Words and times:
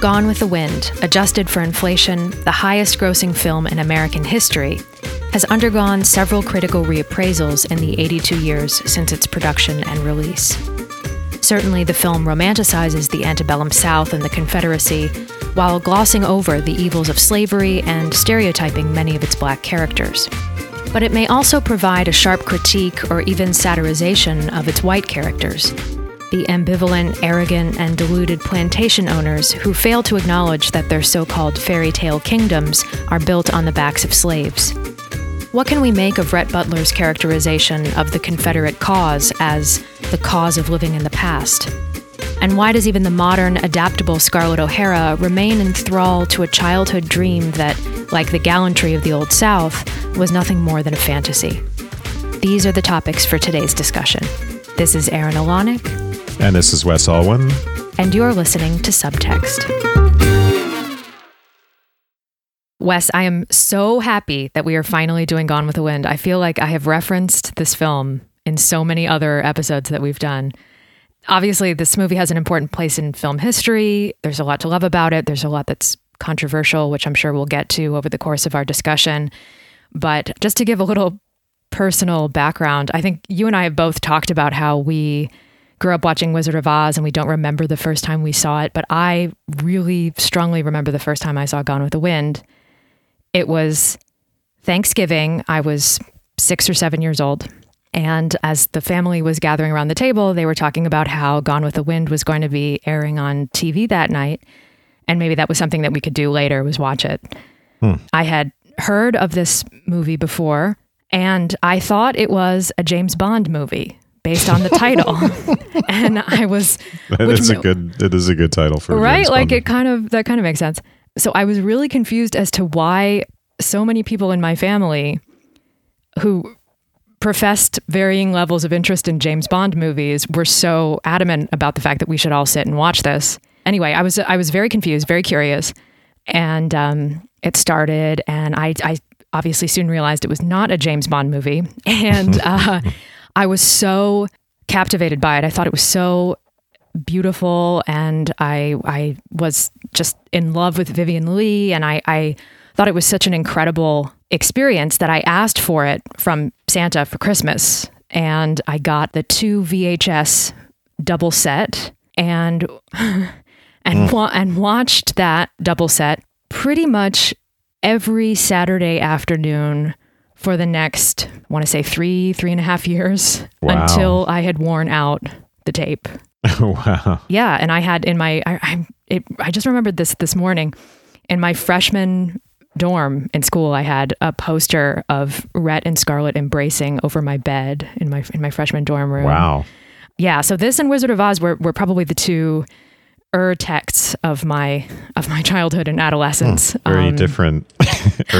Gone 0.00 0.26
with 0.26 0.38
the 0.38 0.46
Wind, 0.46 0.92
adjusted 1.02 1.50
for 1.50 1.60
inflation, 1.60 2.30
the 2.44 2.50
highest 2.50 2.98
grossing 2.98 3.36
film 3.36 3.66
in 3.66 3.80
American 3.80 4.24
history, 4.24 4.80
has 5.34 5.44
undergone 5.44 6.04
several 6.04 6.42
critical 6.42 6.84
reappraisals 6.84 7.70
in 7.70 7.76
the 7.76 8.00
82 8.00 8.40
years 8.40 8.90
since 8.90 9.12
its 9.12 9.26
production 9.26 9.84
and 9.84 9.98
release. 9.98 10.56
Certainly, 11.42 11.84
the 11.84 11.92
film 11.92 12.24
romanticizes 12.24 13.10
the 13.10 13.26
antebellum 13.26 13.70
South 13.70 14.14
and 14.14 14.22
the 14.22 14.30
Confederacy 14.30 15.08
while 15.52 15.78
glossing 15.78 16.24
over 16.24 16.62
the 16.62 16.72
evils 16.72 17.10
of 17.10 17.18
slavery 17.18 17.82
and 17.82 18.14
stereotyping 18.14 18.94
many 18.94 19.14
of 19.16 19.22
its 19.22 19.34
black 19.34 19.62
characters. 19.62 20.30
But 20.94 21.02
it 21.02 21.12
may 21.12 21.26
also 21.26 21.60
provide 21.60 22.08
a 22.08 22.12
sharp 22.12 22.46
critique 22.46 23.10
or 23.10 23.20
even 23.20 23.50
satirization 23.50 24.58
of 24.58 24.66
its 24.66 24.82
white 24.82 25.06
characters, 25.06 25.74
the 26.30 26.44
ambivalent, 26.44 27.22
arrogant, 27.22 27.78
and 27.78 27.96
deluded 27.96 28.40
plantation 28.40 29.08
owners 29.08 29.52
who 29.52 29.74
fail 29.74 30.02
to 30.04 30.16
acknowledge 30.16 30.70
that 30.70 30.88
their 30.88 31.02
so 31.02 31.26
called 31.26 31.58
fairy 31.58 31.92
tale 31.92 32.20
kingdoms 32.20 32.84
are 33.08 33.20
built 33.20 33.52
on 33.52 33.64
the 33.64 33.72
backs 33.72 34.04
of 34.04 34.14
slaves. 34.14 34.72
What 35.52 35.66
can 35.66 35.80
we 35.80 35.90
make 35.90 36.18
of 36.18 36.32
Rhett 36.32 36.52
Butler's 36.52 36.92
characterization 36.92 37.92
of 37.94 38.12
the 38.12 38.20
Confederate 38.20 38.78
cause 38.78 39.32
as 39.40 39.84
the 40.12 40.18
cause 40.18 40.56
of 40.56 40.68
living 40.70 40.94
in 40.94 41.02
the 41.02 41.10
past? 41.10 41.68
And 42.40 42.56
why 42.56 42.72
does 42.72 42.86
even 42.86 43.02
the 43.02 43.10
modern, 43.10 43.56
adaptable 43.58 44.18
Scarlett 44.18 44.60
O'Hara 44.60 45.16
remain 45.16 45.60
in 45.60 45.74
thrall 45.74 46.24
to 46.26 46.42
a 46.42 46.46
childhood 46.46 47.08
dream 47.08 47.50
that, 47.52 47.76
like 48.12 48.30
the 48.30 48.38
gallantry 48.38 48.94
of 48.94 49.02
the 49.02 49.12
Old 49.12 49.32
South, 49.32 49.84
was 50.16 50.32
nothing 50.32 50.60
more 50.60 50.82
than 50.82 50.94
a 50.94 50.96
fantasy? 50.96 51.60
These 52.38 52.64
are 52.64 52.72
the 52.72 52.80
topics 52.80 53.26
for 53.26 53.38
today's 53.38 53.74
discussion. 53.74 54.22
This 54.76 54.94
is 54.94 55.08
Erin 55.10 55.36
Alonic, 55.36 55.82
And 56.42 56.56
this 56.56 56.72
is 56.72 56.84
Wes 56.86 57.06
Alwan. 57.06 57.52
and 57.98 58.14
you're 58.14 58.32
listening 58.32 58.78
to 58.78 58.90
Subtext. 58.90 59.66
Wes, 62.80 63.10
I 63.12 63.24
am 63.24 63.44
so 63.50 64.00
happy 64.00 64.50
that 64.54 64.64
we 64.64 64.74
are 64.74 64.82
finally 64.82 65.26
doing 65.26 65.46
Gone 65.46 65.66
with 65.66 65.76
the 65.76 65.82
Wind. 65.82 66.06
I 66.06 66.16
feel 66.16 66.38
like 66.38 66.58
I 66.58 66.66
have 66.66 66.86
referenced 66.86 67.56
this 67.56 67.74
film 67.74 68.22
in 68.46 68.56
so 68.56 68.86
many 68.86 69.06
other 69.06 69.44
episodes 69.44 69.90
that 69.90 70.00
we've 70.00 70.18
done. 70.18 70.52
Obviously, 71.28 71.74
this 71.74 71.98
movie 71.98 72.16
has 72.16 72.30
an 72.30 72.38
important 72.38 72.72
place 72.72 72.98
in 72.98 73.12
film 73.12 73.38
history. 73.38 74.14
There's 74.22 74.40
a 74.40 74.44
lot 74.44 74.60
to 74.60 74.68
love 74.68 74.82
about 74.82 75.12
it. 75.12 75.26
There's 75.26 75.44
a 75.44 75.50
lot 75.50 75.66
that's 75.66 75.98
controversial, 76.20 76.90
which 76.90 77.06
I'm 77.06 77.14
sure 77.14 77.34
we'll 77.34 77.44
get 77.44 77.68
to 77.70 77.96
over 77.96 78.08
the 78.08 78.16
course 78.16 78.46
of 78.46 78.54
our 78.54 78.64
discussion. 78.64 79.30
But 79.92 80.32
just 80.40 80.56
to 80.56 80.64
give 80.64 80.80
a 80.80 80.84
little 80.84 81.20
personal 81.70 82.28
background, 82.28 82.90
I 82.94 83.02
think 83.02 83.20
you 83.28 83.46
and 83.46 83.54
I 83.54 83.64
have 83.64 83.76
both 83.76 84.00
talked 84.00 84.30
about 84.30 84.54
how 84.54 84.78
we 84.78 85.28
grew 85.80 85.94
up 85.94 86.04
watching 86.04 86.32
Wizard 86.32 86.54
of 86.54 86.66
Oz 86.66 86.96
and 86.96 87.04
we 87.04 87.10
don't 87.10 87.26
remember 87.26 87.66
the 87.66 87.76
first 87.76 88.04
time 88.04 88.22
we 88.22 88.32
saw 88.32 88.62
it, 88.62 88.72
but 88.72 88.84
I 88.90 89.32
really 89.62 90.12
strongly 90.16 90.62
remember 90.62 90.92
the 90.92 90.98
first 90.98 91.22
time 91.22 91.36
I 91.36 91.46
saw 91.46 91.62
Gone 91.62 91.82
with 91.82 91.92
the 91.92 91.98
Wind. 91.98 92.42
It 93.32 93.48
was 93.48 93.98
Thanksgiving. 94.62 95.42
I 95.48 95.62
was 95.62 95.98
six 96.38 96.68
or 96.68 96.74
seven 96.74 97.00
years 97.00 97.20
old. 97.20 97.48
And 97.92 98.36
as 98.42 98.66
the 98.68 98.80
family 98.80 99.20
was 99.20 99.40
gathering 99.40 99.72
around 99.72 99.88
the 99.88 99.94
table, 99.94 100.32
they 100.34 100.46
were 100.46 100.54
talking 100.54 100.86
about 100.86 101.08
how 101.08 101.40
Gone 101.40 101.64
with 101.64 101.74
the 101.74 101.82
Wind 101.82 102.08
was 102.08 102.22
going 102.22 102.42
to 102.42 102.48
be 102.48 102.80
airing 102.86 103.18
on 103.18 103.48
TV 103.48 103.88
that 103.88 104.10
night. 104.10 104.44
And 105.08 105.18
maybe 105.18 105.34
that 105.34 105.48
was 105.48 105.58
something 105.58 105.82
that 105.82 105.92
we 105.92 106.00
could 106.00 106.14
do 106.14 106.30
later 106.30 106.62
was 106.62 106.78
watch 106.78 107.04
it. 107.04 107.20
Hmm. 107.80 107.94
I 108.12 108.22
had 108.22 108.52
heard 108.78 109.16
of 109.16 109.32
this 109.32 109.64
movie 109.86 110.16
before, 110.16 110.76
and 111.10 111.56
I 111.62 111.80
thought 111.80 112.16
it 112.16 112.30
was 112.30 112.70
a 112.78 112.84
James 112.84 113.16
Bond 113.16 113.50
movie 113.50 113.98
based 114.22 114.48
on 114.48 114.62
the 114.62 114.68
title. 114.70 115.16
and 115.88 116.22
I 116.26 116.46
was 116.46 116.78
That 117.08 117.26
which 117.26 117.40
is 117.40 117.50
a 117.50 117.56
good. 117.56 118.00
It 118.02 118.14
is 118.14 118.28
a 118.28 118.34
good 118.34 118.52
title 118.52 118.80
for 118.80 118.96
right 118.96 119.28
like 119.28 119.52
it 119.52 119.64
kind 119.64 119.88
of 119.88 120.10
that 120.10 120.24
kind 120.24 120.38
of 120.38 120.44
makes 120.44 120.58
sense 120.58 120.80
so 121.18 121.32
i 121.32 121.44
was 121.44 121.60
really 121.60 121.88
confused 121.88 122.36
as 122.36 122.50
to 122.50 122.64
why 122.64 123.24
so 123.60 123.84
many 123.84 124.02
people 124.02 124.30
in 124.32 124.40
my 124.40 124.54
family 124.54 125.20
who 126.20 126.56
professed 127.20 127.78
varying 127.88 128.32
levels 128.32 128.64
of 128.64 128.72
interest 128.72 129.08
in 129.08 129.18
james 129.18 129.46
bond 129.48 129.76
movies 129.76 130.26
were 130.30 130.44
so 130.44 131.00
adamant 131.04 131.48
about 131.52 131.74
the 131.74 131.80
fact 131.80 132.00
that 132.00 132.08
we 132.08 132.16
should 132.16 132.32
all 132.32 132.46
sit 132.46 132.66
and 132.66 132.76
watch 132.76 133.02
this 133.02 133.38
anyway 133.66 133.92
i 133.92 134.02
was 134.02 134.18
i 134.18 134.36
was 134.36 134.50
very 134.50 134.68
confused 134.68 135.06
very 135.06 135.22
curious 135.22 135.72
and 136.26 136.74
um, 136.74 137.26
it 137.42 137.56
started 137.56 138.20
and 138.26 138.54
I, 138.54 138.74
I 138.84 138.98
obviously 139.32 139.66
soon 139.68 139.88
realized 139.88 140.24
it 140.24 140.28
was 140.28 140.42
not 140.42 140.70
a 140.70 140.78
james 140.78 141.06
bond 141.06 141.30
movie 141.30 141.62
and 141.86 142.40
uh, 142.42 142.80
i 143.36 143.46
was 143.46 143.60
so 143.60 144.26
captivated 144.70 145.20
by 145.20 145.36
it. 145.36 145.44
I 145.44 145.50
thought 145.50 145.66
it 145.66 145.72
was 145.72 145.82
so 145.82 146.36
beautiful 147.04 147.82
and 147.86 148.32
I 148.38 148.76
I 148.84 149.16
was 149.30 149.70
just 149.92 150.16
in 150.32 150.52
love 150.54 150.78
with 150.78 150.88
Vivien 150.88 151.36
Leigh 151.36 151.72
and 151.72 151.84
I, 151.84 152.00
I 152.06 152.36
thought 152.74 152.88
it 152.88 152.94
was 152.94 153.06
such 153.06 153.26
an 153.26 153.34
incredible 153.34 154.12
experience 154.30 154.98
that 154.98 155.10
I 155.10 155.20
asked 155.20 155.58
for 155.58 155.86
it 155.86 156.02
from 156.16 156.52
Santa 156.68 157.04
for 157.04 157.18
Christmas. 157.18 157.90
And 158.10 158.60
I 158.66 158.78
got 158.78 159.12
the 159.12 159.22
two 159.22 159.62
VHS 159.62 160.52
double 161.02 161.30
set 161.30 161.92
and 162.16 162.66
and 162.92 163.30
mm. 163.84 164.12
wa- 164.12 164.30
and 164.32 164.56
watched 164.56 165.16
that 165.16 165.50
double 165.62 165.88
set 165.88 166.22
pretty 166.48 166.86
much 166.86 167.34
every 167.82 168.34
Saturday 168.34 169.00
afternoon 169.00 169.94
for 170.40 170.56
the 170.56 170.66
next 170.66 171.28
I 171.32 171.40
want 171.52 171.64
to 171.64 171.70
say 171.70 171.82
three 171.82 172.32
three 172.32 172.50
and 172.50 172.60
a 172.60 172.64
half 172.64 172.86
years 172.88 173.44
Wow. 173.62 173.82
until 173.82 174.24
I 174.26 174.40
had 174.40 174.58
worn 174.58 174.88
out 174.88 175.22
the 175.66 175.72
tape. 175.72 176.08
wow. 176.60 177.20
Yeah, 177.28 177.58
and 177.60 177.70
I 177.70 177.80
had 177.80 178.04
in 178.06 178.16
my 178.16 178.42
I 178.46 178.58
I, 178.62 178.86
it, 179.06 179.24
I 179.38 179.50
just 179.50 179.66
remembered 179.66 179.96
this 179.98 180.14
this 180.18 180.34
morning 180.34 180.72
in 181.28 181.38
my 181.40 181.52
freshman 181.52 182.40
dorm 182.78 183.28
in 183.34 183.42
school. 183.42 183.72
I 183.74 183.82
had 183.82 184.14
a 184.20 184.32
poster 184.32 185.04
of 185.08 185.46
Rhett 185.54 185.82
and 185.84 185.98
Scarlett 185.98 186.36
embracing 186.36 187.00
over 187.02 187.20
my 187.20 187.36
bed 187.36 187.86
in 187.96 188.08
my 188.08 188.24
in 188.32 188.40
my 188.40 188.50
freshman 188.50 188.84
dorm 188.84 189.10
room. 189.12 189.24
Wow. 189.24 189.64
Yeah, 190.16 190.40
so 190.42 190.56
this 190.56 190.78
and 190.78 190.88
Wizard 190.90 191.10
of 191.10 191.20
Oz 191.20 191.40
were 191.40 191.56
were 191.56 191.72
probably 191.74 192.04
the 192.04 192.14
two 192.14 192.64
ur 193.32 193.54
texts 193.54 194.14
of 194.24 194.44
my 194.44 194.86
of 195.16 195.28
my 195.28 195.42
childhood 195.42 195.86
and 195.88 196.00
adolescence. 196.00 196.72
Very 196.84 197.08
Um, 197.08 197.16
different. 197.16 197.72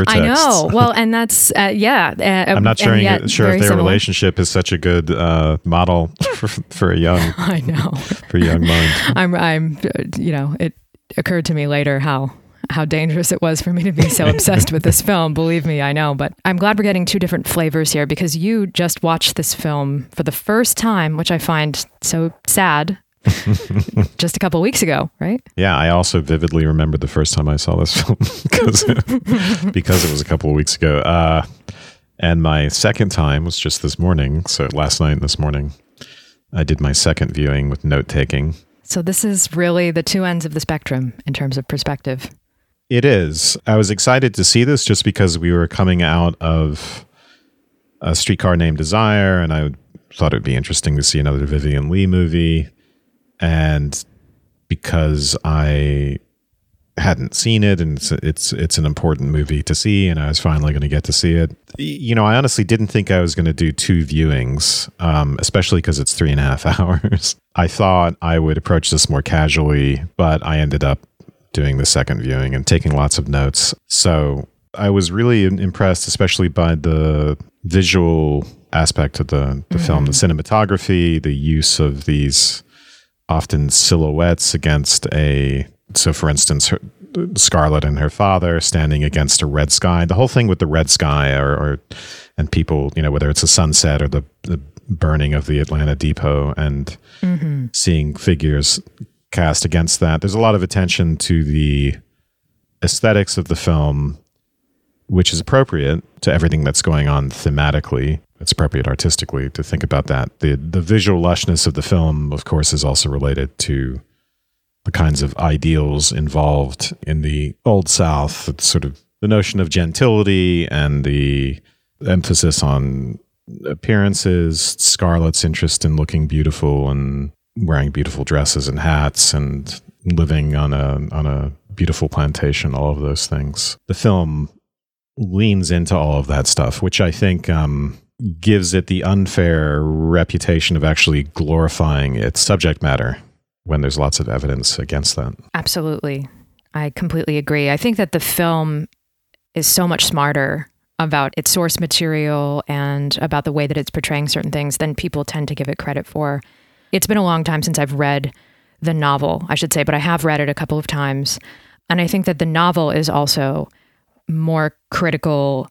I 0.09 0.21
know. 0.21 0.69
Well, 0.73 0.93
and 0.93 1.13
that's 1.15 1.53
uh, 1.53 1.73
yeah. 1.75 2.15
Uh, 2.19 2.53
I'm 2.57 2.63
not 2.63 2.79
sure, 2.79 2.97
yet 2.97 3.31
sure 3.31 3.49
if 3.51 3.61
their 3.61 3.69
similar. 3.69 3.85
relationship 3.87 4.39
is 4.39 4.49
such 4.49 4.73
a 4.73 4.79
good 4.79 5.11
uh, 5.11 5.59
model 5.65 6.11
for, 6.35 6.49
for 6.49 6.93
a 6.93 6.99
young 6.99 7.21
I 7.39 7.61
know. 7.61 7.91
for 8.29 8.39
young 8.39 8.67
mind. 8.67 8.91
I'm 9.17 9.35
I'm 9.35 9.79
uh, 9.99 10.05
you 10.17 10.33
know 10.33 10.57
it 10.61 10.75
occurred 11.17 11.45
to 11.47 11.55
me 11.55 11.67
later 11.67 11.99
how 12.01 12.33
how 12.71 12.85
dangerous 12.85 13.33
it 13.33 13.43
was 13.43 13.61
for 13.61 13.73
me 13.73 13.83
to 13.83 13.91
be 13.93 14.09
so 14.09 14.29
obsessed 14.29 14.71
with 14.71 14.85
this 14.85 15.03
film 15.03 15.35
believe 15.35 15.67
me 15.67 15.81
I 15.83 15.93
know 15.93 16.15
but 16.15 16.33
I'm 16.45 16.57
glad 16.57 16.79
we're 16.79 16.85
getting 16.85 17.05
two 17.05 17.19
different 17.19 17.49
flavors 17.49 17.91
here 17.93 18.07
because 18.07 18.37
you 18.37 18.67
just 18.69 19.03
watched 19.03 19.35
this 19.35 19.55
film 19.55 20.07
for 20.13 20.23
the 20.23 20.31
first 20.31 20.77
time 20.77 21.17
which 21.17 21.33
I 21.33 21.39
find 21.39 21.85
so 22.01 22.33
sad 22.47 22.97
just 24.17 24.37
a 24.37 24.39
couple 24.39 24.61
weeks 24.61 24.83
ago 24.83 25.11
right 25.21 25.43
Yeah, 25.57 25.77
I 25.77 25.91
also 25.91 26.21
vividly 26.21 26.65
remember 26.67 26.97
the 26.97 27.09
first 27.09 27.35
time 27.35 27.49
I 27.49 27.57
saw 27.57 27.77
this 27.77 28.01
film 28.03 28.17
because 28.43 28.85
because 29.73 30.05
it 30.05 30.11
was 30.11 30.21
a 30.21 30.25
couple 30.25 30.49
of 30.51 30.57
weeks 30.57 30.75
ago. 30.77 30.99
Uh, 31.01 31.45
and 32.19 32.43
my 32.43 32.69
second 32.69 33.11
time 33.11 33.45
was 33.45 33.59
just 33.59 33.83
this 33.83 33.99
morning. 33.99 34.45
So 34.47 34.69
last 34.73 35.01
night 35.01 35.13
and 35.13 35.21
this 35.23 35.39
morning, 35.39 35.73
I 36.53 36.65
did 36.65 36.81
my 36.81 36.93
second 36.93 37.33
viewing 37.33 37.71
with 37.71 37.85
note 37.85 38.09
taking. 38.09 38.55
so 38.83 39.03
this 39.03 39.25
is 39.25 39.55
really 39.55 39.91
the 39.91 40.03
two 40.03 40.25
ends 40.25 40.45
of 40.45 40.55
the 40.55 40.61
spectrum 40.61 41.13
in 41.27 41.33
terms 41.33 41.57
of 41.59 41.67
perspective 41.69 42.31
It 42.89 43.05
is. 43.05 43.57
I 43.67 43.77
was 43.77 43.91
excited 43.91 44.35
to 44.35 44.45
see 44.45 44.65
this 44.65 44.85
just 44.85 45.05
because 45.05 45.39
we 45.39 45.53
were 45.53 45.69
coming 45.69 46.03
out 46.03 46.35
of 46.41 47.05
a 48.01 48.15
streetcar 48.15 48.57
named 48.57 48.79
Desire, 48.79 49.41
and 49.41 49.53
I 49.53 49.71
thought 50.13 50.33
it 50.33 50.37
would 50.37 50.43
be 50.43 50.57
interesting 50.57 50.97
to 50.97 51.03
see 51.03 51.19
another 51.21 51.45
Vivien 51.47 51.89
Leigh 51.91 52.07
movie. 52.07 52.69
And 53.41 54.05
because 54.69 55.37
I 55.45 56.19
hadn't 56.97 57.35
seen 57.35 57.65
it, 57.65 57.81
and 57.81 57.97
it's 57.97 58.13
it's, 58.13 58.53
it's 58.53 58.79
an 58.79 58.87
important 58.87 59.31
movie 59.31 59.63
to 59.63 59.75
see, 59.75 60.09
and 60.09 60.21
I 60.21 60.29
was 60.29 60.39
finally 60.39 60.73
going 60.73 60.83
to 60.83 60.89
get 60.89 61.05
to 61.05 61.13
see 61.13 61.35
it. 61.35 61.57
You 61.79 62.15
know, 62.15 62.25
I 62.25 62.37
honestly 62.37 62.65
didn't 62.65 62.89
think 62.89 63.11
I 63.11 63.21
was 63.21 63.35
going 63.35 63.47
to 63.47 63.53
do 63.53 63.73
two 63.73 64.05
viewings, 64.05 64.91
um, 65.01 65.37
especially 65.41 65.79
because 65.79 65.99
it's 65.99 66.15
three 66.15 66.31
and 66.31 66.41
a 66.41 66.45
half 66.45 66.67
hours. 66.81 67.37
I 67.57 67.69
thought 67.69 68.17
I 68.23 68.39
would 68.39 68.59
approach 68.59 68.91
this 68.91 69.09
more 69.09 69.23
casually, 69.23 70.03
but 70.17 70.45
I 70.45 70.59
ended 70.59 70.85
up 70.85 71.01
doing 71.53 71.79
the 71.79 71.87
second 71.87 72.23
viewing 72.23 72.55
and 72.55 72.67
taking 72.67 72.93
lots 72.93 73.19
of 73.19 73.29
notes. 73.29 73.75
So 73.89 74.49
I 74.75 74.91
was 74.91 75.11
really 75.11 75.45
impressed, 75.45 76.07
especially 76.07 76.49
by 76.49 76.77
the 76.77 77.37
visual 77.65 78.47
aspect 78.73 79.19
of 79.19 79.29
the, 79.29 79.65
the 79.71 79.79
film, 79.79 80.07
the 80.07 80.13
cinematography, 80.13 81.21
the 81.21 81.35
use 81.35 81.81
of 81.81 82.05
these 82.05 82.63
often 83.31 83.71
silhouettes 83.71 84.55
against 84.55 85.07
a. 85.15 85.67
So, 85.95 86.13
for 86.13 86.29
instance, 86.29 86.69
her, 86.69 86.81
Scarlett 87.37 87.85
and 87.85 87.99
her 87.99 88.11
father 88.11 88.61
standing 88.61 89.03
against 89.03 89.43
a 89.43 89.47
red 89.47 89.73
sky. 89.73 90.05
The 90.05 90.15
whole 90.15 90.29
thing 90.29 90.47
with 90.47 90.59
the 90.59 90.67
red 90.67 90.91
sky, 90.91 91.33
or, 91.33 91.53
or 91.57 91.81
and 92.37 92.51
people, 92.51 92.93
you 92.95 93.03
know, 93.03 93.11
whether 93.11 93.31
it's 93.31 93.43
a 93.43 93.49
sunset 93.49 94.03
or 94.03 94.09
the, 94.09 94.25
the 94.43 94.59
burning 94.89 95.35
of 95.35 95.47
the 95.47 95.59
Atlanta 95.59 95.97
Depot, 95.97 96.55
and 96.57 96.97
mm-hmm. 97.21 97.67
seeing 97.73 98.15
figures 98.15 98.81
cast 99.33 99.65
against 99.65 100.01
that. 100.01 100.21
There's 100.21 100.35
a 100.35 100.41
lot 100.41 100.55
of 100.55 100.63
attention 100.63 101.17
to 101.19 101.45
the 101.45 101.95
aesthetics 102.83 103.37
of 103.37 103.49
the 103.49 103.57
film, 103.57 104.19
which 105.07 105.33
is 105.33 105.41
appropriate 105.41 106.03
to 106.23 106.33
everything 106.33 106.65
that's 106.65 106.83
going 106.83 107.09
on 107.09 107.31
thematically. 107.31 108.21
It's 108.41 108.53
appropriate 108.53 108.89
artistically 108.89 109.51
to 109.51 109.63
think 109.63 109.83
about 109.83 110.07
that. 110.07 110.41
The 110.41 110.57
the 110.57 110.81
visual 110.81 111.23
lushness 111.23 111.67
of 111.67 111.75
the 111.75 111.83
film, 111.83 112.33
of 112.33 112.45
course, 112.45 112.73
is 112.73 112.85
also 112.85 113.09
related 113.09 113.57
to 113.59 114.01
the 114.85 114.91
kinds 114.91 115.23
of 115.23 115.37
ideals 115.37 116.11
involved 116.11 116.97
in 117.07 117.21
the 117.23 117.55
old 117.65 117.89
South. 117.89 118.61
Sort 118.61 118.85
of 118.85 119.01
the 119.21 119.29
notion 119.29 119.61
of 119.61 119.69
gentility 119.69 120.67
and 120.69 121.05
the 121.05 121.61
emphasis 122.07 122.63
on 122.63 123.19
appearances, 123.67 124.77
Scarlett's 124.79 125.45
interest 125.45 125.85
in 125.85 125.97
looking 125.97 126.27
beautiful 126.27 126.89
and 126.91 127.33
wearing 127.59 127.91
beautiful 127.91 128.25
dresses 128.25 128.69
and 128.69 128.79
hats 128.79 129.35
and 129.35 129.81
living 130.05 130.57
on 130.57 130.73
a 130.73 131.09
on 131.13 131.27
a 131.27 131.53
beautiful 131.75 132.09
plantation, 132.09 132.75
all 132.75 132.91
of 132.91 133.01
those 133.01 133.27
things. 133.27 133.77
The 133.87 133.95
film 133.95 134.51
leans 135.17 135.71
into 135.71 135.97
all 135.97 136.19
of 136.19 136.27
that 136.29 136.47
stuff, 136.47 136.83
which 136.83 137.01
I 137.01 137.11
think 137.11 137.51
um, 137.51 137.99
gives 138.41 138.75
it 138.75 138.87
the 138.87 139.03
unfair 139.03 139.83
reputation 139.83 140.77
of 140.77 140.85
actually 140.85 141.25
glorifying 141.25 142.17
its 142.17 142.41
subject 142.41 142.83
matter 142.83 143.19
when 143.65 143.81
there's 143.81 143.99
lots 143.99 144.21
of 144.21 144.29
evidence 144.29 144.79
against 144.79 145.17
that. 145.17 145.35
Absolutely. 145.55 146.29
I 146.75 146.91
completely 146.91 147.39
agree. 147.39 147.71
I 147.71 147.77
think 147.77 147.97
that 147.97 148.13
the 148.13 148.21
film 148.21 148.89
is 149.55 149.67
so 149.67 149.89
much 149.89 150.05
smarter 150.05 150.71
about 150.99 151.33
its 151.37 151.51
source 151.51 151.81
material 151.81 152.63
and 152.69 153.17
about 153.23 153.45
the 153.45 153.53
way 153.53 153.67
that 153.67 153.79
it's 153.79 153.91
portraying 153.91 154.29
certain 154.29 154.51
things 154.51 154.77
than 154.77 154.95
people 154.95 155.25
tend 155.25 155.49
to 155.49 155.55
give 155.55 155.69
it 155.69 155.79
credit 155.79 156.07
for. 156.07 156.43
It's 156.93 157.07
been 157.07 157.17
a 157.17 157.25
long 157.25 157.43
time 157.43 157.63
since 157.63 157.79
I've 157.79 157.95
read 157.95 158.33
the 158.83 158.95
novel, 158.95 159.45
I 159.49 159.55
should 159.55 159.73
say, 159.73 159.83
but 159.83 159.95
I 159.95 159.99
have 159.99 160.25
read 160.25 160.41
it 160.41 160.49
a 160.49 160.55
couple 160.55 160.79
of 160.79 160.87
times. 160.87 161.39
And 161.89 162.01
I 162.01 162.07
think 162.07 162.27
that 162.27 162.39
the 162.39 162.47
novel 162.47 162.91
is 162.91 163.09
also 163.09 163.69
more 164.29 164.77
critical 164.91 165.69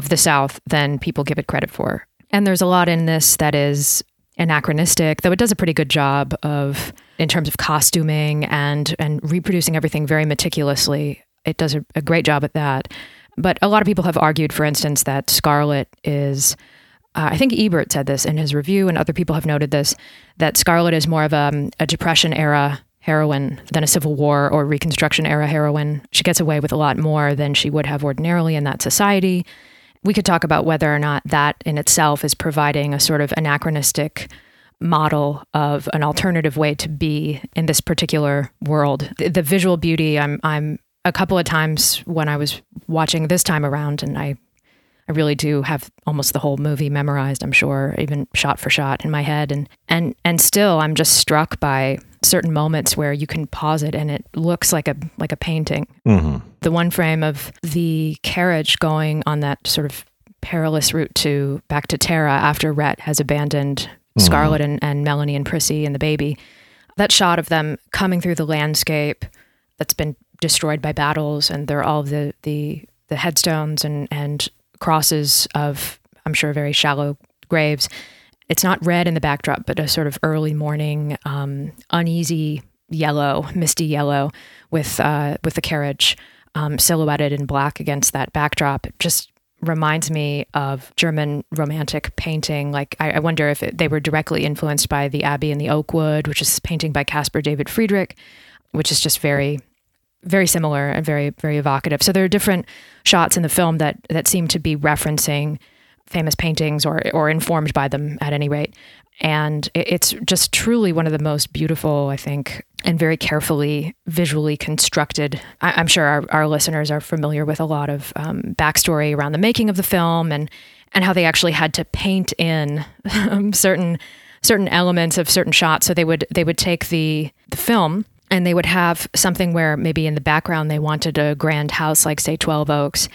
of 0.00 0.08
the 0.08 0.16
South 0.16 0.60
than 0.66 0.98
people 0.98 1.24
give 1.24 1.38
it 1.38 1.46
credit 1.46 1.70
for. 1.70 2.06
And 2.30 2.46
there's 2.46 2.62
a 2.62 2.66
lot 2.66 2.88
in 2.88 3.06
this 3.06 3.36
that 3.36 3.54
is 3.54 4.02
anachronistic, 4.38 5.20
though 5.20 5.32
it 5.32 5.38
does 5.38 5.52
a 5.52 5.56
pretty 5.56 5.74
good 5.74 5.90
job 5.90 6.34
of 6.42 6.92
in 7.18 7.28
terms 7.28 7.48
of 7.48 7.58
costuming 7.58 8.44
and 8.46 8.94
and 8.98 9.20
reproducing 9.30 9.76
everything 9.76 10.06
very 10.06 10.24
meticulously. 10.24 11.22
It 11.44 11.56
does 11.58 11.74
a, 11.74 11.84
a 11.94 12.02
great 12.02 12.24
job 12.24 12.44
at 12.44 12.54
that. 12.54 12.92
But 13.36 13.58
a 13.62 13.68
lot 13.68 13.82
of 13.82 13.86
people 13.86 14.04
have 14.04 14.18
argued, 14.18 14.52
for 14.52 14.64
instance, 14.64 15.04
that 15.04 15.30
Scarlett 15.30 15.88
is 16.02 16.56
uh, 17.14 17.28
I 17.32 17.36
think 17.36 17.52
Ebert 17.52 17.92
said 17.92 18.06
this 18.06 18.24
in 18.24 18.36
his 18.36 18.54
review, 18.54 18.88
and 18.88 18.96
other 18.96 19.12
people 19.12 19.34
have 19.34 19.46
noted 19.46 19.70
this 19.70 19.94
that 20.38 20.56
Scarlett 20.56 20.94
is 20.94 21.08
more 21.08 21.24
of 21.24 21.32
a, 21.32 21.70
a 21.80 21.86
Depression 21.86 22.32
era 22.32 22.80
heroine 23.00 23.60
than 23.72 23.82
a 23.82 23.88
Civil 23.88 24.14
War 24.14 24.50
or 24.50 24.64
Reconstruction 24.64 25.26
era 25.26 25.46
heroine. 25.46 26.02
She 26.12 26.22
gets 26.22 26.38
away 26.38 26.60
with 26.60 26.72
a 26.72 26.76
lot 26.76 26.96
more 26.96 27.34
than 27.34 27.54
she 27.54 27.70
would 27.70 27.86
have 27.86 28.04
ordinarily 28.04 28.54
in 28.54 28.64
that 28.64 28.82
society. 28.82 29.44
We 30.02 30.14
could 30.14 30.24
talk 30.24 30.44
about 30.44 30.64
whether 30.64 30.94
or 30.94 30.98
not 30.98 31.22
that 31.26 31.56
in 31.66 31.78
itself 31.78 32.24
is 32.24 32.34
providing 32.34 32.94
a 32.94 33.00
sort 33.00 33.20
of 33.20 33.32
anachronistic 33.36 34.30
model 34.80 35.42
of 35.52 35.88
an 35.92 36.02
alternative 36.02 36.56
way 36.56 36.74
to 36.74 36.88
be 36.88 37.42
in 37.54 37.66
this 37.66 37.80
particular 37.80 38.50
world. 38.62 39.10
The, 39.18 39.28
the 39.28 39.42
visual 39.42 39.76
beauty, 39.76 40.18
I'm, 40.18 40.40
I'm 40.42 40.78
a 41.04 41.12
couple 41.12 41.38
of 41.38 41.44
times 41.44 41.98
when 42.06 42.28
I 42.28 42.36
was 42.36 42.62
watching 42.88 43.28
this 43.28 43.42
time 43.42 43.64
around, 43.64 44.02
and 44.02 44.18
I 44.18 44.36
I 45.08 45.12
really 45.12 45.34
do 45.34 45.62
have 45.62 45.90
almost 46.06 46.32
the 46.32 46.38
whole 46.38 46.56
movie 46.56 46.88
memorized, 46.88 47.42
I'm 47.42 47.50
sure, 47.50 47.96
even 47.98 48.28
shot 48.32 48.60
for 48.60 48.70
shot 48.70 49.04
in 49.04 49.10
my 49.10 49.22
head. 49.22 49.50
And 49.50 49.68
and 49.88 50.14
and 50.24 50.40
still 50.40 50.78
I'm 50.78 50.94
just 50.94 51.14
struck 51.16 51.58
by 51.58 51.98
certain 52.22 52.52
moments 52.52 52.96
where 52.96 53.12
you 53.12 53.26
can 53.26 53.46
pause 53.46 53.82
it 53.82 53.94
and 53.94 54.10
it 54.10 54.24
looks 54.34 54.72
like 54.72 54.88
a 54.88 54.96
like 55.18 55.32
a 55.32 55.36
painting. 55.36 55.86
Mm-hmm. 56.06 56.38
The 56.60 56.70
one 56.70 56.90
frame 56.90 57.22
of 57.22 57.52
the 57.62 58.16
carriage 58.22 58.78
going 58.78 59.22
on 59.26 59.40
that 59.40 59.66
sort 59.66 59.86
of 59.86 60.04
perilous 60.40 60.94
route 60.94 61.14
to 61.16 61.62
back 61.68 61.86
to 61.88 61.98
Tara 61.98 62.32
after 62.32 62.72
Rhett 62.72 63.00
has 63.00 63.20
abandoned 63.20 63.78
mm-hmm. 63.78 64.20
Scarlett 64.20 64.60
and, 64.60 64.78
and 64.82 65.04
Melanie 65.04 65.36
and 65.36 65.46
Prissy 65.46 65.84
and 65.84 65.94
the 65.94 65.98
baby. 65.98 66.38
That 66.96 67.12
shot 67.12 67.38
of 67.38 67.48
them 67.48 67.78
coming 67.92 68.20
through 68.20 68.34
the 68.34 68.46
landscape 68.46 69.24
that's 69.78 69.94
been 69.94 70.16
destroyed 70.40 70.82
by 70.82 70.92
battles 70.92 71.50
and 71.50 71.68
there 71.68 71.78
are 71.78 71.84
all 71.84 72.02
the 72.02 72.34
the 72.42 72.84
the 73.08 73.16
headstones 73.16 73.84
and 73.84 74.08
and 74.10 74.48
crosses 74.80 75.46
of, 75.54 76.00
I'm 76.26 76.34
sure, 76.34 76.52
very 76.52 76.72
shallow 76.72 77.16
graves. 77.48 77.88
It's 78.50 78.64
not 78.64 78.84
red 78.84 79.06
in 79.06 79.14
the 79.14 79.20
backdrop, 79.20 79.64
but 79.64 79.78
a 79.78 79.86
sort 79.86 80.08
of 80.08 80.18
early 80.24 80.52
morning, 80.52 81.16
um, 81.24 81.70
uneasy 81.90 82.62
yellow, 82.88 83.46
misty 83.54 83.86
yellow, 83.86 84.32
with 84.72 84.98
uh, 84.98 85.36
with 85.44 85.54
the 85.54 85.60
carriage 85.60 86.18
um, 86.56 86.76
silhouetted 86.76 87.32
in 87.32 87.46
black 87.46 87.78
against 87.78 88.12
that 88.12 88.32
backdrop. 88.32 88.86
It 88.86 88.98
just 88.98 89.30
reminds 89.62 90.10
me 90.10 90.46
of 90.52 90.92
German 90.96 91.44
romantic 91.52 92.16
painting. 92.16 92.72
Like 92.72 92.96
I, 92.98 93.12
I 93.12 93.18
wonder 93.20 93.48
if 93.48 93.62
it, 93.62 93.78
they 93.78 93.86
were 93.86 94.00
directly 94.00 94.44
influenced 94.44 94.88
by 94.88 95.06
the 95.06 95.22
Abbey 95.22 95.52
in 95.52 95.58
the 95.58 95.70
Oakwood, 95.70 96.26
which 96.26 96.42
is 96.42 96.58
painting 96.58 96.92
by 96.92 97.04
Caspar 97.04 97.40
David 97.40 97.68
Friedrich, 97.68 98.16
which 98.72 98.90
is 98.90 99.00
just 99.00 99.20
very 99.20 99.60
very 100.24 100.48
similar 100.48 100.90
and 100.90 101.06
very 101.06 101.30
very 101.30 101.56
evocative. 101.56 102.02
So 102.02 102.10
there 102.10 102.24
are 102.24 102.28
different 102.28 102.66
shots 103.04 103.36
in 103.36 103.44
the 103.44 103.48
film 103.48 103.78
that 103.78 103.98
that 104.08 104.26
seem 104.26 104.48
to 104.48 104.58
be 104.58 104.76
referencing 104.76 105.60
famous 106.10 106.34
paintings 106.34 106.84
or 106.84 107.02
or 107.14 107.30
informed 107.30 107.72
by 107.72 107.88
them 107.88 108.18
at 108.20 108.32
any 108.32 108.48
rate. 108.48 108.74
And 109.20 109.68
it's 109.74 110.14
just 110.24 110.52
truly 110.52 110.92
one 110.92 111.06
of 111.06 111.12
the 111.12 111.22
most 111.22 111.52
beautiful, 111.52 112.08
I 112.08 112.16
think, 112.16 112.64
and 112.84 112.98
very 112.98 113.16
carefully 113.16 113.94
visually 114.06 114.56
constructed. 114.56 115.40
I, 115.60 115.78
am 115.78 115.86
sure 115.86 116.04
our, 116.04 116.24
our 116.30 116.48
listeners 116.48 116.90
are 116.90 117.02
familiar 117.02 117.44
with 117.44 117.60
a 117.60 117.66
lot 117.66 117.90
of 117.90 118.12
um, 118.16 118.54
backstory 118.56 119.14
around 119.14 119.32
the 119.32 119.38
making 119.38 119.68
of 119.68 119.76
the 119.76 119.82
film 119.82 120.32
and 120.32 120.50
and 120.92 121.04
how 121.04 121.12
they 121.12 121.24
actually 121.24 121.52
had 121.52 121.72
to 121.74 121.84
paint 121.84 122.32
in 122.38 122.84
certain 123.52 123.98
certain 124.42 124.68
elements 124.68 125.18
of 125.18 125.28
certain 125.28 125.52
shots. 125.52 125.86
So 125.86 125.94
they 125.94 126.04
would 126.04 126.26
they 126.34 126.44
would 126.44 126.58
take 126.58 126.88
the 126.88 127.30
the 127.50 127.56
film 127.56 128.06
and 128.30 128.46
they 128.46 128.54
would 128.54 128.66
have 128.66 129.08
something 129.14 129.52
where 129.52 129.76
maybe 129.76 130.06
in 130.06 130.14
the 130.14 130.20
background 130.20 130.70
they 130.70 130.78
wanted 130.78 131.18
a 131.18 131.34
grand 131.34 131.72
house 131.72 132.06
like 132.06 132.20
say 132.20 132.36
12 132.36 132.70
oaks 132.70 133.08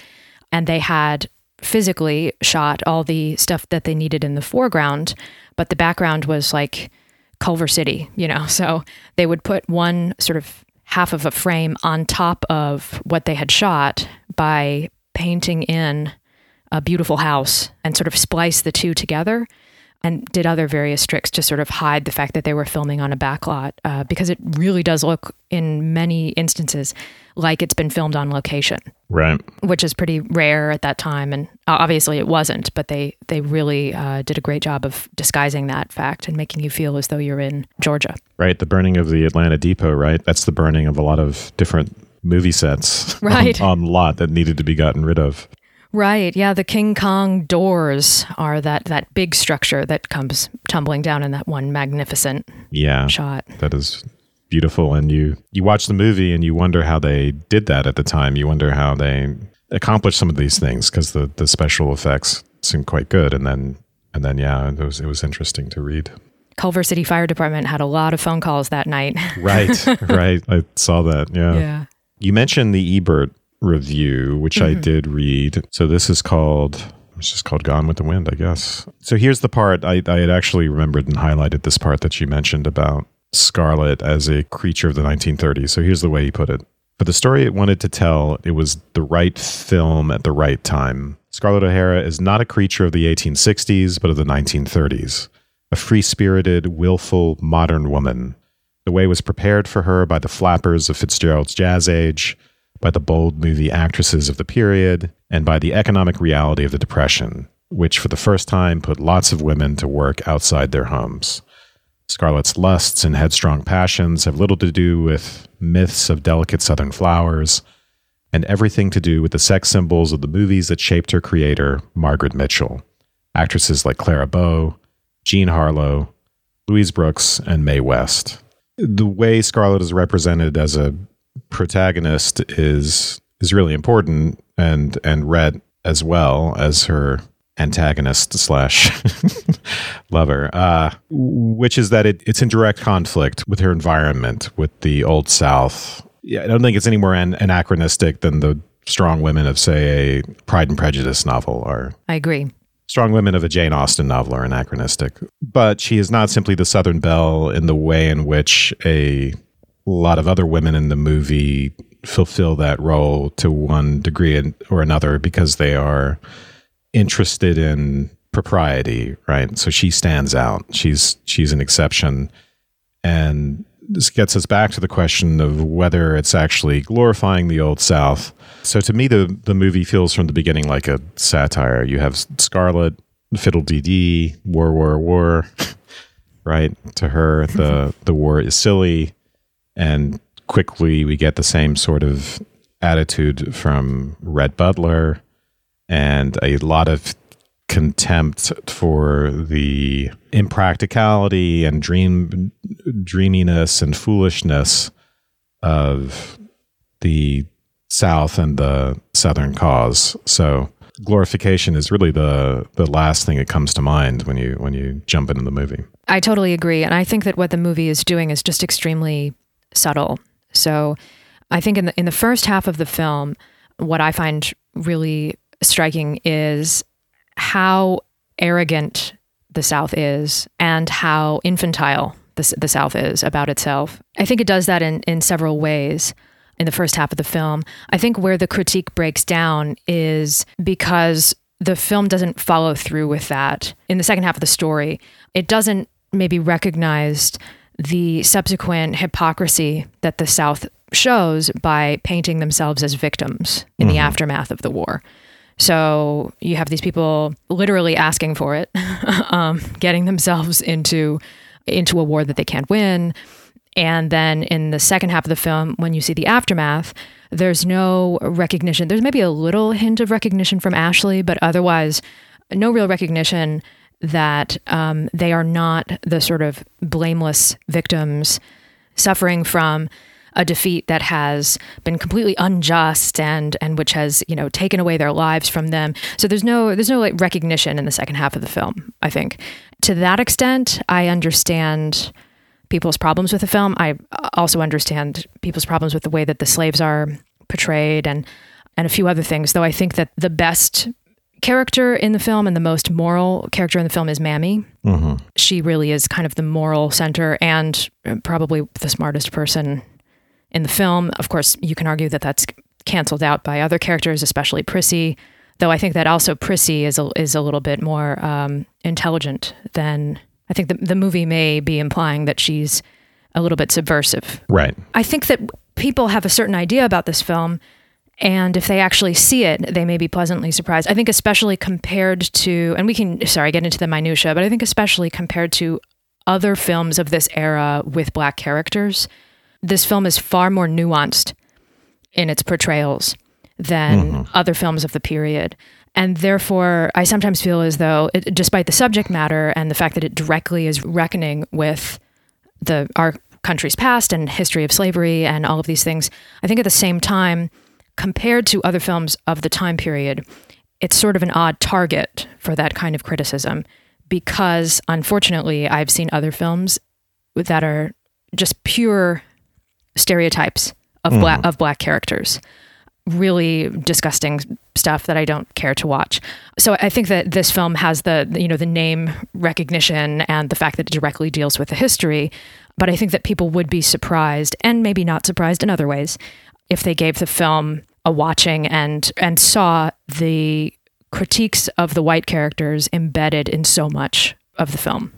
and 0.51 0.67
they 0.67 0.79
had 0.79 1.27
physically 1.61 2.33
shot 2.41 2.81
all 2.85 3.03
the 3.03 3.35
stuff 3.37 3.67
that 3.69 3.85
they 3.85 3.95
needed 3.95 4.23
in 4.23 4.35
the 4.35 4.41
foreground 4.41 5.13
but 5.55 5.69
the 5.69 5.75
background 5.75 6.25
was 6.25 6.53
like 6.53 6.91
culver 7.39 7.67
city 7.67 8.09
you 8.15 8.27
know? 8.27 8.45
So 8.47 8.83
they 9.15 9.25
would 9.25 9.43
put 9.43 9.67
one 9.69 10.13
sort 10.19 10.37
of 10.37 10.65
half 10.85 11.13
of 11.13 11.25
a 11.25 11.31
frame 11.31 11.75
on 11.83 12.05
top 12.05 12.45
of 12.49 13.01
what 13.03 13.25
they 13.25 13.35
had 13.35 13.51
shot 13.51 14.07
by 14.35 14.89
painting 15.13 15.63
in 15.63 16.11
a 16.71 16.81
beautiful 16.81 17.17
house 17.17 17.69
and 17.83 17.97
sort 17.97 18.07
of 18.07 18.15
splice 18.15 18.61
the 18.61 18.71
two 18.71 18.93
together 18.93 19.47
and 20.03 20.25
did 20.31 20.45
other 20.45 20.67
various 20.67 21.05
tricks 21.07 21.31
to 21.31 21.41
sort 21.41 21.59
of 21.59 21.69
hide 21.69 22.05
the 22.05 22.11
fact 22.11 22.33
that 22.33 22.43
they 22.43 22.53
were 22.53 22.65
filming 22.65 23.01
on 23.01 23.11
a 23.11 23.17
backlot 23.17 23.71
uh, 23.83 24.03
because 24.03 24.29
it 24.29 24.37
really 24.57 24.83
does 24.83 25.03
look 25.03 25.35
in 25.49 25.93
many 25.93 26.29
instances 26.29 26.93
like 27.35 27.61
it's 27.61 27.73
been 27.73 27.89
filmed 27.89 28.15
on 28.15 28.29
location. 28.29 28.77
Right. 29.09 29.41
Which 29.61 29.83
is 29.83 29.93
pretty 29.93 30.19
rare 30.19 30.71
at 30.71 30.81
that 30.83 30.97
time 30.97 31.33
and 31.33 31.47
obviously 31.67 32.17
it 32.17 32.27
wasn't 32.27 32.73
but 32.73 32.87
they 32.87 33.15
they 33.27 33.41
really 33.41 33.93
uh, 33.93 34.21
did 34.21 34.37
a 34.37 34.41
great 34.41 34.61
job 34.61 34.85
of 34.85 35.09
disguising 35.15 35.67
that 35.67 35.91
fact 35.91 36.27
and 36.27 36.37
making 36.37 36.63
you 36.63 36.69
feel 36.69 36.97
as 36.97 37.07
though 37.07 37.17
you're 37.17 37.39
in 37.39 37.65
georgia. 37.81 38.15
Right 38.37 38.57
the 38.57 38.65
burning 38.65 38.97
of 38.97 39.09
the 39.09 39.25
atlanta 39.25 39.57
depot 39.57 39.91
right? 39.91 40.23
That's 40.23 40.45
the 40.45 40.51
burning 40.51 40.87
of 40.87 40.97
a 40.97 41.01
lot 41.01 41.19
of 41.19 41.51
different 41.57 41.95
movie 42.23 42.51
sets. 42.51 43.15
Right. 43.25 43.59
on, 43.59 43.79
on 43.79 43.85
lot 43.85 44.17
that 44.17 44.29
needed 44.29 44.57
to 44.57 44.63
be 44.63 44.75
gotten 44.75 45.03
rid 45.05 45.19
of 45.19 45.47
Right. 45.95 46.35
Yeah. 46.35 46.53
The 46.53 46.65
King 46.65 46.93
Kong 46.93 47.45
doors 47.45 48.25
are 48.37 48.59
that 48.59 48.85
that 48.85 49.13
big 49.13 49.33
structure 49.33 49.85
that 49.85 50.09
comes 50.09 50.49
tumbling 50.67 51.01
down 51.01 51.23
in 51.23 51.31
that 51.31 51.47
one 51.47 51.71
magnificent 51.71 52.49
yeah 52.69 53.07
shot. 53.07 53.45
That 53.59 53.73
is 53.73 54.03
beautiful, 54.49 54.93
and 54.93 55.09
you 55.09 55.37
you 55.51 55.63
watch 55.63 55.87
the 55.87 55.93
movie 55.93 56.33
and 56.33 56.43
you 56.43 56.53
wonder 56.53 56.83
how 56.83 56.99
they 56.99 57.31
did 57.31 57.67
that 57.67 57.87
at 57.87 57.95
the 57.95 58.03
time. 58.03 58.35
You 58.35 58.45
wonder 58.45 58.71
how 58.71 58.93
they 58.93 59.33
accomplished 59.71 60.17
some 60.17 60.29
of 60.29 60.35
these 60.35 60.59
things 60.59 60.89
because 60.89 61.13
the 61.13 61.31
the 61.37 61.47
special 61.47 61.93
effects 61.93 62.43
seem 62.61 62.83
quite 62.83 63.07
good, 63.07 63.33
and 63.33 63.47
then 63.47 63.77
and 64.13 64.25
then 64.25 64.37
yeah, 64.37 64.67
it 64.69 64.79
was 64.79 64.99
it 64.99 65.05
was 65.05 65.23
interesting 65.23 65.69
to 65.69 65.81
read. 65.81 66.11
Culver 66.57 66.83
City 66.83 67.05
Fire 67.05 67.27
Department 67.27 67.67
had 67.67 67.79
a 67.79 67.85
lot 67.85 68.13
of 68.13 68.19
phone 68.19 68.41
calls 68.41 68.67
that 68.69 68.85
night. 68.85 69.15
right, 69.37 69.87
right. 70.01 70.43
I 70.49 70.63
saw 70.75 71.03
that. 71.03 71.33
Yeah. 71.33 71.53
Yeah. 71.53 71.85
You 72.19 72.33
mentioned 72.33 72.75
the 72.75 72.97
Ebert 72.97 73.31
review, 73.61 74.37
which 74.37 74.57
mm-hmm. 74.57 74.77
I 74.77 74.81
did 74.81 75.07
read. 75.07 75.65
So 75.71 75.87
this 75.87 76.09
is 76.09 76.21
called 76.21 76.93
it's 77.17 77.31
just 77.31 77.45
called 77.45 77.63
Gone 77.63 77.87
with 77.87 77.97
the 77.97 78.03
Wind, 78.03 78.29
I 78.31 78.35
guess. 78.35 78.85
So 78.99 79.15
here's 79.15 79.39
the 79.39 79.49
part 79.49 79.85
I, 79.85 80.01
I 80.05 80.19
had 80.19 80.29
actually 80.29 80.67
remembered 80.67 81.07
and 81.07 81.15
highlighted 81.15 81.63
this 81.63 81.77
part 81.77 82.01
that 82.01 82.19
you 82.19 82.27
mentioned 82.27 82.67
about 82.67 83.07
Scarlett 83.33 84.01
as 84.01 84.27
a 84.27 84.43
creature 84.43 84.87
of 84.87 84.95
the 84.95 85.01
1930s. 85.01 85.69
So 85.69 85.81
here's 85.81 86.01
the 86.01 86.09
way 86.09 86.23
he 86.25 86.31
put 86.31 86.49
it. 86.49 86.61
For 86.97 87.05
the 87.05 87.13
story 87.13 87.43
it 87.43 87.53
wanted 87.53 87.79
to 87.81 87.89
tell, 87.89 88.37
it 88.43 88.51
was 88.51 88.77
the 88.93 89.01
right 89.01 89.37
film 89.37 90.11
at 90.11 90.23
the 90.23 90.31
right 90.31 90.63
time. 90.63 91.17
Scarlett 91.31 91.63
O'Hara 91.63 92.01
is 92.01 92.21
not 92.21 92.39
a 92.39 92.45
creature 92.45 92.85
of 92.85 92.93
the 92.93 93.13
1860s, 93.13 93.99
but 93.99 94.09
of 94.09 94.15
the 94.15 94.23
1930s. 94.23 95.27
A 95.71 95.75
free 95.75 96.01
spirited, 96.01 96.67
willful, 96.67 97.37
modern 97.41 97.89
woman 97.89 98.35
The 98.85 98.91
way 98.91 99.07
was 99.07 99.19
prepared 99.19 99.67
for 99.67 99.81
her 99.81 100.05
by 100.05 100.19
the 100.19 100.29
flappers 100.29 100.89
of 100.89 100.95
Fitzgerald's 100.95 101.55
jazz 101.55 101.89
age, 101.89 102.37
by 102.85 102.91
the 102.91 102.99
bold 102.99 103.43
movie 103.43 103.71
actresses 103.71 104.29
of 104.29 104.37
the 104.37 104.45
period, 104.45 105.11
and 105.31 105.43
by 105.43 105.57
the 105.57 105.73
economic 105.73 106.21
reality 106.21 106.63
of 106.63 106.69
the 106.69 106.77
Depression, 106.77 107.49
which 107.69 107.97
for 107.97 108.09
the 108.09 108.15
first 108.15 108.47
time 108.47 108.79
put 108.79 108.99
lots 108.99 109.31
of 109.31 109.41
women 109.41 109.75
to 109.75 109.87
work 109.87 110.27
outside 110.27 110.71
their 110.71 110.83
homes. 110.83 111.41
Scarlett's 112.07 112.59
lusts 112.59 113.03
and 113.03 113.15
headstrong 113.15 113.63
passions 113.63 114.25
have 114.25 114.39
little 114.39 114.57
to 114.57 114.71
do 114.71 115.01
with 115.01 115.47
myths 115.59 116.11
of 116.11 116.21
delicate 116.21 116.61
southern 116.61 116.91
flowers 116.91 117.63
and 118.31 118.45
everything 118.45 118.91
to 118.91 119.01
do 119.01 119.19
with 119.19 119.31
the 119.31 119.39
sex 119.39 119.67
symbols 119.67 120.11
of 120.11 120.21
the 120.21 120.27
movies 120.27 120.67
that 120.67 120.79
shaped 120.79 121.09
her 121.09 121.19
creator, 121.19 121.81
Margaret 121.95 122.35
Mitchell. 122.35 122.83
Actresses 123.33 123.83
like 123.83 123.97
Clara 123.97 124.27
Bow, 124.27 124.75
Jean 125.23 125.47
Harlow, 125.47 126.13
Louise 126.67 126.91
Brooks, 126.91 127.39
and 127.47 127.65
Mae 127.65 127.79
West. 127.79 128.43
The 128.77 129.07
way 129.07 129.41
Scarlett 129.41 129.81
is 129.81 129.91
represented 129.91 130.55
as 130.55 130.75
a 130.75 130.93
protagonist 131.55 132.41
is 132.51 133.21
is 133.39 133.53
really 133.53 133.73
important 133.73 134.43
and 134.57 134.97
and 135.03 135.29
Rhett 135.29 135.55
as 135.85 136.03
well 136.03 136.53
as 136.57 136.83
her 136.85 137.21
antagonist 137.57 138.37
slash 138.37 138.91
lover, 140.11 140.49
uh, 140.53 140.93
which 141.09 141.77
is 141.77 141.89
that 141.89 142.05
it, 142.05 142.21
it's 142.25 142.41
in 142.41 142.49
direct 142.49 142.81
conflict 142.81 143.45
with 143.47 143.59
her 143.59 143.71
environment, 143.71 144.49
with 144.57 144.77
the 144.81 145.05
old 145.05 145.29
South. 145.29 146.05
Yeah, 146.21 146.43
I 146.43 146.47
don't 146.47 146.61
think 146.61 146.75
it's 146.75 146.87
any 146.87 146.97
more 146.97 147.13
an- 147.13 147.35
anachronistic 147.35 148.19
than 148.19 148.41
the 148.41 148.59
strong 148.87 149.21
women 149.21 149.47
of, 149.47 149.57
say, 149.57 150.19
a 150.19 150.23
Pride 150.47 150.67
and 150.67 150.77
Prejudice 150.77 151.25
novel 151.25 151.63
are. 151.65 151.93
I 152.09 152.15
agree. 152.15 152.51
Strong 152.87 153.13
women 153.13 153.35
of 153.35 153.43
a 153.43 153.49
Jane 153.49 153.71
Austen 153.71 154.07
novel 154.07 154.33
are 154.33 154.43
anachronistic. 154.43 155.13
But 155.41 155.79
she 155.79 155.97
is 155.97 156.11
not 156.11 156.29
simply 156.29 156.55
the 156.55 156.65
Southern 156.65 156.99
Belle 156.99 157.49
in 157.49 157.67
the 157.67 157.75
way 157.75 158.09
in 158.09 158.25
which 158.25 158.73
a 158.83 159.33
lot 159.91 160.19
of 160.19 160.27
other 160.27 160.45
women 160.45 160.75
in 160.75 160.89
the 160.89 160.95
movie 160.95 161.73
fulfill 162.05 162.55
that 162.55 162.79
role 162.79 163.31
to 163.31 163.51
one 163.51 164.01
degree 164.01 164.53
or 164.69 164.81
another 164.81 165.19
because 165.19 165.55
they 165.55 165.75
are 165.75 166.19
interested 166.93 167.57
in 167.57 168.09
propriety, 168.31 169.15
right? 169.27 169.57
So 169.57 169.69
she 169.69 169.89
stands 169.91 170.35
out. 170.35 170.65
She's 170.71 171.17
she's 171.25 171.51
an 171.51 171.61
exception, 171.61 172.31
and 173.03 173.65
this 173.87 174.09
gets 174.09 174.35
us 174.35 174.45
back 174.45 174.71
to 174.71 174.81
the 174.81 174.87
question 174.87 175.39
of 175.39 175.63
whether 175.63 176.15
it's 176.15 176.35
actually 176.35 176.81
glorifying 176.81 177.47
the 177.47 177.59
old 177.59 177.79
South. 177.79 178.33
So 178.63 178.81
to 178.81 178.93
me, 178.93 179.07
the 179.07 179.37
the 179.43 179.53
movie 179.53 179.83
feels 179.83 180.13
from 180.13 180.27
the 180.27 180.33
beginning 180.33 180.67
like 180.67 180.87
a 180.87 180.99
satire. 181.15 181.83
You 181.83 181.99
have 181.99 182.17
Scarlett, 182.37 182.95
fiddle 183.37 183.61
dee 183.61 183.81
dee, 183.81 184.35
war, 184.43 184.73
war, 184.73 184.97
war, 184.99 185.47
right? 186.43 186.75
To 186.95 187.09
her, 187.09 187.47
the 187.47 187.93
the 188.05 188.13
war 188.13 188.41
is 188.41 188.55
silly, 188.55 189.13
and 189.75 190.19
quickly 190.47 191.05
we 191.05 191.17
get 191.17 191.35
the 191.35 191.43
same 191.43 191.75
sort 191.75 192.03
of 192.03 192.41
attitude 192.81 193.55
from 193.55 194.15
Rhett 194.21 194.57
Butler 194.57 195.21
and 195.89 196.37
a 196.43 196.57
lot 196.57 196.87
of 196.87 197.15
contempt 197.67 198.51
for 198.67 199.31
the 199.31 200.09
impracticality 200.31 201.65
and 201.65 201.81
dream 201.81 202.51
dreaminess 203.03 203.81
and 203.81 203.97
foolishness 203.97 204.91
of 205.63 206.37
the 207.01 207.43
south 207.89 208.37
and 208.37 208.57
the 208.57 208.99
southern 209.13 209.55
cause 209.55 210.15
so 210.25 210.69
glorification 211.03 211.75
is 211.75 211.91
really 211.91 212.11
the 212.11 212.67
the 212.73 212.85
last 212.85 213.25
thing 213.25 213.37
that 213.37 213.47
comes 213.47 213.73
to 213.73 213.81
mind 213.81 214.23
when 214.23 214.37
you 214.37 214.55
when 214.59 214.73
you 214.73 215.01
jump 215.07 215.29
into 215.29 215.43
the 215.43 215.51
movie 215.51 215.83
I 216.07 216.19
totally 216.19 216.53
agree. 216.53 216.83
And 216.83 216.93
I 216.93 217.03
think 217.03 217.23
that 217.23 217.37
what 217.37 217.51
the 217.51 217.57
movie 217.57 217.89
is 217.89 218.03
doing 218.03 218.29
is 218.29 218.43
just 218.43 218.63
extremely 218.63 219.33
subtle. 219.75 220.19
So 220.53 220.95
I 221.51 221.61
think 221.61 221.77
in 221.77 221.85
the 221.85 221.93
in 221.97 222.05
the 222.05 222.11
first 222.11 222.45
half 222.45 222.67
of 222.67 222.77
the 222.77 222.85
film, 222.85 223.35
what 223.77 224.01
I 224.01 224.11
find 224.11 224.51
really 224.73 225.35
striking 225.61 226.19
is 226.23 226.83
how 227.37 227.99
arrogant 228.39 229.13
the 229.51 229.63
South 229.63 229.93
is 229.97 230.47
and 230.59 230.89
how 230.89 231.39
infantile 231.43 232.15
the, 232.35 232.53
the 232.57 232.67
South 232.67 232.95
is 232.95 233.23
about 233.23 233.49
itself. 233.49 234.01
I 234.17 234.25
think 234.25 234.41
it 234.41 234.47
does 234.47 234.65
that 234.65 234.81
in, 234.81 235.01
in 235.01 235.21
several 235.21 235.59
ways 235.59 236.13
in 236.57 236.65
the 236.65 236.71
first 236.71 236.95
half 236.95 237.11
of 237.11 237.17
the 237.17 237.23
film. 237.23 237.63
I 237.89 237.97
think 237.97 238.17
where 238.17 238.37
the 238.37 238.47
critique 238.47 238.93
breaks 238.95 239.25
down 239.25 239.75
is 239.87 240.45
because 240.63 241.35
the 241.59 241.75
film 241.75 242.07
doesn't 242.07 242.39
follow 242.39 242.75
through 242.75 243.07
with 243.07 243.27
that. 243.29 243.73
In 243.89 243.97
the 243.97 244.03
second 244.03 244.23
half 244.23 244.37
of 244.37 244.41
the 244.41 244.45
story, 244.45 244.99
it 245.33 245.47
doesn't 245.47 245.89
maybe 246.11 246.39
recognize 246.39 247.31
the 247.77 248.23
subsequent 248.23 248.97
hypocrisy 248.97 249.85
that 250.01 250.17
the 250.17 250.27
South 250.27 250.67
shows 250.93 251.49
by 251.61 251.99
painting 252.03 252.39
themselves 252.39 252.83
as 252.83 252.93
victims 252.93 253.65
in 253.77 253.87
the 253.87 253.97
aftermath 253.97 254.51
of 254.51 254.61
the 254.61 254.69
war. 254.69 255.03
So 255.57 256.33
you 256.41 256.55
have 256.57 256.69
these 256.69 256.81
people 256.81 257.33
literally 257.49 257.95
asking 257.95 258.35
for 258.35 258.55
it, 258.55 258.69
um, 259.31 259.61
getting 259.79 260.05
themselves 260.05 260.61
into 260.61 261.19
into 261.67 261.99
a 261.99 262.03
war 262.03 262.23
that 262.23 262.35
they 262.35 262.45
can't 262.45 262.69
win. 262.69 263.13
And 263.75 264.11
then 264.11 264.43
in 264.43 264.71
the 264.71 264.79
second 264.79 265.09
half 265.09 265.25
of 265.25 265.29
the 265.29 265.35
film, 265.35 265.75
when 265.77 265.93
you 265.93 266.01
see 266.01 266.13
the 266.13 266.27
aftermath, 266.27 266.93
there's 267.31 267.65
no 267.65 268.19
recognition. 268.21 268.87
There's 268.87 269.01
maybe 269.01 269.19
a 269.19 269.31
little 269.31 269.71
hint 269.71 269.99
of 269.99 270.11
recognition 270.11 270.59
from 270.59 270.73
Ashley, 270.73 271.21
but 271.21 271.37
otherwise, 271.41 272.01
no 272.53 272.71
real 272.71 272.87
recognition 272.87 273.61
that 274.05 274.57
um, 274.67 275.09
they 275.13 275.33
are 275.33 275.43
not 275.43 275.91
the 276.01 276.21
sort 276.21 276.41
of 276.41 276.63
blameless 276.81 277.55
victims 277.67 278.39
suffering 278.95 279.43
from 279.43 279.89
a 280.35 280.45
defeat 280.45 280.87
that 280.87 281.01
has 281.01 281.57
been 281.83 281.97
completely 281.97 282.35
unjust 282.37 283.19
and 283.19 283.55
and 283.61 283.77
which 283.77 283.93
has 283.93 284.23
you 284.27 284.35
know 284.35 284.49
taken 284.49 284.79
away 284.79 284.97
their 284.97 285.11
lives 285.11 285.47
from 285.47 285.67
them. 285.67 285.93
So 286.17 286.27
there's 286.27 286.43
no 286.43 286.75
there's 286.75 286.89
no 286.89 286.99
like 286.99 287.19
recognition 287.19 287.79
in 287.79 287.85
the 287.85 287.91
second 287.91 288.15
half 288.15 288.35
of 288.35 288.41
the 288.41 288.47
film. 288.47 288.93
I 289.01 289.09
think 289.09 289.39
to 289.81 289.95
that 289.95 290.19
extent, 290.19 290.81
I 290.89 291.07
understand 291.07 292.11
people's 292.69 292.97
problems 292.97 293.31
with 293.31 293.41
the 293.41 293.47
film. 293.47 293.75
I 293.77 293.95
also 294.33 294.61
understand 294.61 295.25
people's 295.41 295.65
problems 295.65 295.93
with 295.93 296.03
the 296.03 296.09
way 296.09 296.25
that 296.25 296.39
the 296.39 296.45
slaves 296.45 296.81
are 296.81 297.07
portrayed 297.47 298.07
and 298.07 298.25
and 298.77 298.85
a 298.85 298.89
few 298.89 299.07
other 299.07 299.23
things. 299.23 299.53
Though 299.53 299.63
I 299.63 299.71
think 299.71 299.95
that 299.95 300.11
the 300.17 300.29
best 300.29 300.89
character 301.45 301.95
in 301.95 302.11
the 302.11 302.19
film 302.19 302.47
and 302.47 302.55
the 302.55 302.61
most 302.61 302.89
moral 302.89 303.47
character 303.51 303.77
in 303.77 303.83
the 303.83 303.89
film 303.91 304.09
is 304.09 304.19
Mammy. 304.19 304.65
She 305.35 305.61
really 305.61 305.91
is 305.91 306.07
kind 306.07 306.25
of 306.25 306.33
the 306.33 306.41
moral 306.41 306.89
center 306.89 307.37
and 307.39 307.87
probably 308.23 308.67
the 308.81 308.89
smartest 308.89 309.31
person 309.31 309.83
in 310.49 310.63
the 310.63 310.69
film. 310.69 311.11
Of 311.19 311.29
course, 311.29 311.55
you 311.61 311.75
can 311.75 311.85
argue 311.85 312.09
that 312.09 312.21
that's 312.21 312.47
canceled 312.85 313.21
out 313.21 313.43
by 313.43 313.61
other 313.61 313.77
characters, 313.77 314.23
especially 314.23 314.63
Prissy. 314.63 315.17
Though 315.59 315.69
I 315.69 315.77
think 315.77 315.93
that 315.93 316.07
also 316.07 316.33
Prissy 316.33 316.83
is 316.83 316.97
a, 316.97 317.11
is 317.15 317.35
a 317.35 317.41
little 317.41 317.61
bit 317.61 317.79
more 317.79 318.23
um, 318.25 318.65
intelligent 318.83 319.53
than 319.73 320.19
I 320.49 320.53
think 320.53 320.69
the, 320.69 320.75
the 320.75 320.95
movie 320.95 321.27
may 321.27 321.59
be 321.59 321.77
implying 321.77 322.25
that 322.25 322.39
she's 322.39 322.81
a 323.35 323.41
little 323.41 323.55
bit 323.55 323.71
subversive. 323.71 324.41
right 324.49 324.75
I 324.95 325.03
think 325.03 325.27
that 325.27 325.39
people 325.75 326.07
have 326.07 326.25
a 326.25 326.29
certain 326.29 326.55
idea 326.55 326.85
about 326.85 327.05
this 327.05 327.21
film, 327.21 327.59
and 328.19 328.55
if 328.55 328.67
they 328.67 328.79
actually 328.79 329.13
see 329.13 329.43
it, 329.43 329.73
they 329.73 329.83
may 329.83 329.97
be 329.97 330.07
pleasantly 330.07 330.51
surprised. 330.51 330.87
I 330.87 330.93
think, 330.93 331.09
especially 331.09 331.57
compared 331.57 332.21
to, 332.21 332.73
and 332.77 332.87
we 332.87 332.93
can, 332.93 333.25
sorry, 333.27 333.51
get 333.51 333.65
into 333.65 333.77
the 333.77 333.87
minutia, 333.87 334.33
but 334.33 334.43
I 334.43 334.49
think 334.49 334.61
especially 334.61 335.09
compared 335.09 335.51
to 335.53 335.81
other 336.25 336.55
films 336.55 336.97
of 336.97 337.09
this 337.09 337.27
era 337.33 337.83
with 337.85 338.13
black 338.13 338.37
characters, 338.37 339.07
this 339.61 339.85
film 339.85 340.05
is 340.05 340.17
far 340.17 340.49
more 340.49 340.67
nuanced 340.67 341.33
in 342.13 342.29
its 342.29 342.41
portrayals 342.41 343.15
than 343.57 344.11
mm-hmm. 344.11 344.31
other 344.33 344.53
films 344.53 344.83
of 344.83 344.93
the 344.93 344.99
period. 344.99 345.55
And 345.93 346.17
therefore, 346.17 346.91
I 346.95 347.03
sometimes 347.03 347.41
feel 347.41 347.61
as 347.61 347.77
though, 347.77 348.09
it, 348.13 348.33
despite 348.33 348.65
the 348.65 348.71
subject 348.71 349.09
matter 349.09 349.53
and 349.55 349.69
the 349.71 349.75
fact 349.75 349.95
that 349.95 350.03
it 350.03 350.15
directly 350.15 350.67
is 350.67 350.83
reckoning 350.83 351.45
with 351.51 351.99
the 352.61 352.89
our 352.95 353.15
country's 353.43 353.75
past 353.75 354.11
and 354.11 354.27
history 354.29 354.63
of 354.63 354.71
slavery 354.71 355.25
and 355.25 355.45
all 355.45 355.59
of 355.59 355.67
these 355.67 355.83
things, 355.83 356.09
I 356.43 356.47
think 356.47 356.59
at 356.59 356.63
the 356.63 356.69
same 356.69 356.99
time, 356.99 357.49
compared 357.97 358.45
to 358.47 358.61
other 358.63 358.79
films 358.79 359.15
of 359.27 359.41
the 359.41 359.49
time 359.49 359.77
period, 359.77 360.25
it's 360.81 360.95
sort 360.95 361.15
of 361.15 361.23
an 361.23 361.31
odd 361.31 361.59
target 361.59 362.27
for 362.37 362.55
that 362.55 362.75
kind 362.75 362.95
of 362.95 363.03
criticism 363.03 363.65
because 364.09 364.81
unfortunately, 364.87 365.67
I've 365.67 365.89
seen 365.89 366.09
other 366.11 366.31
films 366.31 366.79
that 367.35 367.63
are 367.63 367.91
just 368.35 368.63
pure 368.63 369.23
stereotypes 369.95 370.73
of 371.03 371.13
black 371.13 371.39
mm-hmm. 371.39 371.47
of 371.47 371.57
black 371.57 371.79
characters. 371.79 372.39
Really 373.07 373.69
disgusting 373.69 374.39
stuff 374.75 375.05
that 375.05 375.15
I 375.15 375.25
don't 375.25 375.53
care 375.53 375.75
to 375.75 375.85
watch. 375.85 376.19
So 376.57 376.75
I 376.81 376.89
think 376.89 377.07
that 377.09 377.31
this 377.31 377.51
film 377.51 377.75
has 377.75 378.01
the 378.01 378.27
you 378.35 378.47
know 378.47 378.57
the 378.57 378.65
name 378.65 379.11
recognition 379.33 380.21
and 380.21 380.49
the 380.49 380.55
fact 380.55 380.77
that 380.77 380.89
it 380.89 380.93
directly 380.93 381.29
deals 381.29 381.59
with 381.59 381.69
the 381.69 381.75
history, 381.75 382.31
but 382.77 382.89
I 382.89 382.95
think 382.95 383.11
that 383.11 383.23
people 383.23 383.49
would 383.51 383.69
be 383.69 383.81
surprised 383.81 384.55
and 384.61 384.81
maybe 384.81 385.05
not 385.05 385.25
surprised 385.25 385.61
in 385.61 385.69
other 385.69 385.87
ways 385.87 386.17
if 386.69 386.83
they 386.83 386.95
gave 386.95 387.19
the 387.19 387.27
film 387.27 387.81
a 388.05 388.11
watching 388.11 388.67
and 388.67 389.11
and 389.17 389.39
saw 389.39 389.89
the 390.07 390.73
critiques 391.11 391.67
of 391.77 391.93
the 391.93 392.03
white 392.03 392.25
characters 392.25 392.89
embedded 392.91 393.47
in 393.47 393.63
so 393.63 393.89
much 393.89 394.35
of 394.57 394.71
the 394.71 394.77
film. 394.77 395.13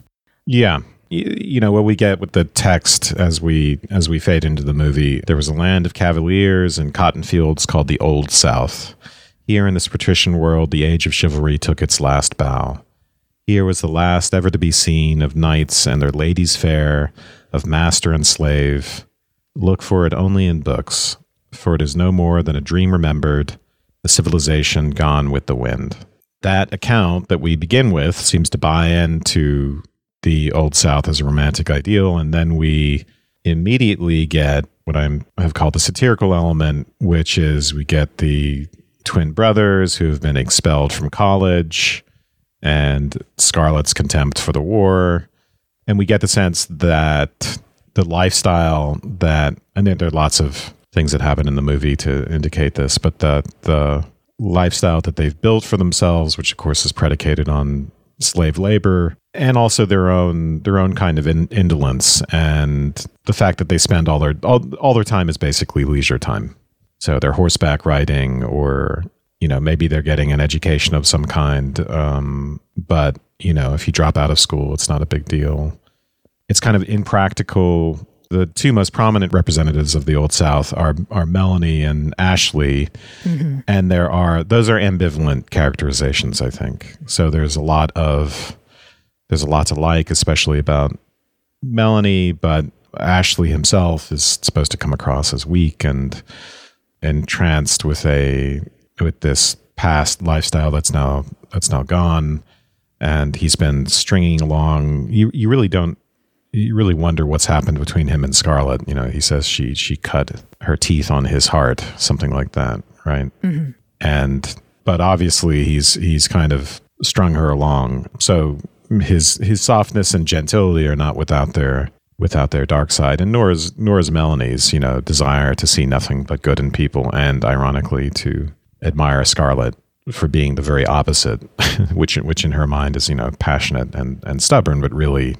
Yeah. 0.46 0.80
you, 1.10 1.58
know 1.60 1.72
what 1.72 1.84
we 1.84 1.96
get 1.96 2.20
with 2.20 2.32
the 2.32 2.44
text 2.44 3.12
as 3.12 3.40
we 3.40 3.80
as 3.90 4.08
we 4.08 4.18
fade 4.18 4.44
into 4.44 4.62
the 4.62 4.74
movie. 4.74 5.20
There 5.26 5.36
was 5.36 5.48
a 5.48 5.54
land 5.54 5.86
of 5.86 5.94
cavaliers 5.94 6.78
and 6.78 6.94
cotton 6.94 7.22
fields 7.22 7.66
called 7.66 7.88
the 7.88 8.00
Old 8.00 8.30
South. 8.30 8.94
Here 9.46 9.66
in 9.66 9.74
this 9.74 9.88
patrician 9.88 10.38
world, 10.38 10.70
the 10.70 10.84
age 10.84 11.06
of 11.06 11.14
chivalry 11.14 11.58
took 11.58 11.80
its 11.80 12.00
last 12.00 12.36
bow. 12.36 12.82
Here 13.46 13.64
was 13.64 13.80
the 13.80 13.88
last 13.88 14.34
ever 14.34 14.50
to 14.50 14.58
be 14.58 14.70
seen 14.70 15.22
of 15.22 15.34
knights 15.34 15.86
and 15.86 16.02
their 16.02 16.10
ladies 16.10 16.54
fair, 16.54 17.12
of 17.50 17.64
master 17.64 18.12
and 18.12 18.26
slave. 18.26 19.06
Look 19.56 19.80
for 19.80 20.06
it 20.06 20.12
only 20.12 20.46
in 20.46 20.60
books, 20.60 21.16
for 21.52 21.74
it 21.74 21.82
is 21.82 21.96
no 21.96 22.12
more 22.12 22.42
than 22.42 22.56
a 22.56 22.60
dream 22.60 22.92
remembered, 22.92 23.58
a 24.04 24.08
civilization 24.08 24.90
gone 24.90 25.30
with 25.30 25.46
the 25.46 25.56
wind. 25.56 25.96
That 26.42 26.72
account 26.72 27.28
that 27.28 27.40
we 27.40 27.56
begin 27.56 27.90
with 27.90 28.16
seems 28.16 28.48
to 28.50 28.58
buy 28.58 28.88
into 28.88 29.82
the 30.22 30.52
Old 30.52 30.74
South 30.74 31.08
as 31.08 31.20
a 31.20 31.24
romantic 31.24 31.70
ideal, 31.70 32.16
and 32.18 32.32
then 32.32 32.56
we 32.56 33.04
immediately 33.44 34.26
get 34.26 34.64
what 34.84 34.96
I'm, 34.96 35.24
I've 35.36 35.54
called 35.54 35.74
the 35.74 35.80
satirical 35.80 36.34
element, 36.34 36.92
which 37.00 37.38
is 37.38 37.74
we 37.74 37.84
get 37.84 38.18
the 38.18 38.68
twin 39.04 39.32
brothers 39.32 39.96
who 39.96 40.08
have 40.08 40.20
been 40.20 40.36
expelled 40.36 40.92
from 40.92 41.10
college 41.10 42.04
and 42.62 43.16
Scarlett's 43.36 43.94
contempt 43.94 44.38
for 44.38 44.52
the 44.52 44.60
war. 44.60 45.28
And 45.86 45.98
we 45.98 46.06
get 46.06 46.20
the 46.20 46.28
sense 46.28 46.66
that 46.66 47.58
the 47.94 48.04
lifestyle 48.04 49.00
that, 49.02 49.58
and 49.74 49.86
there 49.86 50.08
are 50.08 50.10
lots 50.10 50.40
of 50.40 50.72
things 50.98 51.12
that 51.12 51.20
happen 51.20 51.46
in 51.46 51.54
the 51.54 51.62
movie 51.62 51.94
to 51.94 52.28
indicate 52.28 52.74
this, 52.74 52.98
but 52.98 53.20
the, 53.20 53.44
the 53.62 54.04
lifestyle 54.40 55.00
that 55.00 55.14
they've 55.14 55.40
built 55.40 55.62
for 55.62 55.76
themselves, 55.76 56.36
which 56.36 56.50
of 56.50 56.58
course 56.58 56.84
is 56.84 56.90
predicated 56.90 57.48
on 57.48 57.92
slave 58.18 58.58
labor 58.58 59.16
and 59.32 59.56
also 59.56 59.86
their 59.86 60.10
own 60.10 60.58
their 60.62 60.76
own 60.76 60.92
kind 60.96 61.16
of 61.16 61.28
in, 61.28 61.46
indolence 61.52 62.20
and 62.32 63.06
the 63.26 63.32
fact 63.32 63.58
that 63.58 63.68
they 63.68 63.78
spend 63.78 64.08
all 64.08 64.18
their 64.18 64.34
all, 64.42 64.74
all 64.74 64.92
their 64.92 65.04
time 65.04 65.28
is 65.28 65.36
basically 65.36 65.84
leisure 65.84 66.18
time. 66.18 66.56
So 66.98 67.20
they're 67.20 67.30
horseback 67.30 67.86
riding 67.86 68.42
or 68.42 69.04
you 69.38 69.46
know 69.46 69.60
maybe 69.60 69.86
they're 69.86 70.02
getting 70.02 70.32
an 70.32 70.40
education 70.40 70.96
of 70.96 71.06
some 71.06 71.26
kind 71.26 71.78
um, 71.88 72.60
but 72.76 73.20
you 73.38 73.54
know 73.54 73.72
if 73.72 73.86
you 73.86 73.92
drop 73.92 74.16
out 74.16 74.32
of 74.32 74.40
school 74.40 74.74
it's 74.74 74.88
not 74.88 75.00
a 75.00 75.06
big 75.06 75.26
deal. 75.26 75.78
It's 76.48 76.58
kind 76.58 76.74
of 76.74 76.82
impractical 76.88 78.04
the 78.30 78.46
two 78.46 78.72
most 78.72 78.92
prominent 78.92 79.32
representatives 79.32 79.94
of 79.94 80.04
the 80.04 80.14
old 80.14 80.32
south 80.32 80.72
are 80.74 80.94
are 81.10 81.26
melanie 81.26 81.82
and 81.82 82.14
ashley. 82.18 82.88
Mm-hmm. 83.24 83.60
and 83.66 83.90
there 83.90 84.10
are 84.10 84.44
those 84.44 84.68
are 84.68 84.78
ambivalent 84.78 85.50
characterizations 85.50 86.40
i 86.42 86.50
think. 86.50 86.96
So 87.06 87.30
there's 87.30 87.56
a 87.56 87.62
lot 87.62 87.90
of 87.92 88.56
there's 89.28 89.42
a 89.42 89.48
lot 89.48 89.66
to 89.68 89.74
like 89.74 90.10
especially 90.10 90.58
about 90.58 90.98
melanie 91.62 92.32
but 92.32 92.64
ashley 92.98 93.48
himself 93.50 94.10
is 94.12 94.22
supposed 94.42 94.70
to 94.70 94.76
come 94.76 94.92
across 94.92 95.34
as 95.34 95.44
weak 95.44 95.84
and 95.84 96.22
entranced 97.02 97.84
with 97.84 98.04
a 98.06 98.60
with 99.00 99.20
this 99.20 99.56
past 99.76 100.20
lifestyle 100.22 100.70
that's 100.70 100.92
now 100.92 101.24
that's 101.52 101.70
now 101.70 101.82
gone. 101.82 102.42
And 103.00 103.36
he's 103.36 103.54
been 103.54 103.86
stringing 103.86 104.40
along 104.40 105.08
you 105.10 105.30
you 105.32 105.48
really 105.48 105.68
don't 105.68 105.98
you 106.52 106.74
really 106.74 106.94
wonder 106.94 107.26
what's 107.26 107.46
happened 107.46 107.78
between 107.78 108.08
him 108.08 108.24
and 108.24 108.34
Scarlett. 108.34 108.86
You 108.88 108.94
know, 108.94 109.08
he 109.08 109.20
says 109.20 109.46
she 109.46 109.74
she 109.74 109.96
cut 109.96 110.42
her 110.62 110.76
teeth 110.76 111.10
on 111.10 111.26
his 111.26 111.48
heart, 111.48 111.84
something 111.96 112.30
like 112.30 112.52
that, 112.52 112.82
right? 113.04 113.30
Mm-hmm. 113.42 113.70
And 114.00 114.56
but 114.84 115.00
obviously 115.00 115.64
he's 115.64 115.94
he's 115.94 116.28
kind 116.28 116.52
of 116.52 116.80
strung 117.02 117.34
her 117.34 117.50
along. 117.50 118.08
So 118.18 118.58
his 119.00 119.36
his 119.36 119.60
softness 119.60 120.14
and 120.14 120.26
gentility 120.26 120.86
are 120.86 120.96
not 120.96 121.16
without 121.16 121.54
their 121.54 121.90
without 122.18 122.50
their 122.50 122.66
dark 122.66 122.90
side, 122.90 123.20
and 123.20 123.30
nor 123.30 123.50
is 123.50 123.76
nor 123.78 123.98
is 123.98 124.10
Melanie's 124.10 124.72
you 124.72 124.80
know 124.80 125.00
desire 125.00 125.54
to 125.54 125.66
see 125.66 125.86
nothing 125.86 126.24
but 126.24 126.42
good 126.42 126.58
in 126.58 126.70
people, 126.70 127.14
and 127.14 127.44
ironically 127.44 128.10
to 128.10 128.48
admire 128.82 129.24
Scarlett 129.24 129.74
for 130.10 130.26
being 130.26 130.54
the 130.54 130.62
very 130.62 130.86
opposite, 130.86 131.42
which 131.92 132.16
which 132.16 132.44
in 132.44 132.52
her 132.52 132.66
mind 132.66 132.96
is 132.96 133.08
you 133.08 133.14
know 133.14 133.30
passionate 133.38 133.94
and 133.94 134.22
and 134.24 134.42
stubborn, 134.42 134.80
but 134.80 134.92
really 134.92 135.36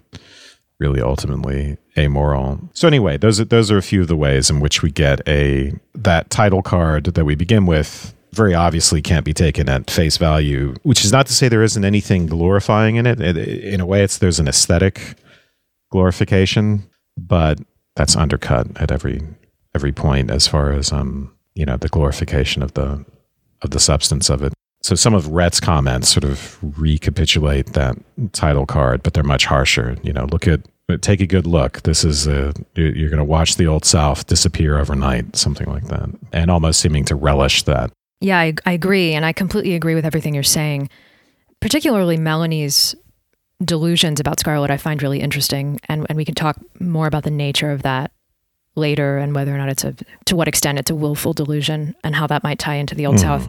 really 0.80 1.00
ultimately 1.00 1.76
amoral. 1.96 2.60
So 2.72 2.86
anyway, 2.86 3.16
those 3.16 3.40
are, 3.40 3.44
those 3.44 3.70
are 3.70 3.78
a 3.78 3.82
few 3.82 4.02
of 4.02 4.08
the 4.08 4.16
ways 4.16 4.50
in 4.50 4.60
which 4.60 4.82
we 4.82 4.90
get 4.90 5.26
a 5.28 5.72
that 5.94 6.30
title 6.30 6.62
card 6.62 7.04
that 7.04 7.24
we 7.24 7.34
begin 7.34 7.66
with 7.66 8.14
very 8.32 8.54
obviously 8.54 9.02
can't 9.02 9.24
be 9.24 9.32
taken 9.32 9.68
at 9.68 9.90
face 9.90 10.16
value, 10.16 10.74
which 10.82 11.04
is 11.04 11.12
not 11.12 11.26
to 11.26 11.32
say 11.32 11.48
there 11.48 11.62
isn't 11.62 11.84
anything 11.84 12.26
glorifying 12.26 12.96
in 12.96 13.06
it. 13.06 13.20
In 13.20 13.80
a 13.80 13.86
way, 13.86 14.02
it's 14.02 14.18
there's 14.18 14.38
an 14.38 14.48
aesthetic 14.48 15.16
glorification, 15.90 16.88
but 17.16 17.58
that's 17.96 18.16
undercut 18.16 18.68
at 18.76 18.92
every 18.92 19.22
every 19.74 19.92
point 19.92 20.30
as 20.30 20.46
far 20.46 20.72
as 20.72 20.92
um 20.92 21.34
you 21.54 21.66
know 21.66 21.76
the 21.76 21.88
glorification 21.88 22.62
of 22.62 22.74
the 22.74 23.04
of 23.62 23.70
the 23.70 23.80
substance 23.80 24.30
of 24.30 24.42
it. 24.42 24.52
So 24.82 24.94
some 24.94 25.14
of 25.14 25.28
Rhett's 25.28 25.60
comments 25.60 26.08
sort 26.08 26.24
of 26.24 26.58
recapitulate 26.78 27.72
that 27.72 27.96
title 28.32 28.64
card, 28.64 29.02
but 29.02 29.12
they're 29.14 29.24
much 29.24 29.44
harsher. 29.44 29.96
You 30.02 30.12
know, 30.12 30.26
look 30.26 30.46
at 30.46 30.60
take 31.02 31.20
a 31.20 31.26
good 31.26 31.46
look. 31.46 31.82
This 31.82 32.04
is 32.04 32.26
a, 32.26 32.54
you're 32.74 33.10
going 33.10 33.18
to 33.18 33.24
watch 33.24 33.56
the 33.56 33.66
old 33.66 33.84
South 33.84 34.26
disappear 34.26 34.78
overnight, 34.78 35.36
something 35.36 35.68
like 35.68 35.84
that, 35.88 36.08
and 36.32 36.50
almost 36.50 36.80
seeming 36.80 37.04
to 37.06 37.14
relish 37.14 37.64
that. 37.64 37.90
Yeah, 38.20 38.38
I, 38.38 38.54
I 38.64 38.72
agree, 38.72 39.12
and 39.12 39.24
I 39.24 39.32
completely 39.32 39.74
agree 39.74 39.94
with 39.94 40.06
everything 40.06 40.34
you're 40.34 40.42
saying. 40.42 40.88
Particularly 41.60 42.16
Melanie's 42.16 42.94
delusions 43.62 44.20
about 44.20 44.40
Scarlett, 44.40 44.70
I 44.70 44.76
find 44.76 45.02
really 45.02 45.20
interesting, 45.20 45.78
and 45.88 46.06
and 46.08 46.16
we 46.16 46.24
can 46.24 46.34
talk 46.34 46.58
more 46.80 47.06
about 47.06 47.24
the 47.24 47.30
nature 47.30 47.70
of 47.70 47.82
that 47.82 48.10
later, 48.74 49.18
and 49.18 49.34
whether 49.34 49.54
or 49.54 49.58
not 49.58 49.68
it's 49.68 49.84
a 49.84 49.94
to 50.24 50.36
what 50.36 50.48
extent 50.48 50.78
it's 50.78 50.90
a 50.90 50.94
willful 50.94 51.32
delusion, 51.32 51.94
and 52.02 52.14
how 52.14 52.26
that 52.28 52.42
might 52.42 52.58
tie 52.58 52.76
into 52.76 52.94
the 52.94 53.06
old 53.06 53.16
mm. 53.16 53.20
South. 53.20 53.48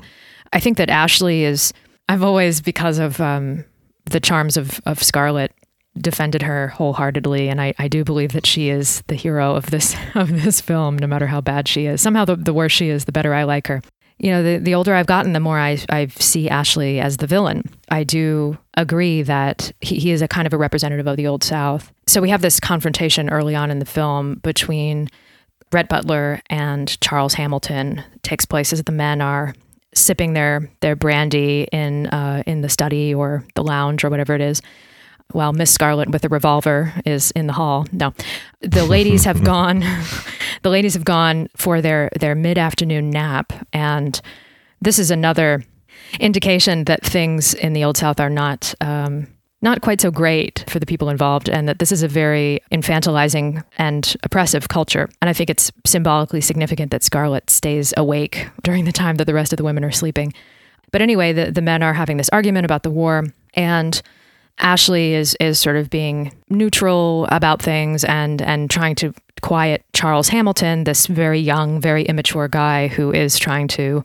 I 0.54 0.60
think 0.60 0.78
that 0.78 0.90
Ashley 0.90 1.44
is. 1.44 1.74
I've 2.08 2.24
always, 2.24 2.60
because 2.60 2.98
of 2.98 3.22
um, 3.22 3.66
the 4.06 4.20
charms 4.20 4.58
of 4.58 4.80
of 4.86 5.02
Scarlett, 5.02 5.54
defended 5.98 6.42
her 6.42 6.70
wholeheartedly, 6.70 7.50
and 7.50 7.62
I, 7.62 7.74
I 7.78 7.88
do 7.88 8.04
believe 8.04 8.32
that 8.34 8.46
she 8.46 8.70
is 8.70 9.04
the 9.08 9.16
hero 9.16 9.56
of 9.56 9.72
this 9.72 9.96
of 10.16 10.30
this 10.44 10.62
film. 10.62 10.98
No 10.98 11.08
matter 11.08 11.28
how 11.28 11.42
bad 11.42 11.68
she 11.68 11.86
is, 11.86 12.02
somehow 12.02 12.26
the, 12.26 12.36
the 12.36 12.54
worse 12.54 12.72
she 12.72 12.90
is, 12.90 13.06
the 13.06 13.12
better 13.12 13.34
I 13.34 13.44
like 13.44 13.68
her. 13.68 13.82
You 14.18 14.32
know, 14.32 14.44
the, 14.44 14.58
the 14.58 14.76
older 14.76 14.94
I've 14.94 15.08
gotten, 15.08 15.32
the 15.32 15.40
more 15.40 15.58
I, 15.58 15.78
I 15.90 16.08
see 16.08 16.50
Ashley 16.50 17.00
as 17.00 17.18
the 17.18 17.28
villain. 17.28 17.70
I 17.88 18.04
do 18.04 18.58
agree 18.74 19.22
that 19.22 19.72
he, 19.80 19.98
he 19.98 20.12
is 20.12 20.22
a 20.22 20.28
kind 20.28 20.46
of 20.46 20.52
a 20.52 20.58
representative 20.58 21.08
of 21.08 21.16
the 21.16 21.26
Old 21.26 21.42
South. 21.42 21.90
So 22.06 22.20
we 22.20 22.30
have 22.30 22.42
this 22.42 22.60
confrontation 22.60 23.30
early 23.30 23.56
on 23.56 23.72
in 23.72 23.80
the 23.80 23.86
film 23.86 24.36
between 24.44 25.08
Rhett 25.72 25.88
Butler 25.88 26.42
and 26.50 27.00
Charles 27.00 27.36
Hamilton. 27.36 28.04
Takes 28.22 28.46
place 28.46 28.74
as 28.74 28.84
the 28.84 28.92
men 28.92 29.22
are 29.22 29.54
sipping 30.00 30.34
their 30.34 30.70
their 30.82 30.96
brandy 30.96 31.68
in 31.72 32.08
uh, 32.08 32.44
in 32.46 32.62
the 32.62 32.70
study 32.70 33.14
or 33.14 33.44
the 33.56 33.64
lounge 33.64 34.04
or 34.04 34.10
whatever 34.10 34.36
it 34.36 34.42
is, 34.42 34.62
while 35.32 35.54
Miss 35.54 35.72
Scarlett 35.72 36.10
with 36.10 36.24
a 36.26 36.30
revolver 36.30 36.94
is 37.06 37.32
in 37.32 37.48
the 37.48 37.54
hall. 37.54 37.86
No, 37.92 38.14
the 38.62 38.86
ladies 38.98 39.26
have 39.26 39.44
gone. 39.44 39.80
the 40.62 40.70
ladies 40.70 40.94
have 40.94 41.06
gone 41.06 41.50
for 41.56 41.82
their 41.82 42.10
their 42.20 42.36
mid 42.36 42.58
afternoon 42.58 43.10
nap, 43.10 43.54
and 43.74 44.20
this 44.82 45.00
is 45.00 45.12
another 45.12 45.64
indication 46.20 46.86
that 46.86 47.04
things 47.04 47.54
in 47.54 47.74
the 47.74 47.84
old 47.84 47.98
South 47.98 48.20
are 48.20 48.30
not. 48.30 48.74
Um, 48.82 49.28
not 49.62 49.82
quite 49.82 50.00
so 50.00 50.10
great 50.10 50.64
for 50.68 50.80
the 50.80 50.86
people 50.86 51.10
involved, 51.10 51.50
and 51.50 51.68
that 51.68 51.80
this 51.80 51.92
is 51.92 52.04
a 52.04 52.08
very 52.08 52.62
infantilizing 52.72 53.64
and 53.78 54.16
oppressive 54.24 54.70
culture. 54.70 55.10
And 55.22 55.30
I 55.30 55.34
think 55.34 55.50
it's 55.50 55.72
symbolically 55.86 56.42
significant 56.42 56.92
that 56.92 57.04
Scarlett 57.04 57.50
stays 57.50 57.94
awake 57.98 58.48
during 58.64 58.86
the 58.86 58.92
time 58.92 59.18
that 59.18 59.26
the 59.26 59.34
rest 59.34 59.52
of 59.52 59.58
the 59.58 59.64
women 59.64 59.84
are 59.84 59.92
sleeping. 59.92 60.34
But 60.92 61.02
anyway, 61.02 61.34
the, 61.34 61.52
the 61.52 61.62
men 61.62 61.84
are 61.84 61.94
having 61.94 62.18
this 62.18 62.30
argument 62.30 62.66
about 62.66 62.84
the 62.84 62.90
war, 62.90 63.26
and 63.54 64.02
Ashley 64.60 65.14
is 65.14 65.36
is 65.40 65.60
sort 65.60 65.76
of 65.76 65.90
being 65.90 66.34
neutral 66.50 67.28
about 67.32 67.62
things 67.62 68.04
and 68.04 68.42
and 68.42 68.70
trying 68.70 68.96
to 68.96 69.14
quiet 69.42 69.86
Charles 69.94 70.30
Hamilton, 70.30 70.84
this 70.84 71.08
very 71.08 71.40
young, 71.40 71.80
very 71.80 72.04
immature 72.04 72.48
guy 72.48 72.88
who 72.88 73.12
is 73.12 73.38
trying 73.40 73.68
to 73.70 74.04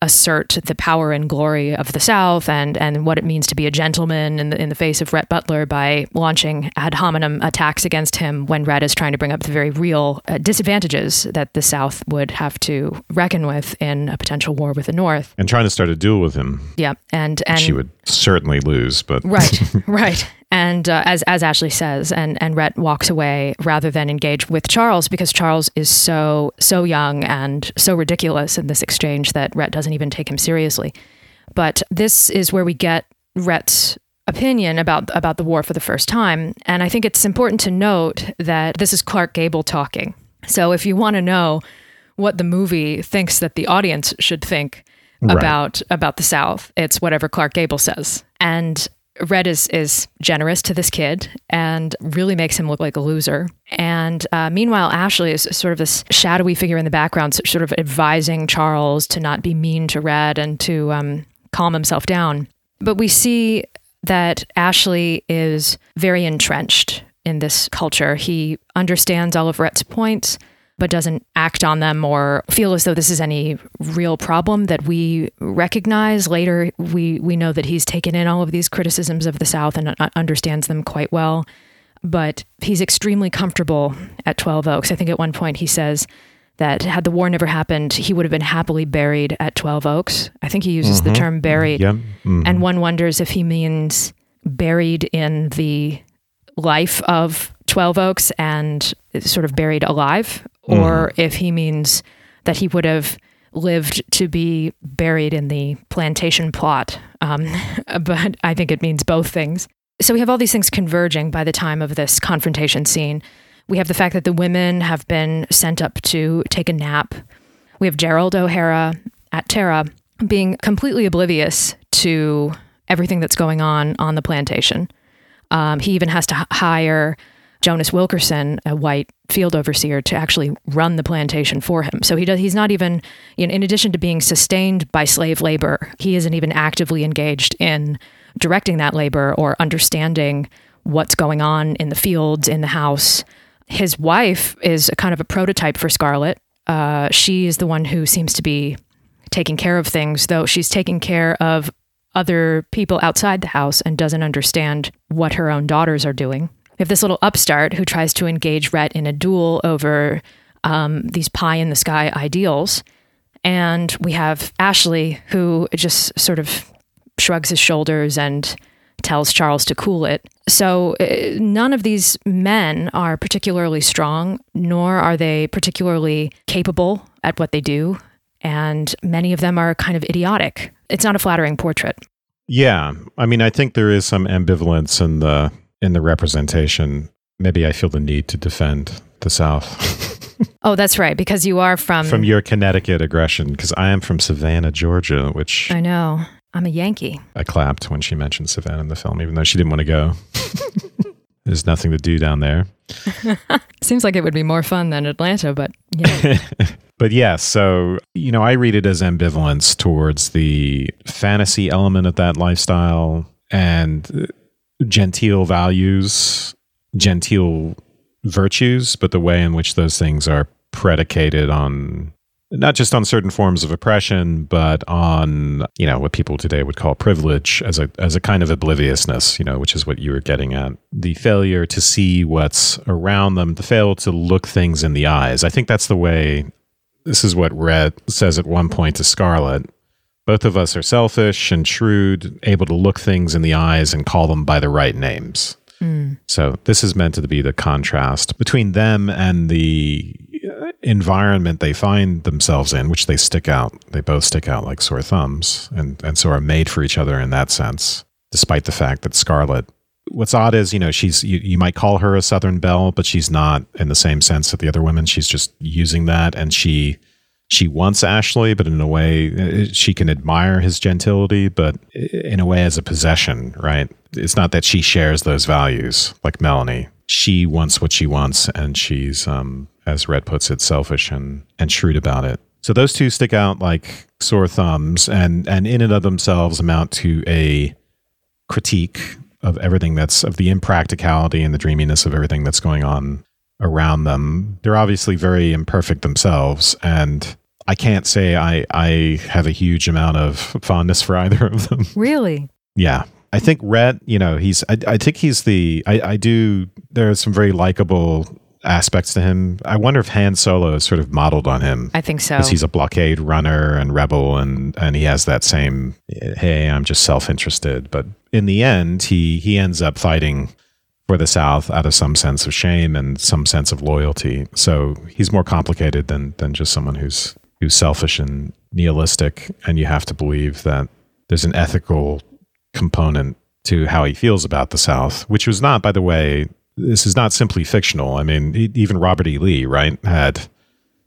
assert 0.00 0.58
the 0.64 0.74
power 0.74 1.12
and 1.12 1.28
glory 1.28 1.74
of 1.74 1.92
the 1.92 2.00
South 2.00 2.48
and 2.48 2.78
and 2.78 3.04
what 3.04 3.18
it 3.18 3.24
means 3.24 3.46
to 3.48 3.54
be 3.54 3.66
a 3.66 3.70
gentleman 3.70 4.38
in 4.38 4.50
the, 4.50 4.60
in 4.60 4.68
the 4.68 4.74
face 4.74 5.00
of 5.00 5.12
Rhett 5.12 5.28
Butler 5.28 5.66
by 5.66 6.06
launching 6.14 6.70
ad 6.76 6.94
hominem 6.94 7.42
attacks 7.42 7.84
against 7.84 8.16
him 8.16 8.46
when 8.46 8.64
Rhett 8.64 8.82
is 8.82 8.94
trying 8.94 9.12
to 9.12 9.18
bring 9.18 9.32
up 9.32 9.40
the 9.40 9.52
very 9.52 9.70
real 9.70 10.20
uh, 10.28 10.38
disadvantages 10.38 11.24
that 11.24 11.54
the 11.54 11.62
South 11.62 12.04
would 12.08 12.30
have 12.30 12.58
to 12.60 13.02
reckon 13.12 13.46
with 13.46 13.74
in 13.80 14.08
a 14.08 14.16
potential 14.16 14.54
war 14.54 14.72
with 14.72 14.86
the 14.86 14.92
North 14.92 15.34
and 15.36 15.48
trying 15.48 15.64
to 15.64 15.70
start 15.70 15.88
a 15.88 15.96
duel 15.96 16.20
with 16.20 16.34
him. 16.34 16.60
Yeah, 16.76 16.94
and 17.12 17.42
and 17.46 17.58
she 17.58 17.72
would 17.72 17.90
certainly 18.04 18.60
lose, 18.60 19.02
but 19.02 19.24
right, 19.24 19.74
right. 19.86 20.30
And 20.50 20.88
uh, 20.88 21.02
as 21.04 21.22
as 21.24 21.42
Ashley 21.42 21.70
says, 21.70 22.10
and 22.10 22.40
and 22.42 22.56
Rhett 22.56 22.76
walks 22.78 23.10
away 23.10 23.54
rather 23.62 23.90
than 23.90 24.08
engage 24.08 24.48
with 24.48 24.68
Charles 24.68 25.06
because 25.08 25.32
Charles 25.32 25.70
is 25.76 25.90
so 25.90 26.54
so 26.58 26.84
young 26.84 27.22
and 27.24 27.70
so 27.76 27.94
ridiculous 27.94 28.56
in 28.56 28.66
this 28.66 28.82
exchange 28.82 29.34
that 29.34 29.54
Rhett 29.54 29.72
doesn't 29.72 29.92
even 29.92 30.08
take 30.08 30.30
him 30.30 30.38
seriously. 30.38 30.94
But 31.54 31.82
this 31.90 32.30
is 32.30 32.52
where 32.52 32.64
we 32.64 32.74
get 32.74 33.04
Rhett's 33.36 33.98
opinion 34.26 34.78
about 34.78 35.10
about 35.14 35.36
the 35.36 35.44
war 35.44 35.62
for 35.62 35.74
the 35.74 35.80
first 35.80 36.08
time. 36.08 36.54
And 36.66 36.82
I 36.82 36.88
think 36.88 37.04
it's 37.04 37.24
important 37.24 37.60
to 37.62 37.70
note 37.70 38.30
that 38.38 38.78
this 38.78 38.92
is 38.92 39.02
Clark 39.02 39.34
Gable 39.34 39.62
talking. 39.62 40.14
So 40.46 40.72
if 40.72 40.86
you 40.86 40.96
want 40.96 41.14
to 41.14 41.22
know 41.22 41.60
what 42.16 42.38
the 42.38 42.44
movie 42.44 43.02
thinks 43.02 43.38
that 43.40 43.54
the 43.54 43.66
audience 43.66 44.14
should 44.18 44.42
think 44.42 44.84
right. 45.20 45.36
about 45.36 45.82
about 45.90 46.16
the 46.16 46.22
South, 46.22 46.72
it's 46.76 47.02
whatever 47.02 47.28
Clark 47.28 47.52
Gable 47.54 47.78
says. 47.78 48.24
And 48.40 48.88
Rhett 49.26 49.46
is 49.46 49.66
is 49.68 50.08
generous 50.20 50.62
to 50.62 50.74
this 50.74 50.90
kid 50.90 51.28
and 51.50 51.94
really 52.00 52.36
makes 52.36 52.58
him 52.58 52.68
look 52.68 52.80
like 52.80 52.96
a 52.96 53.00
loser. 53.00 53.48
And 53.70 54.26
uh, 54.32 54.50
meanwhile, 54.50 54.90
Ashley 54.90 55.32
is 55.32 55.48
sort 55.50 55.72
of 55.72 55.78
this 55.78 56.04
shadowy 56.10 56.54
figure 56.54 56.76
in 56.76 56.84
the 56.84 56.90
background, 56.90 57.34
sort 57.46 57.62
of 57.62 57.72
advising 57.78 58.46
Charles 58.46 59.06
to 59.08 59.20
not 59.20 59.42
be 59.42 59.54
mean 59.54 59.88
to 59.88 60.00
Rhett 60.00 60.38
and 60.38 60.58
to 60.60 60.92
um, 60.92 61.26
calm 61.52 61.72
himself 61.72 62.06
down. 62.06 62.48
But 62.80 62.96
we 62.96 63.08
see 63.08 63.64
that 64.04 64.44
Ashley 64.56 65.24
is 65.28 65.78
very 65.96 66.24
entrenched 66.24 67.02
in 67.24 67.40
this 67.40 67.68
culture. 67.68 68.14
He 68.14 68.58
understands 68.76 69.36
all 69.36 69.48
of 69.48 69.58
Rhett's 69.58 69.82
points, 69.82 70.38
but 70.78 70.90
doesn't 70.90 71.26
act 71.34 71.64
on 71.64 71.80
them 71.80 72.04
or 72.04 72.44
feel 72.48 72.72
as 72.72 72.84
though 72.84 72.94
this 72.94 73.10
is 73.10 73.20
any 73.20 73.58
real 73.80 74.16
problem 74.16 74.66
that 74.66 74.84
we 74.84 75.30
recognize. 75.40 76.28
Later, 76.28 76.70
we, 76.78 77.18
we 77.20 77.36
know 77.36 77.52
that 77.52 77.66
he's 77.66 77.84
taken 77.84 78.14
in 78.14 78.26
all 78.26 78.42
of 78.42 78.52
these 78.52 78.68
criticisms 78.68 79.26
of 79.26 79.40
the 79.40 79.44
South 79.44 79.76
and 79.76 79.94
understands 80.14 80.68
them 80.68 80.82
quite 80.82 81.10
well. 81.12 81.44
But 82.04 82.44
he's 82.62 82.80
extremely 82.80 83.28
comfortable 83.28 83.94
at 84.24 84.38
12 84.38 84.68
Oaks. 84.68 84.92
I 84.92 84.94
think 84.94 85.10
at 85.10 85.18
one 85.18 85.32
point 85.32 85.56
he 85.56 85.66
says, 85.66 86.06
that 86.58 86.82
had 86.82 87.04
the 87.04 87.10
war 87.10 87.30
never 87.30 87.46
happened, 87.46 87.92
he 87.92 88.12
would 88.12 88.24
have 88.24 88.30
been 88.30 88.40
happily 88.40 88.84
buried 88.84 89.36
at 89.40 89.54
12 89.54 89.86
Oaks. 89.86 90.30
I 90.42 90.48
think 90.48 90.64
he 90.64 90.72
uses 90.72 91.00
mm-hmm. 91.00 91.08
the 91.08 91.14
term 91.14 91.40
buried. 91.40 91.80
Yep. 91.80 91.94
Mm-hmm. 91.94 92.42
And 92.46 92.60
one 92.60 92.80
wonders 92.80 93.20
if 93.20 93.30
he 93.30 93.44
means 93.44 94.12
buried 94.44 95.04
in 95.12 95.50
the 95.50 96.02
life 96.56 97.00
of 97.02 97.54
12 97.66 97.98
Oaks 97.98 98.32
and 98.38 98.92
sort 99.20 99.44
of 99.44 99.54
buried 99.54 99.84
alive, 99.84 100.46
mm. 100.68 100.78
or 100.78 101.12
if 101.16 101.34
he 101.34 101.50
means 101.50 102.02
that 102.44 102.56
he 102.58 102.68
would 102.68 102.84
have 102.84 103.18
lived 103.52 104.02
to 104.12 104.28
be 104.28 104.72
buried 104.82 105.34
in 105.34 105.48
the 105.48 105.76
plantation 105.88 106.52
plot. 106.52 106.98
Um, 107.20 107.46
but 108.00 108.36
I 108.42 108.54
think 108.54 108.70
it 108.70 108.82
means 108.82 109.02
both 109.02 109.28
things. 109.28 109.68
So 110.00 110.14
we 110.14 110.20
have 110.20 110.30
all 110.30 110.38
these 110.38 110.52
things 110.52 110.70
converging 110.70 111.30
by 111.30 111.44
the 111.44 111.52
time 111.52 111.82
of 111.82 111.96
this 111.96 112.20
confrontation 112.20 112.84
scene. 112.84 113.22
We 113.68 113.78
have 113.78 113.88
the 113.88 113.94
fact 113.94 114.12
that 114.14 114.24
the 114.24 114.32
women 114.32 114.80
have 114.80 115.06
been 115.08 115.46
sent 115.50 115.82
up 115.82 116.00
to 116.02 116.44
take 116.50 116.68
a 116.68 116.72
nap. 116.72 117.14
We 117.80 117.86
have 117.86 117.96
Gerald 117.96 118.34
O'Hara 118.36 118.94
at 119.32 119.48
Tara 119.48 119.84
being 120.26 120.56
completely 120.58 121.04
oblivious 121.04 121.74
to 121.92 122.52
everything 122.88 123.20
that's 123.20 123.36
going 123.36 123.60
on 123.60 123.94
on 123.98 124.14
the 124.14 124.22
plantation. 124.22 124.90
Um, 125.50 125.80
he 125.80 125.92
even 125.92 126.08
has 126.08 126.26
to 126.28 126.36
h- 126.36 126.46
hire 126.52 127.16
Jonas 127.60 127.92
Wilkerson, 127.92 128.60
a 128.64 128.76
white 128.76 129.10
field 129.28 129.56
overseer, 129.56 130.00
to 130.02 130.16
actually 130.16 130.56
run 130.66 130.96
the 130.96 131.02
plantation 131.02 131.60
for 131.60 131.82
him. 131.82 132.02
So 132.02 132.16
he 132.16 132.24
does. 132.24 132.38
He's 132.38 132.54
not 132.54 132.70
even, 132.70 133.02
you 133.36 133.46
know, 133.46 133.54
in 133.54 133.62
addition 133.62 133.92
to 133.92 133.98
being 133.98 134.20
sustained 134.20 134.90
by 134.92 135.04
slave 135.04 135.40
labor, 135.40 135.92
he 135.98 136.16
isn't 136.16 136.34
even 136.34 136.52
actively 136.52 137.04
engaged 137.04 137.56
in 137.58 137.98
directing 138.38 138.76
that 138.76 138.94
labor 138.94 139.34
or 139.36 139.56
understanding 139.58 140.48
what's 140.84 141.14
going 141.14 141.42
on 141.42 141.74
in 141.76 141.88
the 141.88 141.96
fields, 141.96 142.48
in 142.48 142.60
the 142.60 142.68
house 142.68 143.24
his 143.68 143.98
wife 143.98 144.56
is 144.62 144.90
kind 144.96 145.12
of 145.12 145.20
a 145.20 145.24
prototype 145.24 145.76
for 145.76 145.88
Scarlett. 145.88 146.40
Uh, 146.66 147.08
she 147.10 147.46
is 147.46 147.58
the 147.58 147.66
one 147.66 147.84
who 147.84 148.06
seems 148.06 148.32
to 148.34 148.42
be 148.42 148.76
taking 149.30 149.56
care 149.56 149.78
of 149.78 149.86
things, 149.86 150.26
though 150.26 150.46
she's 150.46 150.68
taking 150.68 151.00
care 151.00 151.40
of 151.42 151.70
other 152.14 152.66
people 152.72 152.98
outside 153.02 153.42
the 153.42 153.48
house 153.48 153.80
and 153.82 153.96
doesn't 153.96 154.22
understand 154.22 154.90
what 155.08 155.34
her 155.34 155.50
own 155.50 155.66
daughters 155.66 156.04
are 156.06 156.14
doing. 156.14 156.48
We 156.78 156.82
have 156.82 156.88
this 156.88 157.02
little 157.02 157.18
upstart 157.22 157.74
who 157.74 157.84
tries 157.84 158.12
to 158.14 158.26
engage 158.26 158.72
Rhett 158.72 158.92
in 158.92 159.06
a 159.06 159.12
duel 159.12 159.60
over 159.64 160.22
um, 160.64 161.08
these 161.08 161.28
pie 161.28 161.56
in 161.56 161.70
the 161.70 161.76
sky 161.76 162.12
ideals. 162.14 162.84
And 163.42 163.96
we 164.00 164.12
have 164.12 164.52
Ashley, 164.58 165.20
who 165.28 165.68
just 165.74 166.18
sort 166.18 166.38
of 166.38 166.70
shrugs 167.18 167.48
his 167.48 167.58
shoulders 167.58 168.16
and 168.16 168.54
tells 169.02 169.32
Charles 169.32 169.64
to 169.64 169.74
cool 169.74 170.04
it. 170.04 170.28
So 170.48 170.94
uh, 171.00 171.38
none 171.38 171.72
of 171.72 171.82
these 171.82 172.18
men 172.24 172.90
are 172.92 173.16
particularly 173.16 173.80
strong, 173.80 174.38
nor 174.54 174.98
are 174.98 175.16
they 175.16 175.46
particularly 175.48 176.32
capable 176.46 177.08
at 177.22 177.38
what 177.38 177.52
they 177.52 177.60
do. 177.60 177.98
And 178.40 178.94
many 179.02 179.32
of 179.32 179.40
them 179.40 179.58
are 179.58 179.74
kind 179.74 179.96
of 179.96 180.04
idiotic. 180.04 180.72
It's 180.88 181.04
not 181.04 181.16
a 181.16 181.18
flattering 181.18 181.56
portrait. 181.56 181.96
Yeah. 182.46 182.92
I 183.16 183.26
mean, 183.26 183.42
I 183.42 183.50
think 183.50 183.74
there 183.74 183.90
is 183.90 184.06
some 184.06 184.26
ambivalence 184.26 185.04
in 185.04 185.20
the 185.20 185.52
in 185.80 185.92
the 185.92 186.00
representation. 186.00 187.08
Maybe 187.38 187.66
I 187.66 187.72
feel 187.72 187.88
the 187.88 188.00
need 188.00 188.28
to 188.28 188.36
defend 188.36 189.00
the 189.20 189.30
South. 189.30 190.18
oh, 190.62 190.74
that's 190.74 190.98
right, 190.98 191.16
because 191.16 191.46
you 191.46 191.58
are 191.58 191.76
from 191.76 192.06
from 192.06 192.24
your 192.24 192.42
Connecticut 192.42 193.02
aggression. 193.02 193.50
Because 193.50 193.72
I 193.76 193.88
am 193.88 194.00
from 194.00 194.18
Savannah, 194.18 194.72
Georgia, 194.72 195.30
which 195.30 195.70
I 195.70 195.80
know. 195.80 196.20
I'm 196.54 196.66
a 196.66 196.70
Yankee. 196.70 197.20
I 197.36 197.44
clapped 197.44 197.90
when 197.90 198.00
she 198.00 198.14
mentioned 198.14 198.48
Savannah 198.50 198.80
in 198.80 198.88
the 198.88 198.96
film, 198.96 199.20
even 199.20 199.34
though 199.34 199.44
she 199.44 199.58
didn't 199.58 199.70
want 199.70 199.80
to 199.80 199.84
go. 199.84 200.12
There's 201.44 201.66
nothing 201.66 201.90
to 201.92 201.98
do 201.98 202.18
down 202.18 202.40
there. 202.40 202.66
Seems 203.82 204.02
like 204.02 204.16
it 204.16 204.24
would 204.24 204.34
be 204.34 204.42
more 204.42 204.62
fun 204.62 204.90
than 204.90 205.06
Atlanta, 205.06 205.52
but 205.52 205.70
yeah. 205.96 206.38
but 206.98 207.12
yeah, 207.12 207.36
so, 207.36 207.98
you 208.14 208.32
know, 208.32 208.42
I 208.42 208.52
read 208.52 208.74
it 208.74 208.86
as 208.86 209.02
ambivalence 209.02 209.76
towards 209.76 210.30
the 210.30 210.90
fantasy 211.06 211.70
element 211.70 212.06
of 212.06 212.16
that 212.16 212.36
lifestyle 212.36 213.26
and 213.50 214.30
genteel 214.86 215.44
values, 215.44 216.54
genteel 216.96 217.74
virtues, 218.24 218.96
but 218.96 219.10
the 219.10 219.20
way 219.20 219.42
in 219.42 219.54
which 219.54 219.74
those 219.74 219.98
things 219.98 220.28
are 220.28 220.48
predicated 220.70 221.50
on 221.50 222.12
not 222.50 222.74
just 222.74 222.94
on 222.94 223.04
certain 223.04 223.30
forms 223.30 223.62
of 223.62 223.70
oppression, 223.70 224.44
but 224.44 224.82
on 224.88 225.66
you 225.76 225.86
know 225.86 225.98
what 225.98 226.12
people 226.12 226.38
today 226.38 226.62
would 226.62 226.76
call 226.76 226.94
privilege 226.94 227.62
as 227.64 227.78
a 227.78 227.90
as 227.98 228.16
a 228.16 228.20
kind 228.20 228.42
of 228.42 228.50
obliviousness, 228.50 229.38
you 229.38 229.44
know, 229.44 229.58
which 229.58 229.74
is 229.74 229.86
what 229.86 229.98
you 229.98 230.12
were 230.12 230.20
getting 230.20 230.54
at. 230.54 230.72
The 230.92 231.14
failure 231.14 231.66
to 231.66 231.80
see 231.80 232.24
what's 232.24 232.78
around 232.86 233.34
them, 233.34 233.54
the 233.54 233.62
fail 233.62 233.94
to 233.96 234.10
look 234.10 234.46
things 234.46 234.82
in 234.82 234.94
the 234.94 235.06
eyes. 235.06 235.44
I 235.44 235.50
think 235.50 235.68
that's 235.68 235.88
the 235.88 235.96
way. 235.96 236.46
This 237.04 237.24
is 237.24 237.36
what 237.36 237.52
Rhett 237.52 237.94
says 238.08 238.38
at 238.38 238.46
one 238.46 238.68
point 238.68 238.96
to 238.96 239.04
Scarlett. 239.04 239.68
Both 240.28 240.44
of 240.44 240.58
us 240.58 240.76
are 240.76 240.82
selfish 240.82 241.50
and 241.50 241.66
shrewd, 241.66 242.38
able 242.42 242.66
to 242.66 242.74
look 242.74 243.00
things 243.00 243.34
in 243.34 243.40
the 243.40 243.54
eyes 243.54 243.94
and 243.94 244.04
call 244.04 244.26
them 244.26 244.44
by 244.44 244.60
the 244.60 244.68
right 244.68 244.94
names. 244.94 245.56
Mm. 245.80 246.18
So 246.26 246.56
this 246.64 246.84
is 246.84 246.94
meant 246.94 247.14
to 247.14 247.26
be 247.26 247.40
the 247.40 247.54
contrast 247.54 248.36
between 248.36 248.72
them 248.72 249.08
and 249.08 249.48
the 249.48 250.14
environment 250.82 251.60
they 251.60 251.72
find 251.72 252.24
themselves 252.24 252.74
in, 252.74 252.90
which 252.90 253.06
they 253.06 253.16
stick 253.16 253.48
out, 253.48 253.72
they 253.92 254.02
both 254.02 254.22
stick 254.22 254.48
out 254.48 254.66
like 254.66 254.82
sore 254.82 255.00
thumbs, 255.00 255.70
and 255.72 255.98
and 256.04 256.18
so 256.18 256.28
are 256.28 256.42
made 256.42 256.68
for 256.68 256.82
each 256.82 256.98
other 256.98 257.18
in 257.18 257.30
that 257.30 257.50
sense. 257.50 258.04
Despite 258.30 258.64
the 258.64 258.72
fact 258.72 259.00
that 259.02 259.14
Scarlett, 259.14 259.64
what's 260.10 260.34
odd 260.34 260.54
is 260.54 260.74
you 260.74 260.78
know 260.78 260.90
she's 260.90 261.24
you, 261.24 261.38
you 261.42 261.56
might 261.56 261.74
call 261.74 261.96
her 261.98 262.14
a 262.14 262.20
Southern 262.20 262.58
belle, 262.58 262.92
but 262.92 263.06
she's 263.06 263.30
not 263.30 263.64
in 263.76 263.88
the 263.88 263.94
same 263.94 264.20
sense 264.20 264.50
that 264.50 264.60
the 264.60 264.68
other 264.68 264.82
women. 264.82 265.06
She's 265.06 265.26
just 265.26 265.54
using 265.58 266.04
that, 266.04 266.34
and 266.34 266.52
she 266.52 266.98
she 267.50 267.66
wants 267.66 268.04
Ashley, 268.04 268.54
but 268.54 268.66
in 268.66 268.80
a 268.80 268.86
way 268.86 269.66
she 269.72 269.94
can 269.94 270.10
admire 270.10 270.60
his 270.60 270.78
gentility, 270.78 271.48
but 271.48 271.76
in 271.94 272.40
a 272.40 272.46
way 272.46 272.62
as 272.62 272.76
a 272.76 272.82
possession, 272.82 273.54
right? 273.58 273.90
It's 274.12 274.36
not 274.36 274.52
that 274.52 274.64
she 274.64 274.82
shares 274.82 275.22
those 275.22 275.46
values 275.46 276.14
like 276.22 276.40
Melanie. 276.40 276.88
She 277.06 277.46
wants 277.46 277.80
what 277.80 277.92
she 277.92 278.06
wants, 278.06 278.50
and 278.50 278.76
she's 278.76 279.26
um, 279.26 279.68
as 279.86 280.08
Rhett 280.08 280.26
puts 280.26 280.50
it, 280.50 280.60
selfish 280.60 281.10
and, 281.10 281.42
and 281.58 281.72
shrewd 281.72 281.96
about 281.96 282.24
it. 282.24 282.38
So 282.62 282.74
those 282.74 282.92
two 282.92 283.08
stick 283.08 283.32
out 283.32 283.60
like 283.60 284.06
sore 284.20 284.48
thumbs 284.48 285.08
and, 285.08 285.48
and 285.48 285.66
in 285.66 285.80
and 285.80 285.92
of 285.92 286.02
themselves 286.02 286.60
amount 286.60 286.90
to 286.92 287.24
a 287.26 287.74
critique 288.50 289.00
of 289.42 289.56
everything 289.58 289.94
that's 289.94 290.24
of 290.24 290.36
the 290.36 290.50
impracticality 290.50 291.42
and 291.42 291.54
the 291.54 291.58
dreaminess 291.58 292.04
of 292.04 292.14
everything 292.14 292.44
that's 292.44 292.60
going 292.60 292.84
on 292.84 293.24
around 293.60 294.04
them. 294.04 294.58
They're 294.62 294.76
obviously 294.76 295.16
very 295.16 295.52
imperfect 295.52 296.02
themselves 296.02 296.76
and 296.82 297.36
I 297.66 297.74
can't 297.74 298.06
say 298.06 298.34
I 298.34 298.64
I 298.70 299.20
have 299.28 299.46
a 299.46 299.50
huge 299.50 299.88
amount 299.88 300.16
of 300.16 300.38
fondness 300.62 301.02
for 301.02 301.16
either 301.24 301.46
of 301.46 301.68
them. 301.68 301.84
Really? 301.94 302.48
Yeah. 302.74 303.04
I 303.30 303.40
think 303.40 303.60
Rhett, 303.62 303.96
you 304.06 304.18
know, 304.18 304.38
he's 304.38 304.64
I, 304.68 304.78
I 304.86 304.96
think 304.96 305.18
he's 305.18 305.42
the 305.42 305.82
I, 305.86 306.00
I 306.00 306.16
do 306.16 306.68
there 306.90 307.10
are 307.10 307.14
some 307.14 307.32
very 307.32 307.52
likable 307.52 308.26
aspects 308.64 309.14
to 309.14 309.20
him. 309.20 309.58
I 309.64 309.76
wonder 309.76 310.00
if 310.00 310.08
Han 310.08 310.34
Solo 310.34 310.74
is 310.74 310.84
sort 310.84 310.98
of 310.98 311.12
modeled 311.12 311.46
on 311.46 311.60
him. 311.60 311.90
I 311.94 312.00
think 312.00 312.20
so. 312.20 312.36
Because 312.36 312.48
he's 312.50 312.62
a 312.62 312.68
blockade 312.68 313.20
runner 313.20 313.76
and 313.76 313.94
rebel, 313.94 314.38
and 314.38 314.76
and 314.78 314.96
he 314.96 315.04
has 315.04 315.24
that 315.26 315.44
same 315.44 315.94
hey, 316.08 316.68
I'm 316.68 316.84
just 316.84 317.02
self 317.02 317.28
interested. 317.28 317.90
But 317.90 318.06
in 318.32 318.46
the 318.46 318.62
end, 318.62 319.04
he 319.04 319.38
he 319.38 319.58
ends 319.58 319.82
up 319.82 319.98
fighting 319.98 320.54
for 321.08 321.16
the 321.16 321.26
South 321.26 321.70
out 321.70 321.86
of 321.86 321.94
some 321.94 322.14
sense 322.14 322.46
of 322.46 322.54
shame 322.54 322.94
and 322.94 323.20
some 323.20 323.46
sense 323.46 323.72
of 323.72 323.82
loyalty. 323.82 324.46
So 324.54 324.94
he's 325.08 325.32
more 325.32 325.44
complicated 325.44 326.06
than 326.06 326.34
than 326.36 326.54
just 326.54 326.72
someone 326.72 326.94
who's 326.96 327.34
who's 327.60 327.74
selfish 327.74 328.18
and 328.20 328.52
nihilistic. 328.72 329.50
And 329.66 329.78
you 329.78 329.86
have 329.86 330.04
to 330.06 330.14
believe 330.14 330.62
that 330.62 330.88
there's 331.28 331.44
an 331.44 331.56
ethical 331.56 332.22
component 332.74 333.36
to 333.64 333.86
how 333.86 334.04
he 334.04 334.14
feels 334.14 334.44
about 334.44 334.70
the 334.70 334.78
South, 334.78 335.22
which 335.28 335.46
was 335.46 335.60
not, 335.60 335.82
by 335.82 335.92
the 335.92 336.02
way, 336.02 336.48
this 336.76 337.06
is 337.06 337.16
not 337.16 337.32
simply 337.32 337.64
fictional. 337.64 338.16
I 338.16 338.22
mean, 338.22 338.54
even 338.74 338.98
Robert 338.98 339.26
E. 339.26 339.38
Lee, 339.38 339.66
right, 339.66 339.98
had 340.04 340.48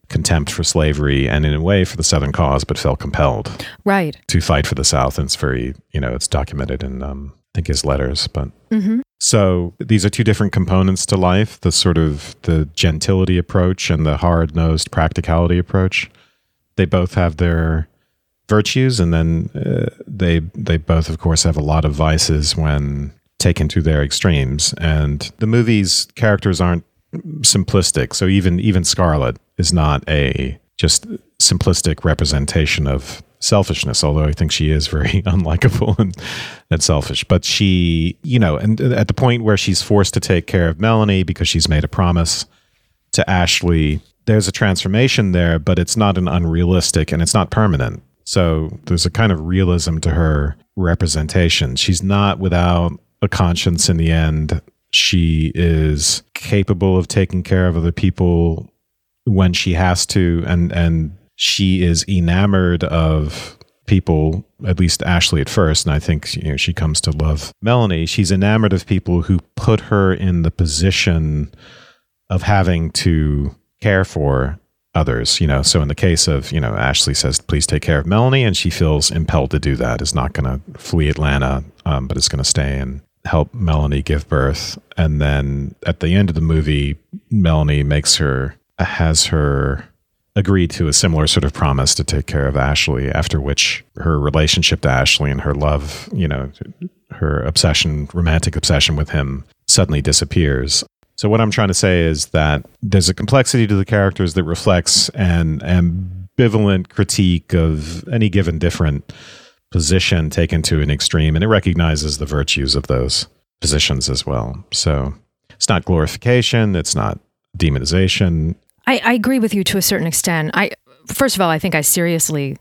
contempt 0.10 0.52
for 0.52 0.64
slavery 0.64 1.30
and 1.30 1.46
in 1.46 1.54
a 1.54 1.62
way 1.62 1.86
for 1.86 1.96
the 1.96 2.04
Southern 2.04 2.34
cause, 2.34 2.66
but 2.66 2.78
felt 2.78 3.00
compelled, 3.00 3.66
right, 3.86 4.18
to 4.28 4.42
fight 4.42 4.68
for 4.68 4.76
the 4.76 4.84
South. 4.84 5.18
And 5.18 5.26
it's 5.26 5.38
very, 5.38 5.74
you 5.92 6.02
know, 6.02 6.14
it's 6.14 6.28
documented 6.28 6.84
in, 6.84 7.02
um, 7.02 7.34
think, 7.54 7.68
his 7.68 7.86
letters. 7.86 8.28
But 8.28 8.50
mm-hmm. 8.70 9.02
so 9.20 9.74
these 9.80 10.06
are 10.06 10.10
two 10.10 10.24
different 10.24 10.54
components 10.54 11.06
to 11.08 11.18
life: 11.18 11.60
the 11.62 11.72
sort 11.72 11.98
of 11.98 12.36
the 12.44 12.70
gentility 12.76 13.38
approach 13.38 13.90
and 13.90 14.06
the 14.06 14.18
hard-nosed 14.18 14.92
practicality 14.92 15.58
approach. 15.58 16.10
They 16.76 16.86
both 16.86 17.16
have 17.16 17.38
their 17.38 17.88
virtues, 18.48 19.00
and 19.00 19.14
then 19.14 19.50
uh, 19.56 19.90
they 20.08 20.40
they 20.54 20.78
both, 20.78 21.10
of 21.10 21.18
course, 21.18 21.44
have 21.44 21.58
a 21.58 21.64
lot 21.64 21.86
of 21.86 21.94
vices 21.94 22.56
when 22.56 23.14
taken 23.40 23.68
to 23.68 23.82
their 23.82 24.04
extremes. 24.04 24.74
And 24.78 25.32
the 25.40 25.48
movie's 25.48 26.06
characters 26.16 26.62
aren't 26.62 26.86
simplistic. 27.42 28.14
So 28.14 28.28
even 28.28 28.60
even 28.60 28.84
Scarlett 28.84 29.38
is 29.58 29.74
not 29.74 30.04
a 30.08 30.60
just 30.78 31.08
simplistic 31.40 32.04
representation 32.04 32.88
of 32.88 33.22
selfishness, 33.42 34.04
although 34.04 34.24
I 34.24 34.32
think 34.32 34.52
she 34.52 34.72
is 34.72 34.88
very 34.88 35.10
unlikable 35.26 35.98
and, 36.00 36.16
and 36.70 36.82
selfish. 36.82 37.24
But 37.24 37.44
she, 37.44 38.18
you 38.24 38.40
know, 38.40 38.56
and 38.56 38.80
at 38.80 39.08
the 39.08 39.14
point 39.14 39.44
where 39.44 39.58
she's 39.58 39.82
forced 39.82 40.14
to 40.14 40.20
take 40.20 40.48
care 40.48 40.70
of 40.70 40.80
Melanie 40.80 41.24
because 41.24 41.48
she's 41.48 41.68
made 41.68 41.84
a 41.84 41.90
promise 41.90 42.46
to 43.14 43.30
Ashley, 43.30 44.02
there's 44.26 44.48
a 44.48 44.52
transformation 44.52 45.32
there, 45.32 45.60
but 45.60 45.80
it's 45.80 45.98
not 45.98 46.18
an 46.18 46.28
unrealistic 46.28 47.12
and 47.12 47.22
it's 47.22 47.34
not 47.34 47.50
permanent. 47.52 48.02
So 48.24 48.78
there's 48.86 49.06
a 49.06 49.12
kind 49.12 49.32
of 49.32 49.42
realism 49.42 49.98
to 50.00 50.12
her 50.12 50.56
representation. 50.76 51.76
She's 51.76 52.04
not 52.04 52.40
without 52.40 52.94
a 53.22 53.28
conscience 53.28 53.90
in 53.90 53.98
the 53.98 54.12
end. 54.12 54.62
She 54.92 55.52
is 55.56 56.24
capable 56.34 56.98
of 56.98 57.08
taking 57.08 57.44
care 57.44 57.68
of 57.68 57.76
other 57.76 57.92
people 57.92 58.72
when 59.26 59.54
she 59.54 59.74
has 59.74 60.06
to 60.08 60.44
and 60.48 60.72
and 60.72 61.16
she 61.42 61.82
is 61.82 62.06
enamored 62.08 62.84
of 62.84 63.58
people 63.88 64.46
at 64.68 64.80
least 64.80 65.02
Ashley 65.02 65.42
at 65.42 65.50
first 65.50 65.88
and 65.88 65.94
I 65.94 65.98
think 65.98 66.36
you 66.36 66.52
know 66.52 66.56
she 66.56 66.72
comes 66.72 67.02
to 67.02 67.12
love 67.12 67.52
Melanie. 67.64 68.06
She's 68.06 68.32
enamored 68.32 68.74
of 68.74 68.86
people 68.86 69.24
who 69.24 69.40
put 69.56 69.80
her 69.82 70.14
in 70.14 70.44
the 70.44 70.52
position 70.52 71.52
of 72.30 72.44
having 72.44 72.92
to 72.92 73.56
care 73.82 74.06
for 74.06 74.60
others 74.94 75.42
you 75.42 75.48
know. 75.48 75.64
So 75.64 75.82
in 75.82 75.88
the 75.88 75.96
case 75.96 76.28
of 76.28 76.52
you 76.52 76.60
know 76.60 76.76
ashley 76.76 77.16
says 77.16 77.40
please 77.40 77.66
take 77.66 77.82
care 77.82 77.98
of 77.98 78.06
melanie 78.06 78.44
and 78.44 78.56
she 78.56 78.70
feels 78.70 79.10
impelled 79.10 79.50
to 79.50 79.60
do 79.60 79.76
that. 79.78 80.00
Is 80.00 80.14
not 80.14 80.34
going 80.34 80.46
to 80.46 80.80
flee 80.80 81.10
atlanta 81.10 81.64
um, 81.88 82.08
but 82.08 82.18
is 82.18 82.30
going 82.30 82.44
to 82.44 82.50
stay 82.50 82.78
and 82.78 83.02
help 83.26 83.52
melanie 83.52 84.04
give 84.04 84.30
birth. 84.30 84.78
And 84.96 85.20
then 85.20 85.74
at 85.88 86.02
the 86.02 86.14
end 86.14 86.30
of 86.30 86.36
the 86.36 86.42
movie 86.42 87.00
melanie 87.32 87.82
makes 87.82 88.18
her 88.18 88.58
has 88.78 89.26
her 89.26 89.91
agree 90.36 90.68
to 90.68 90.88
a 90.88 90.94
similar 90.94 91.28
sort 91.28 91.44
of 91.44 91.54
promise 91.54 91.94
to 91.96 92.04
take 92.04 92.26
care 92.26 92.48
of 92.48 92.56
ashley 92.56 93.12
after 93.12 93.42
which 93.42 93.84
her 93.98 94.20
relationship 94.20 94.82
to 94.82 94.90
ashley 94.90 95.30
and 95.30 95.42
her 95.42 95.54
love 95.54 96.10
you 96.14 96.28
know 96.28 96.50
her 97.12 97.42
obsession 97.44 98.08
romantic 98.14 98.56
obsession 98.56 98.96
with 98.96 99.10
him 99.10 99.44
suddenly 99.68 100.02
disappears 100.02 100.84
so 101.22 101.30
what 101.30 101.40
I'm 101.40 101.52
trying 101.52 101.68
to 101.68 101.76
say 101.76 102.02
is 102.02 102.28
that 102.30 102.66
there's 102.82 103.08
a 103.08 103.14
complexity 103.14 103.68
to 103.68 103.76
the 103.76 103.86
characters 103.86 104.34
that 104.34 104.44
reflects 104.44 105.08
an 105.10 105.60
ambivalent 105.60 106.90
critique 106.90 107.54
of 107.54 108.08
any 108.08 108.28
given 108.28 108.58
different 108.58 109.14
position 109.70 110.32
taken 110.32 110.64
to 110.64 110.82
an 110.82 110.90
extreme, 110.90 111.36
and 111.36 111.44
it 111.44 111.48
recognizes 111.48 112.18
the 112.18 112.26
virtues 112.26 112.74
of 112.74 112.88
those 112.88 113.28
positions 113.62 114.10
as 114.10 114.26
well. 114.26 114.66
So 114.74 115.14
it's 115.52 115.70
not 115.70 115.86
glorification, 115.86 116.76
it's 116.76 116.96
not 116.96 117.20
demonization. 117.56 118.56
I, 118.88 119.02
I 119.04 119.14
agree 119.14 119.40
with 119.40 119.54
you 119.54 119.64
to 119.66 119.78
a 119.78 119.82
certain 119.82 120.08
extent. 120.08 120.52
I 120.54 120.72
first 121.08 121.36
of 121.36 121.42
all, 121.42 121.50
I 121.50 121.60
think 121.60 121.76
I 121.76 121.82
seriously 121.82 122.58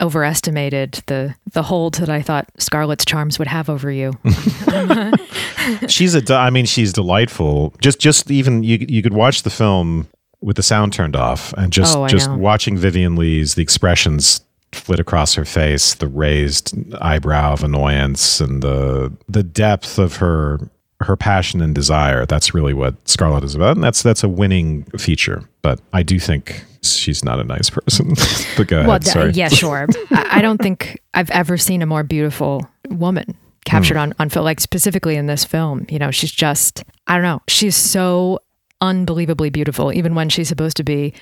overestimated 0.00 1.02
the 1.06 1.34
the 1.52 1.62
hold 1.62 1.94
that 1.94 2.08
I 2.08 2.22
thought 2.22 2.50
Scarlett's 2.58 3.04
charms 3.04 3.38
would 3.38 3.48
have 3.48 3.68
over 3.68 3.90
you. 3.90 4.12
she's 5.88 6.14
a 6.14 6.34
I 6.34 6.50
mean 6.50 6.64
she's 6.64 6.92
delightful. 6.92 7.74
Just 7.80 8.00
just 8.00 8.30
even 8.30 8.62
you 8.62 8.84
you 8.88 9.02
could 9.02 9.14
watch 9.14 9.42
the 9.42 9.50
film 9.50 10.08
with 10.40 10.56
the 10.56 10.62
sound 10.62 10.92
turned 10.92 11.14
off 11.14 11.52
and 11.54 11.72
just 11.72 11.96
oh, 11.96 12.06
just 12.08 12.28
know. 12.28 12.36
watching 12.36 12.76
Vivien 12.76 13.16
Leigh's 13.16 13.54
the 13.54 13.62
expressions 13.62 14.40
flit 14.72 14.98
across 14.98 15.34
her 15.34 15.44
face, 15.44 15.94
the 15.94 16.08
raised 16.08 16.74
eyebrow 17.00 17.52
of 17.52 17.62
annoyance 17.62 18.40
and 18.40 18.62
the 18.62 19.12
the 19.28 19.42
depth 19.42 19.98
of 19.98 20.16
her 20.16 20.58
her 21.02 21.16
passion 21.16 21.60
and 21.60 21.74
desire. 21.74 22.26
That's 22.26 22.54
really 22.54 22.74
what 22.74 22.94
Scarlett 23.08 23.44
is 23.44 23.54
about, 23.54 23.76
and 23.76 23.84
that's 23.84 24.02
that's 24.02 24.22
a 24.22 24.28
winning 24.28 24.84
feature. 24.98 25.48
But 25.62 25.80
I 25.92 26.02
do 26.02 26.18
think 26.18 26.64
she's 26.82 27.24
not 27.24 27.38
a 27.38 27.44
nice 27.44 27.70
person. 27.70 28.14
but 28.56 28.68
go 28.68 28.80
well, 28.80 28.90
ahead. 28.90 29.04
Sorry. 29.04 29.30
yeah, 29.32 29.48
sure. 29.48 29.86
I, 30.10 30.38
I, 30.38 30.42
don't 30.42 30.60
think 30.60 31.00
I've 31.14 31.30
ever 31.30 31.56
seen 31.56 31.82
a 31.82 31.86
more 31.86 32.02
beautiful 32.02 32.66
woman 32.88 33.36
captured 33.64 33.96
mm. 33.96 34.02
on 34.02 34.14
on 34.18 34.28
film. 34.28 34.44
Like 34.44 34.60
specifically 34.60 35.16
in 35.16 35.26
this 35.26 35.44
film, 35.44 35.86
you 35.88 35.98
know, 35.98 36.10
she's 36.10 36.32
just 36.32 36.84
I 37.06 37.14
don't 37.14 37.24
know. 37.24 37.40
She's 37.48 37.76
so 37.76 38.40
unbelievably 38.80 39.50
beautiful, 39.50 39.92
even 39.92 40.14
when 40.14 40.28
she's 40.28 40.48
supposed 40.48 40.76
to 40.78 40.84
be 40.84 41.14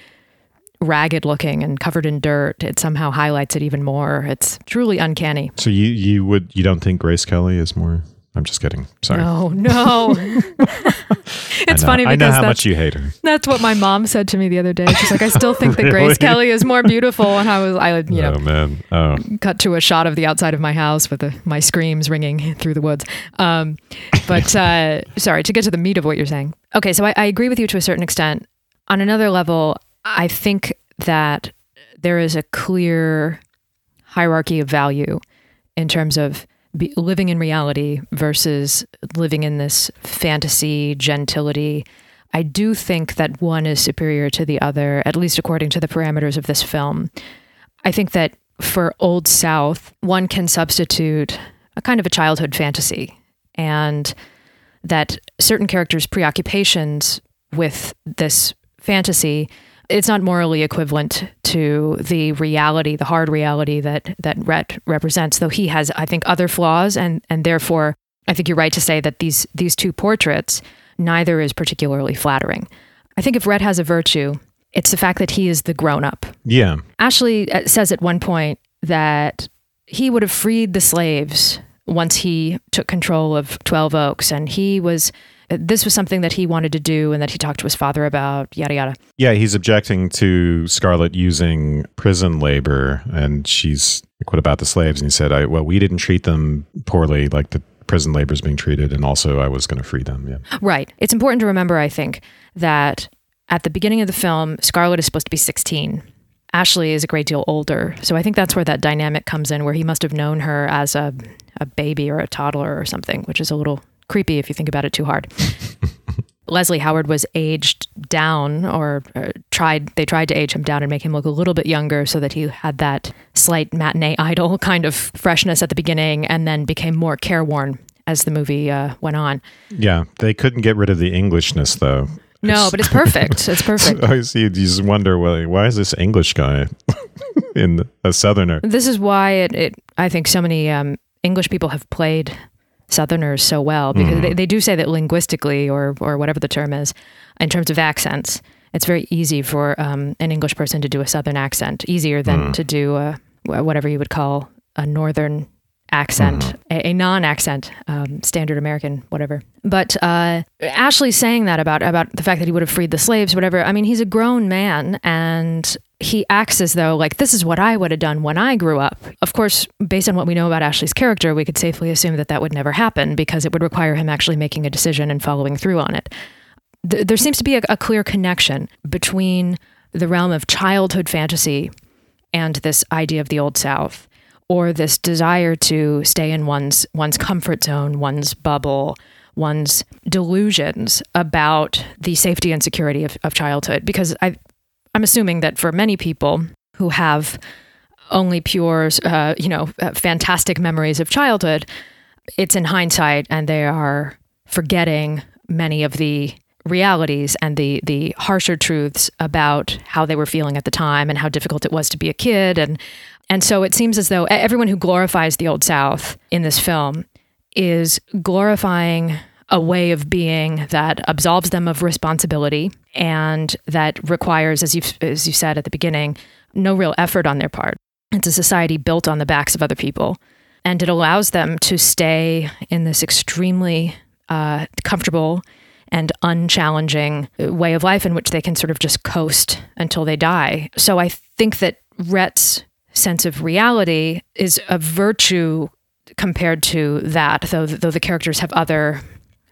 ragged 0.82 1.26
looking 1.26 1.62
and 1.62 1.78
covered 1.78 2.06
in 2.06 2.20
dirt 2.20 2.64
it 2.64 2.78
somehow 2.78 3.10
highlights 3.10 3.54
it 3.54 3.62
even 3.62 3.82
more 3.82 4.24
it's 4.26 4.58
truly 4.64 4.96
uncanny 4.96 5.52
so 5.56 5.68
you 5.68 5.88
you 5.88 6.24
would 6.24 6.50
you 6.54 6.62
don't 6.62 6.80
think 6.80 6.98
grace 6.98 7.26
kelly 7.26 7.58
is 7.58 7.76
more 7.76 8.02
I'm 8.34 8.44
just 8.44 8.60
kidding. 8.60 8.86
Sorry. 9.02 9.20
No, 9.20 9.48
no. 9.54 10.14
it's 10.16 11.82
funny 11.82 12.04
because 12.04 12.12
I 12.12 12.16
know 12.16 12.30
how 12.30 12.42
much 12.42 12.64
you 12.64 12.76
hate 12.76 12.94
her. 12.94 13.10
That's 13.22 13.48
what 13.48 13.60
my 13.60 13.74
mom 13.74 14.06
said 14.06 14.28
to 14.28 14.36
me 14.36 14.48
the 14.48 14.60
other 14.60 14.72
day. 14.72 14.86
She's 14.86 15.10
like, 15.10 15.22
I 15.22 15.28
still 15.28 15.52
think 15.52 15.76
really? 15.76 15.90
that 15.90 15.90
Grace 15.90 16.18
Kelly 16.18 16.50
is 16.50 16.64
more 16.64 16.84
beautiful. 16.84 17.38
And 17.38 17.50
I 17.50 17.60
was, 17.60 17.76
I 17.76 17.98
you 17.98 18.22
know, 18.22 18.34
oh, 18.36 18.38
man. 18.38 18.84
Oh. 18.92 19.16
cut 19.40 19.58
to 19.60 19.74
a 19.74 19.80
shot 19.80 20.06
of 20.06 20.14
the 20.14 20.26
outside 20.26 20.54
of 20.54 20.60
my 20.60 20.72
house 20.72 21.10
with 21.10 21.20
the, 21.20 21.34
my 21.44 21.58
screams 21.58 22.08
ringing 22.08 22.54
through 22.54 22.74
the 22.74 22.80
woods. 22.80 23.04
Um, 23.40 23.76
but 24.28 24.54
uh, 24.56 25.02
sorry, 25.16 25.42
to 25.42 25.52
get 25.52 25.64
to 25.64 25.70
the 25.72 25.78
meat 25.78 25.98
of 25.98 26.04
what 26.04 26.16
you're 26.16 26.26
saying. 26.26 26.54
Okay, 26.76 26.92
so 26.92 27.04
I, 27.04 27.14
I 27.16 27.24
agree 27.24 27.48
with 27.48 27.58
you 27.58 27.66
to 27.66 27.76
a 27.76 27.82
certain 27.82 28.02
extent. 28.02 28.46
On 28.86 29.00
another 29.00 29.28
level, 29.28 29.76
I 30.04 30.28
think 30.28 30.72
that 30.98 31.50
there 32.00 32.20
is 32.20 32.36
a 32.36 32.44
clear 32.44 33.40
hierarchy 34.04 34.60
of 34.60 34.68
value 34.68 35.18
in 35.76 35.88
terms 35.88 36.16
of 36.16 36.46
be 36.76 36.92
living 36.96 37.28
in 37.28 37.38
reality 37.38 38.00
versus 38.12 38.84
living 39.16 39.42
in 39.42 39.58
this 39.58 39.90
fantasy 40.02 40.94
gentility. 40.94 41.84
I 42.32 42.42
do 42.42 42.74
think 42.74 43.16
that 43.16 43.40
one 43.42 43.66
is 43.66 43.80
superior 43.80 44.30
to 44.30 44.44
the 44.44 44.60
other, 44.60 45.02
at 45.04 45.16
least 45.16 45.38
according 45.38 45.70
to 45.70 45.80
the 45.80 45.88
parameters 45.88 46.36
of 46.36 46.46
this 46.46 46.62
film. 46.62 47.10
I 47.84 47.90
think 47.90 48.12
that 48.12 48.34
for 48.60 48.94
Old 49.00 49.26
South, 49.26 49.92
one 50.00 50.28
can 50.28 50.46
substitute 50.46 51.38
a 51.76 51.82
kind 51.82 51.98
of 51.98 52.06
a 52.06 52.10
childhood 52.10 52.54
fantasy, 52.54 53.18
and 53.54 54.14
that 54.84 55.18
certain 55.38 55.66
characters' 55.66 56.06
preoccupations 56.06 57.20
with 57.52 57.94
this 58.04 58.54
fantasy 58.78 59.48
it's 59.90 60.08
not 60.08 60.22
morally 60.22 60.62
equivalent 60.62 61.24
to 61.44 61.96
the 62.00 62.32
reality, 62.32 62.96
the 62.96 63.04
hard 63.04 63.28
reality 63.28 63.80
that 63.80 64.14
that 64.22 64.36
Rhett 64.38 64.78
represents. 64.86 65.38
Though 65.38 65.48
he 65.48 65.68
has, 65.68 65.90
I 65.92 66.06
think, 66.06 66.22
other 66.26 66.48
flaws, 66.48 66.96
and 66.96 67.24
and 67.28 67.44
therefore, 67.44 67.96
I 68.28 68.34
think 68.34 68.48
you're 68.48 68.56
right 68.56 68.72
to 68.72 68.80
say 68.80 69.00
that 69.00 69.18
these 69.18 69.46
these 69.54 69.76
two 69.76 69.92
portraits, 69.92 70.62
neither 70.98 71.40
is 71.40 71.52
particularly 71.52 72.14
flattering. 72.14 72.68
I 73.16 73.22
think 73.22 73.36
if 73.36 73.46
Rhett 73.46 73.60
has 73.60 73.78
a 73.78 73.84
virtue, 73.84 74.34
it's 74.72 74.90
the 74.90 74.96
fact 74.96 75.18
that 75.18 75.32
he 75.32 75.48
is 75.48 75.62
the 75.62 75.74
grown 75.74 76.04
up. 76.04 76.26
Yeah. 76.44 76.76
Ashley 76.98 77.50
uh, 77.52 77.66
says 77.66 77.92
at 77.92 78.00
one 78.00 78.20
point 78.20 78.58
that 78.82 79.48
he 79.86 80.08
would 80.08 80.22
have 80.22 80.30
freed 80.30 80.72
the 80.72 80.80
slaves 80.80 81.58
once 81.86 82.16
he 82.16 82.58
took 82.70 82.86
control 82.86 83.36
of 83.36 83.58
Twelve 83.64 83.94
Oaks, 83.94 84.30
and 84.30 84.48
he 84.48 84.80
was 84.80 85.12
this 85.50 85.84
was 85.84 85.92
something 85.92 86.20
that 86.20 86.32
he 86.32 86.46
wanted 86.46 86.72
to 86.72 86.80
do 86.80 87.12
and 87.12 87.20
that 87.20 87.30
he 87.30 87.38
talked 87.38 87.60
to 87.60 87.66
his 87.66 87.74
father 87.74 88.04
about, 88.04 88.56
yada, 88.56 88.74
yada. 88.74 88.94
Yeah, 89.18 89.32
he's 89.32 89.54
objecting 89.54 90.08
to 90.10 90.66
Scarlett 90.68 91.14
using 91.14 91.84
prison 91.96 92.38
labor. 92.38 93.02
And 93.12 93.46
she's 93.46 94.02
like, 94.20 94.32
what 94.32 94.38
about 94.38 94.58
the 94.58 94.66
slaves? 94.66 95.00
And 95.00 95.06
he 95.06 95.10
said, 95.10 95.32
I, 95.32 95.46
well, 95.46 95.64
we 95.64 95.78
didn't 95.78 95.98
treat 95.98 96.22
them 96.22 96.66
poorly 96.86 97.28
like 97.28 97.50
the 97.50 97.60
prison 97.86 98.12
labor 98.12 98.32
is 98.32 98.40
being 98.40 98.56
treated. 98.56 98.92
And 98.92 99.04
also, 99.04 99.40
I 99.40 99.48
was 99.48 99.66
going 99.66 99.82
to 99.82 99.88
free 99.88 100.04
them. 100.04 100.28
Yeah. 100.28 100.58
Right. 100.62 100.92
It's 100.98 101.12
important 101.12 101.40
to 101.40 101.46
remember, 101.46 101.78
I 101.78 101.88
think, 101.88 102.22
that 102.54 103.08
at 103.48 103.64
the 103.64 103.70
beginning 103.70 104.00
of 104.00 104.06
the 104.06 104.12
film, 104.12 104.56
Scarlett 104.62 105.00
is 105.00 105.04
supposed 105.04 105.26
to 105.26 105.30
be 105.30 105.36
16. 105.36 106.02
Ashley 106.52 106.92
is 106.92 107.04
a 107.04 107.08
great 107.08 107.26
deal 107.26 107.44
older. 107.46 107.94
So 108.02 108.16
I 108.16 108.22
think 108.22 108.36
that's 108.36 108.54
where 108.54 108.64
that 108.64 108.80
dynamic 108.80 109.24
comes 109.24 109.50
in, 109.50 109.64
where 109.64 109.74
he 109.74 109.84
must 109.84 110.02
have 110.02 110.12
known 110.12 110.40
her 110.40 110.66
as 110.68 110.94
a, 110.94 111.12
a 111.60 111.66
baby 111.66 112.10
or 112.10 112.18
a 112.18 112.28
toddler 112.28 112.78
or 112.78 112.84
something, 112.84 113.22
which 113.24 113.40
is 113.40 113.50
a 113.50 113.56
little 113.56 113.80
creepy 114.10 114.38
if 114.38 114.48
you 114.48 114.54
think 114.54 114.68
about 114.68 114.84
it 114.84 114.92
too 114.92 115.04
hard. 115.04 115.32
Leslie 116.48 116.80
Howard 116.80 117.06
was 117.06 117.24
aged 117.36 117.86
down 118.08 118.64
or, 118.64 119.04
or, 119.14 119.30
tried 119.52 119.86
they 119.94 120.04
tried 120.04 120.26
to 120.28 120.34
age 120.34 120.52
him 120.52 120.62
down 120.62 120.82
and 120.82 120.90
make 120.90 121.02
him 121.02 121.12
look 121.12 121.24
a 121.24 121.30
little 121.30 121.54
bit 121.54 121.64
younger 121.64 122.04
so 122.04 122.18
that 122.18 122.32
he 122.32 122.48
had 122.48 122.78
that 122.78 123.12
slight 123.34 123.72
matinee 123.72 124.16
idol 124.18 124.58
kind 124.70 124.84
of 124.84 124.94
freshness 124.94 125.62
at 125.62 125.68
the 125.68 125.76
beginning 125.76 126.26
and 126.26 126.48
then 126.48 126.64
became 126.64 126.96
more 126.96 127.16
careworn 127.16 127.78
as 128.08 128.24
the 128.24 128.32
movie 128.32 128.68
uh, 128.68 128.94
went 129.00 129.16
on. 129.16 129.40
Yeah, 129.70 130.04
they 130.18 130.34
couldn't 130.34 130.62
get 130.62 130.74
rid 130.76 130.90
of 130.90 130.98
the 130.98 131.14
Englishness 131.14 131.76
though. 131.76 132.08
No, 132.42 132.68
but 132.70 132.80
it's 132.80 132.88
perfect. 132.88 133.48
It's 133.48 133.62
perfect. 133.62 134.02
I 134.02 134.22
see. 134.22 134.40
You 134.40 134.50
just 134.50 134.82
wonder, 134.82 135.18
well, 135.18 135.46
why 135.46 135.66
is 135.66 135.76
this 135.76 135.94
English 135.98 136.32
guy 136.32 136.66
in 137.54 137.86
a 138.02 138.14
Southerner? 138.14 138.60
This 138.62 138.86
is 138.86 138.98
why 138.98 139.32
it. 139.32 139.54
it 139.54 139.74
I 139.98 140.08
think 140.08 140.26
so 140.26 140.40
many 140.40 140.70
um, 140.70 140.96
English 141.22 141.50
people 141.50 141.68
have 141.68 141.88
played 141.90 142.36
Southerners 142.92 143.42
so 143.42 143.60
well 143.62 143.92
because 143.92 144.12
Mm-hmm. 144.12 144.20
they, 144.22 144.32
they 144.34 144.46
do 144.46 144.60
say 144.60 144.76
that 144.76 144.88
linguistically, 144.88 145.68
or 145.68 145.94
or 146.00 146.18
whatever 146.18 146.40
the 146.40 146.48
term 146.48 146.72
is, 146.72 146.92
in 147.40 147.48
terms 147.48 147.70
of 147.70 147.78
accents, 147.78 148.40
it's 148.74 148.84
very 148.84 149.06
easy 149.10 149.42
for 149.42 149.80
um, 149.80 150.14
an 150.20 150.30
English 150.32 150.54
person 150.56 150.80
to 150.82 150.88
do 150.88 151.00
a 151.00 151.06
Southern 151.06 151.36
accent, 151.36 151.84
easier 151.88 152.22
than 152.22 152.40
Mm. 152.40 152.52
to 152.54 152.64
do 152.64 152.96
a, 152.96 153.18
whatever 153.44 153.88
you 153.88 153.98
would 153.98 154.10
call 154.10 154.48
a 154.76 154.86
Northern 154.86 155.46
accent, 155.92 156.42
Mm-hmm. 156.42 156.56
a, 156.70 156.86
a 156.88 156.92
non-accent, 156.92 157.70
um, 157.88 158.22
standard 158.22 158.58
American, 158.58 159.02
whatever. 159.10 159.42
But 159.64 159.96
uh, 160.02 160.42
Ashley's 160.60 161.16
saying 161.16 161.44
that 161.46 161.60
about 161.60 161.82
about 161.82 162.14
the 162.14 162.22
fact 162.22 162.38
that 162.38 162.46
he 162.46 162.52
would 162.52 162.62
have 162.62 162.70
freed 162.70 162.90
the 162.90 162.98
slaves, 162.98 163.34
whatever. 163.34 163.62
I 163.62 163.72
mean, 163.72 163.84
he's 163.84 164.00
a 164.00 164.04
grown 164.04 164.48
man, 164.48 164.98
and 165.02 165.76
he 165.98 166.24
acts 166.30 166.60
as 166.60 166.72
though 166.72 166.96
like 166.96 167.18
this 167.18 167.34
is 167.34 167.44
what 167.44 167.58
I 167.58 167.76
would 167.76 167.90
have 167.90 168.00
done 168.00 168.22
when 168.22 168.38
I 168.38 168.56
grew 168.56 168.78
up. 168.80 168.98
Of 169.20 169.32
course, 169.34 169.66
based 169.86 170.08
on 170.08 170.14
what 170.16 170.26
we 170.26 170.34
know 170.34 170.46
about 170.46 170.62
Ashley's 170.62 170.92
character, 170.94 171.34
we 171.34 171.44
could 171.44 171.58
safely 171.58 171.90
assume 171.90 172.16
that 172.16 172.28
that 172.28 172.40
would 172.40 172.54
never 172.54 172.72
happen 172.72 173.14
because 173.16 173.44
it 173.44 173.52
would 173.52 173.62
require 173.62 173.94
him 173.94 174.08
actually 174.08 174.36
making 174.36 174.64
a 174.66 174.70
decision 174.70 175.10
and 175.10 175.22
following 175.22 175.56
through 175.56 175.78
on 175.80 175.94
it. 175.94 176.14
Th- 176.88 177.06
there 177.06 177.16
seems 177.18 177.36
to 177.38 177.44
be 177.44 177.56
a, 177.56 177.60
a 177.68 177.76
clear 177.76 178.02
connection 178.02 178.68
between 178.88 179.58
the 179.92 180.08
realm 180.08 180.32
of 180.32 180.46
childhood 180.46 181.08
fantasy 181.08 181.70
and 182.32 182.56
this 182.56 182.84
idea 182.92 183.20
of 183.20 183.28
the 183.28 183.38
old 183.40 183.58
south 183.58 184.06
or 184.50 184.72
this 184.72 184.98
desire 184.98 185.54
to 185.54 186.02
stay 186.02 186.32
in 186.32 186.44
one's 186.44 186.84
one's 186.92 187.16
comfort 187.16 187.62
zone 187.62 188.00
one's 188.00 188.34
bubble 188.34 188.96
one's 189.36 189.84
delusions 190.08 191.02
about 191.14 191.82
the 192.00 192.16
safety 192.16 192.50
and 192.50 192.60
security 192.60 193.04
of, 193.04 193.16
of 193.22 193.32
childhood. 193.32 193.84
Because 193.84 194.14
I, 194.20 194.34
i'm 194.94 195.04
assuming 195.04 195.40
that 195.40 195.56
for 195.56 195.70
many 195.70 195.96
people 195.96 196.44
who 196.76 196.88
have 196.88 197.38
only 198.10 198.40
pure 198.40 198.90
uh, 199.04 199.34
you 199.38 199.48
know 199.48 199.68
uh, 199.80 199.92
fantastic 199.92 200.58
memories 200.58 200.98
of 200.98 201.08
childhood 201.08 201.64
it's 202.36 202.56
in 202.56 202.64
hindsight 202.64 203.28
and 203.30 203.48
they 203.48 203.64
are 203.64 204.18
forgetting 204.46 205.22
many 205.48 205.84
of 205.84 205.92
the 205.92 206.34
realities 206.64 207.36
and 207.40 207.56
the 207.56 207.80
the 207.84 208.14
harsher 208.18 208.56
truths 208.56 209.10
about 209.18 209.78
how 209.86 210.04
they 210.04 210.16
were 210.16 210.26
feeling 210.26 210.56
at 210.56 210.64
the 210.64 210.70
time 210.70 211.08
and 211.08 211.18
how 211.18 211.28
difficult 211.28 211.64
it 211.64 211.72
was 211.72 211.88
to 211.88 211.96
be 211.96 212.08
a 212.08 212.14
kid 212.14 212.58
and 212.58 212.78
and 213.30 213.42
so 213.42 213.62
it 213.62 213.74
seems 213.74 213.96
as 213.96 214.08
though 214.08 214.24
everyone 214.24 214.68
who 214.68 214.76
glorifies 214.76 215.36
the 215.36 215.48
old 215.48 215.64
south 215.64 216.18
in 216.30 216.42
this 216.42 216.58
film 216.58 217.06
is 217.56 217.98
glorifying 218.20 219.16
a 219.48 219.60
way 219.60 219.92
of 219.92 220.10
being 220.10 220.66
that 220.70 221.00
absolves 221.08 221.50
them 221.50 221.66
of 221.66 221.82
responsibility 221.82 222.70
and 222.94 223.56
that 223.66 223.98
requires 224.10 224.62
as 224.62 224.74
you 224.74 224.82
as 225.00 225.26
you 225.26 225.32
said 225.32 225.56
at 225.56 225.64
the 225.64 225.70
beginning 225.70 226.16
no 226.52 226.74
real 226.74 226.94
effort 226.98 227.26
on 227.26 227.38
their 227.38 227.48
part 227.48 227.78
it's 228.12 228.26
a 228.26 228.32
society 228.32 228.76
built 228.76 229.08
on 229.08 229.18
the 229.18 229.26
backs 229.26 229.54
of 229.54 229.62
other 229.62 229.74
people 229.74 230.16
and 230.64 230.82
it 230.82 230.88
allows 230.88 231.30
them 231.30 231.58
to 231.58 231.78
stay 231.78 232.50
in 232.68 232.84
this 232.84 233.02
extremely 233.02 233.94
uh, 234.28 234.66
comfortable 234.84 235.42
and 235.88 236.12
unchallenging 236.22 237.28
way 237.38 237.74
of 237.74 237.82
life 237.82 238.06
in 238.06 238.14
which 238.14 238.30
they 238.30 238.40
can 238.40 238.54
sort 238.54 238.70
of 238.70 238.78
just 238.78 239.02
coast 239.02 239.62
until 239.76 240.04
they 240.04 240.16
die. 240.16 240.70
So 240.76 240.98
I 240.98 241.08
think 241.08 241.58
that 241.58 241.78
Rhett's 241.98 242.62
sense 242.92 243.24
of 243.24 243.42
reality 243.42 244.20
is 244.34 244.60
a 244.68 244.78
virtue 244.78 245.68
compared 246.16 246.62
to 246.62 247.00
that, 247.00 247.42
though 247.50 247.66
though 247.66 247.90
the 247.90 248.00
characters 248.00 248.40
have 248.40 248.52
other 248.52 249.00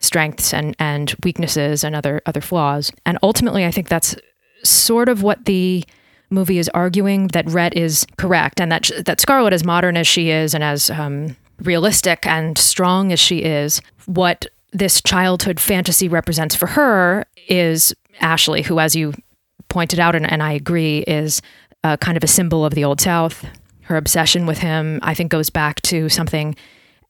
strengths 0.00 0.54
and 0.54 0.76
and 0.78 1.14
weaknesses 1.24 1.84
and 1.84 1.94
other 1.94 2.20
other 2.26 2.40
flaws. 2.40 2.92
And 3.06 3.18
ultimately, 3.22 3.64
I 3.64 3.70
think 3.70 3.88
that's 3.88 4.16
sort 4.64 5.08
of 5.08 5.22
what 5.22 5.44
the 5.44 5.84
movie 6.30 6.58
is 6.58 6.68
arguing 6.70 7.28
that 7.28 7.48
Rhett 7.48 7.76
is 7.76 8.06
correct, 8.16 8.60
and 8.60 8.70
that 8.72 8.90
that 9.04 9.20
Scarlett, 9.20 9.52
as 9.52 9.64
modern 9.64 9.96
as 9.96 10.06
she 10.06 10.30
is 10.30 10.54
and 10.54 10.64
as 10.64 10.90
um, 10.90 11.36
realistic 11.60 12.26
and 12.26 12.56
strong 12.58 13.12
as 13.12 13.20
she 13.20 13.38
is, 13.38 13.80
what 14.06 14.46
this 14.72 15.00
childhood 15.00 15.58
fantasy 15.60 16.08
represents 16.08 16.54
for 16.54 16.66
her 16.66 17.24
is 17.48 17.94
Ashley, 18.20 18.62
who, 18.62 18.78
as 18.78 18.94
you 18.94 19.14
pointed 19.68 19.98
out, 19.98 20.14
and, 20.14 20.30
and 20.30 20.42
I 20.42 20.52
agree, 20.52 20.98
is 21.00 21.40
uh, 21.84 21.96
kind 21.96 22.16
of 22.16 22.24
a 22.24 22.28
symbol 22.28 22.64
of 22.64 22.74
the 22.74 22.84
Old 22.84 23.00
South. 23.00 23.44
Her 23.82 23.96
obsession 23.96 24.46
with 24.46 24.58
him, 24.58 24.98
I 25.02 25.14
think, 25.14 25.30
goes 25.30 25.50
back 25.50 25.80
to 25.82 26.08
something 26.08 26.54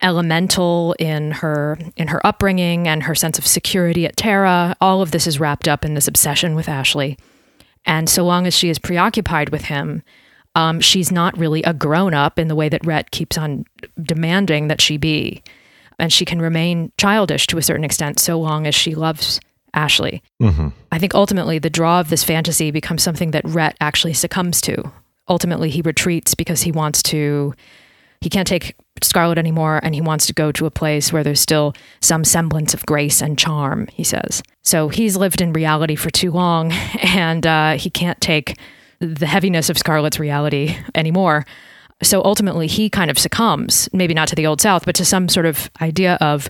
elemental 0.00 0.94
in 0.98 1.33
her 1.33 1.76
in 1.96 2.09
her 2.09 2.24
upbringing 2.24 2.87
and 2.87 3.02
her 3.02 3.14
sense 3.14 3.38
of 3.38 3.46
security 3.46 4.07
at 4.07 4.16
Tara. 4.16 4.76
All 4.81 5.02
of 5.02 5.11
this 5.11 5.26
is 5.26 5.40
wrapped 5.40 5.66
up 5.66 5.85
in 5.85 5.94
this 5.94 6.07
obsession 6.09 6.54
with 6.54 6.68
Ashley. 6.68 7.18
And 7.85 8.09
so 8.09 8.24
long 8.24 8.46
as 8.46 8.54
she 8.54 8.68
is 8.68 8.78
preoccupied 8.78 9.48
with 9.48 9.62
him, 9.62 10.02
um, 10.54 10.81
she's 10.81 11.11
not 11.11 11.37
really 11.38 11.62
a 11.62 11.72
grown 11.72 12.14
up 12.14 12.38
in 12.38 12.48
the 12.48 12.54
way 12.54 12.68
that 12.68 12.85
Rhett 12.87 13.11
keeps 13.11 13.38
on 13.38 13.64
demanding 14.00 14.68
that 14.68 14.81
she 14.81 14.96
be. 14.96 15.42
And 15.98 16.12
she 16.12 16.24
can 16.24 16.40
remain 16.40 16.92
childish 16.96 17.46
to 17.48 17.59
a 17.59 17.62
certain 17.62 17.85
extent 17.85 18.20
so 18.20 18.38
long 18.38 18.66
as 18.66 18.74
she 18.74 18.94
loves 18.94 19.40
Ashley. 19.78 20.22
Mm-hmm. 20.42 20.68
I 20.90 20.98
think 20.98 21.14
ultimately 21.14 21.60
the 21.60 21.70
draw 21.70 22.00
of 22.00 22.10
this 22.10 22.24
fantasy 22.24 22.72
becomes 22.72 23.02
something 23.02 23.30
that 23.30 23.44
Rhett 23.46 23.76
actually 23.80 24.12
succumbs 24.12 24.60
to. 24.62 24.90
Ultimately, 25.28 25.70
he 25.70 25.82
retreats 25.82 26.34
because 26.34 26.62
he 26.62 26.72
wants 26.72 27.00
to, 27.04 27.54
he 28.20 28.28
can't 28.28 28.48
take 28.48 28.74
Scarlett 29.02 29.38
anymore 29.38 29.78
and 29.84 29.94
he 29.94 30.00
wants 30.00 30.26
to 30.26 30.32
go 30.32 30.50
to 30.50 30.66
a 30.66 30.70
place 30.70 31.12
where 31.12 31.22
there's 31.22 31.40
still 31.40 31.74
some 32.00 32.24
semblance 32.24 32.74
of 32.74 32.84
grace 32.86 33.22
and 33.22 33.38
charm, 33.38 33.86
he 33.92 34.02
says. 34.02 34.42
So 34.64 34.88
he's 34.88 35.16
lived 35.16 35.40
in 35.40 35.52
reality 35.52 35.94
for 35.94 36.10
too 36.10 36.32
long 36.32 36.72
and 37.02 37.46
uh, 37.46 37.76
he 37.76 37.88
can't 37.88 38.20
take 38.20 38.58
the 38.98 39.26
heaviness 39.26 39.70
of 39.70 39.78
Scarlett's 39.78 40.18
reality 40.18 40.76
anymore. 40.96 41.46
So 42.02 42.22
ultimately, 42.24 42.66
he 42.66 42.90
kind 42.90 43.10
of 43.10 43.18
succumbs, 43.18 43.88
maybe 43.92 44.14
not 44.14 44.28
to 44.28 44.34
the 44.34 44.46
Old 44.46 44.60
South, 44.60 44.84
but 44.84 44.94
to 44.96 45.04
some 45.04 45.28
sort 45.28 45.46
of 45.46 45.70
idea 45.80 46.16
of 46.20 46.48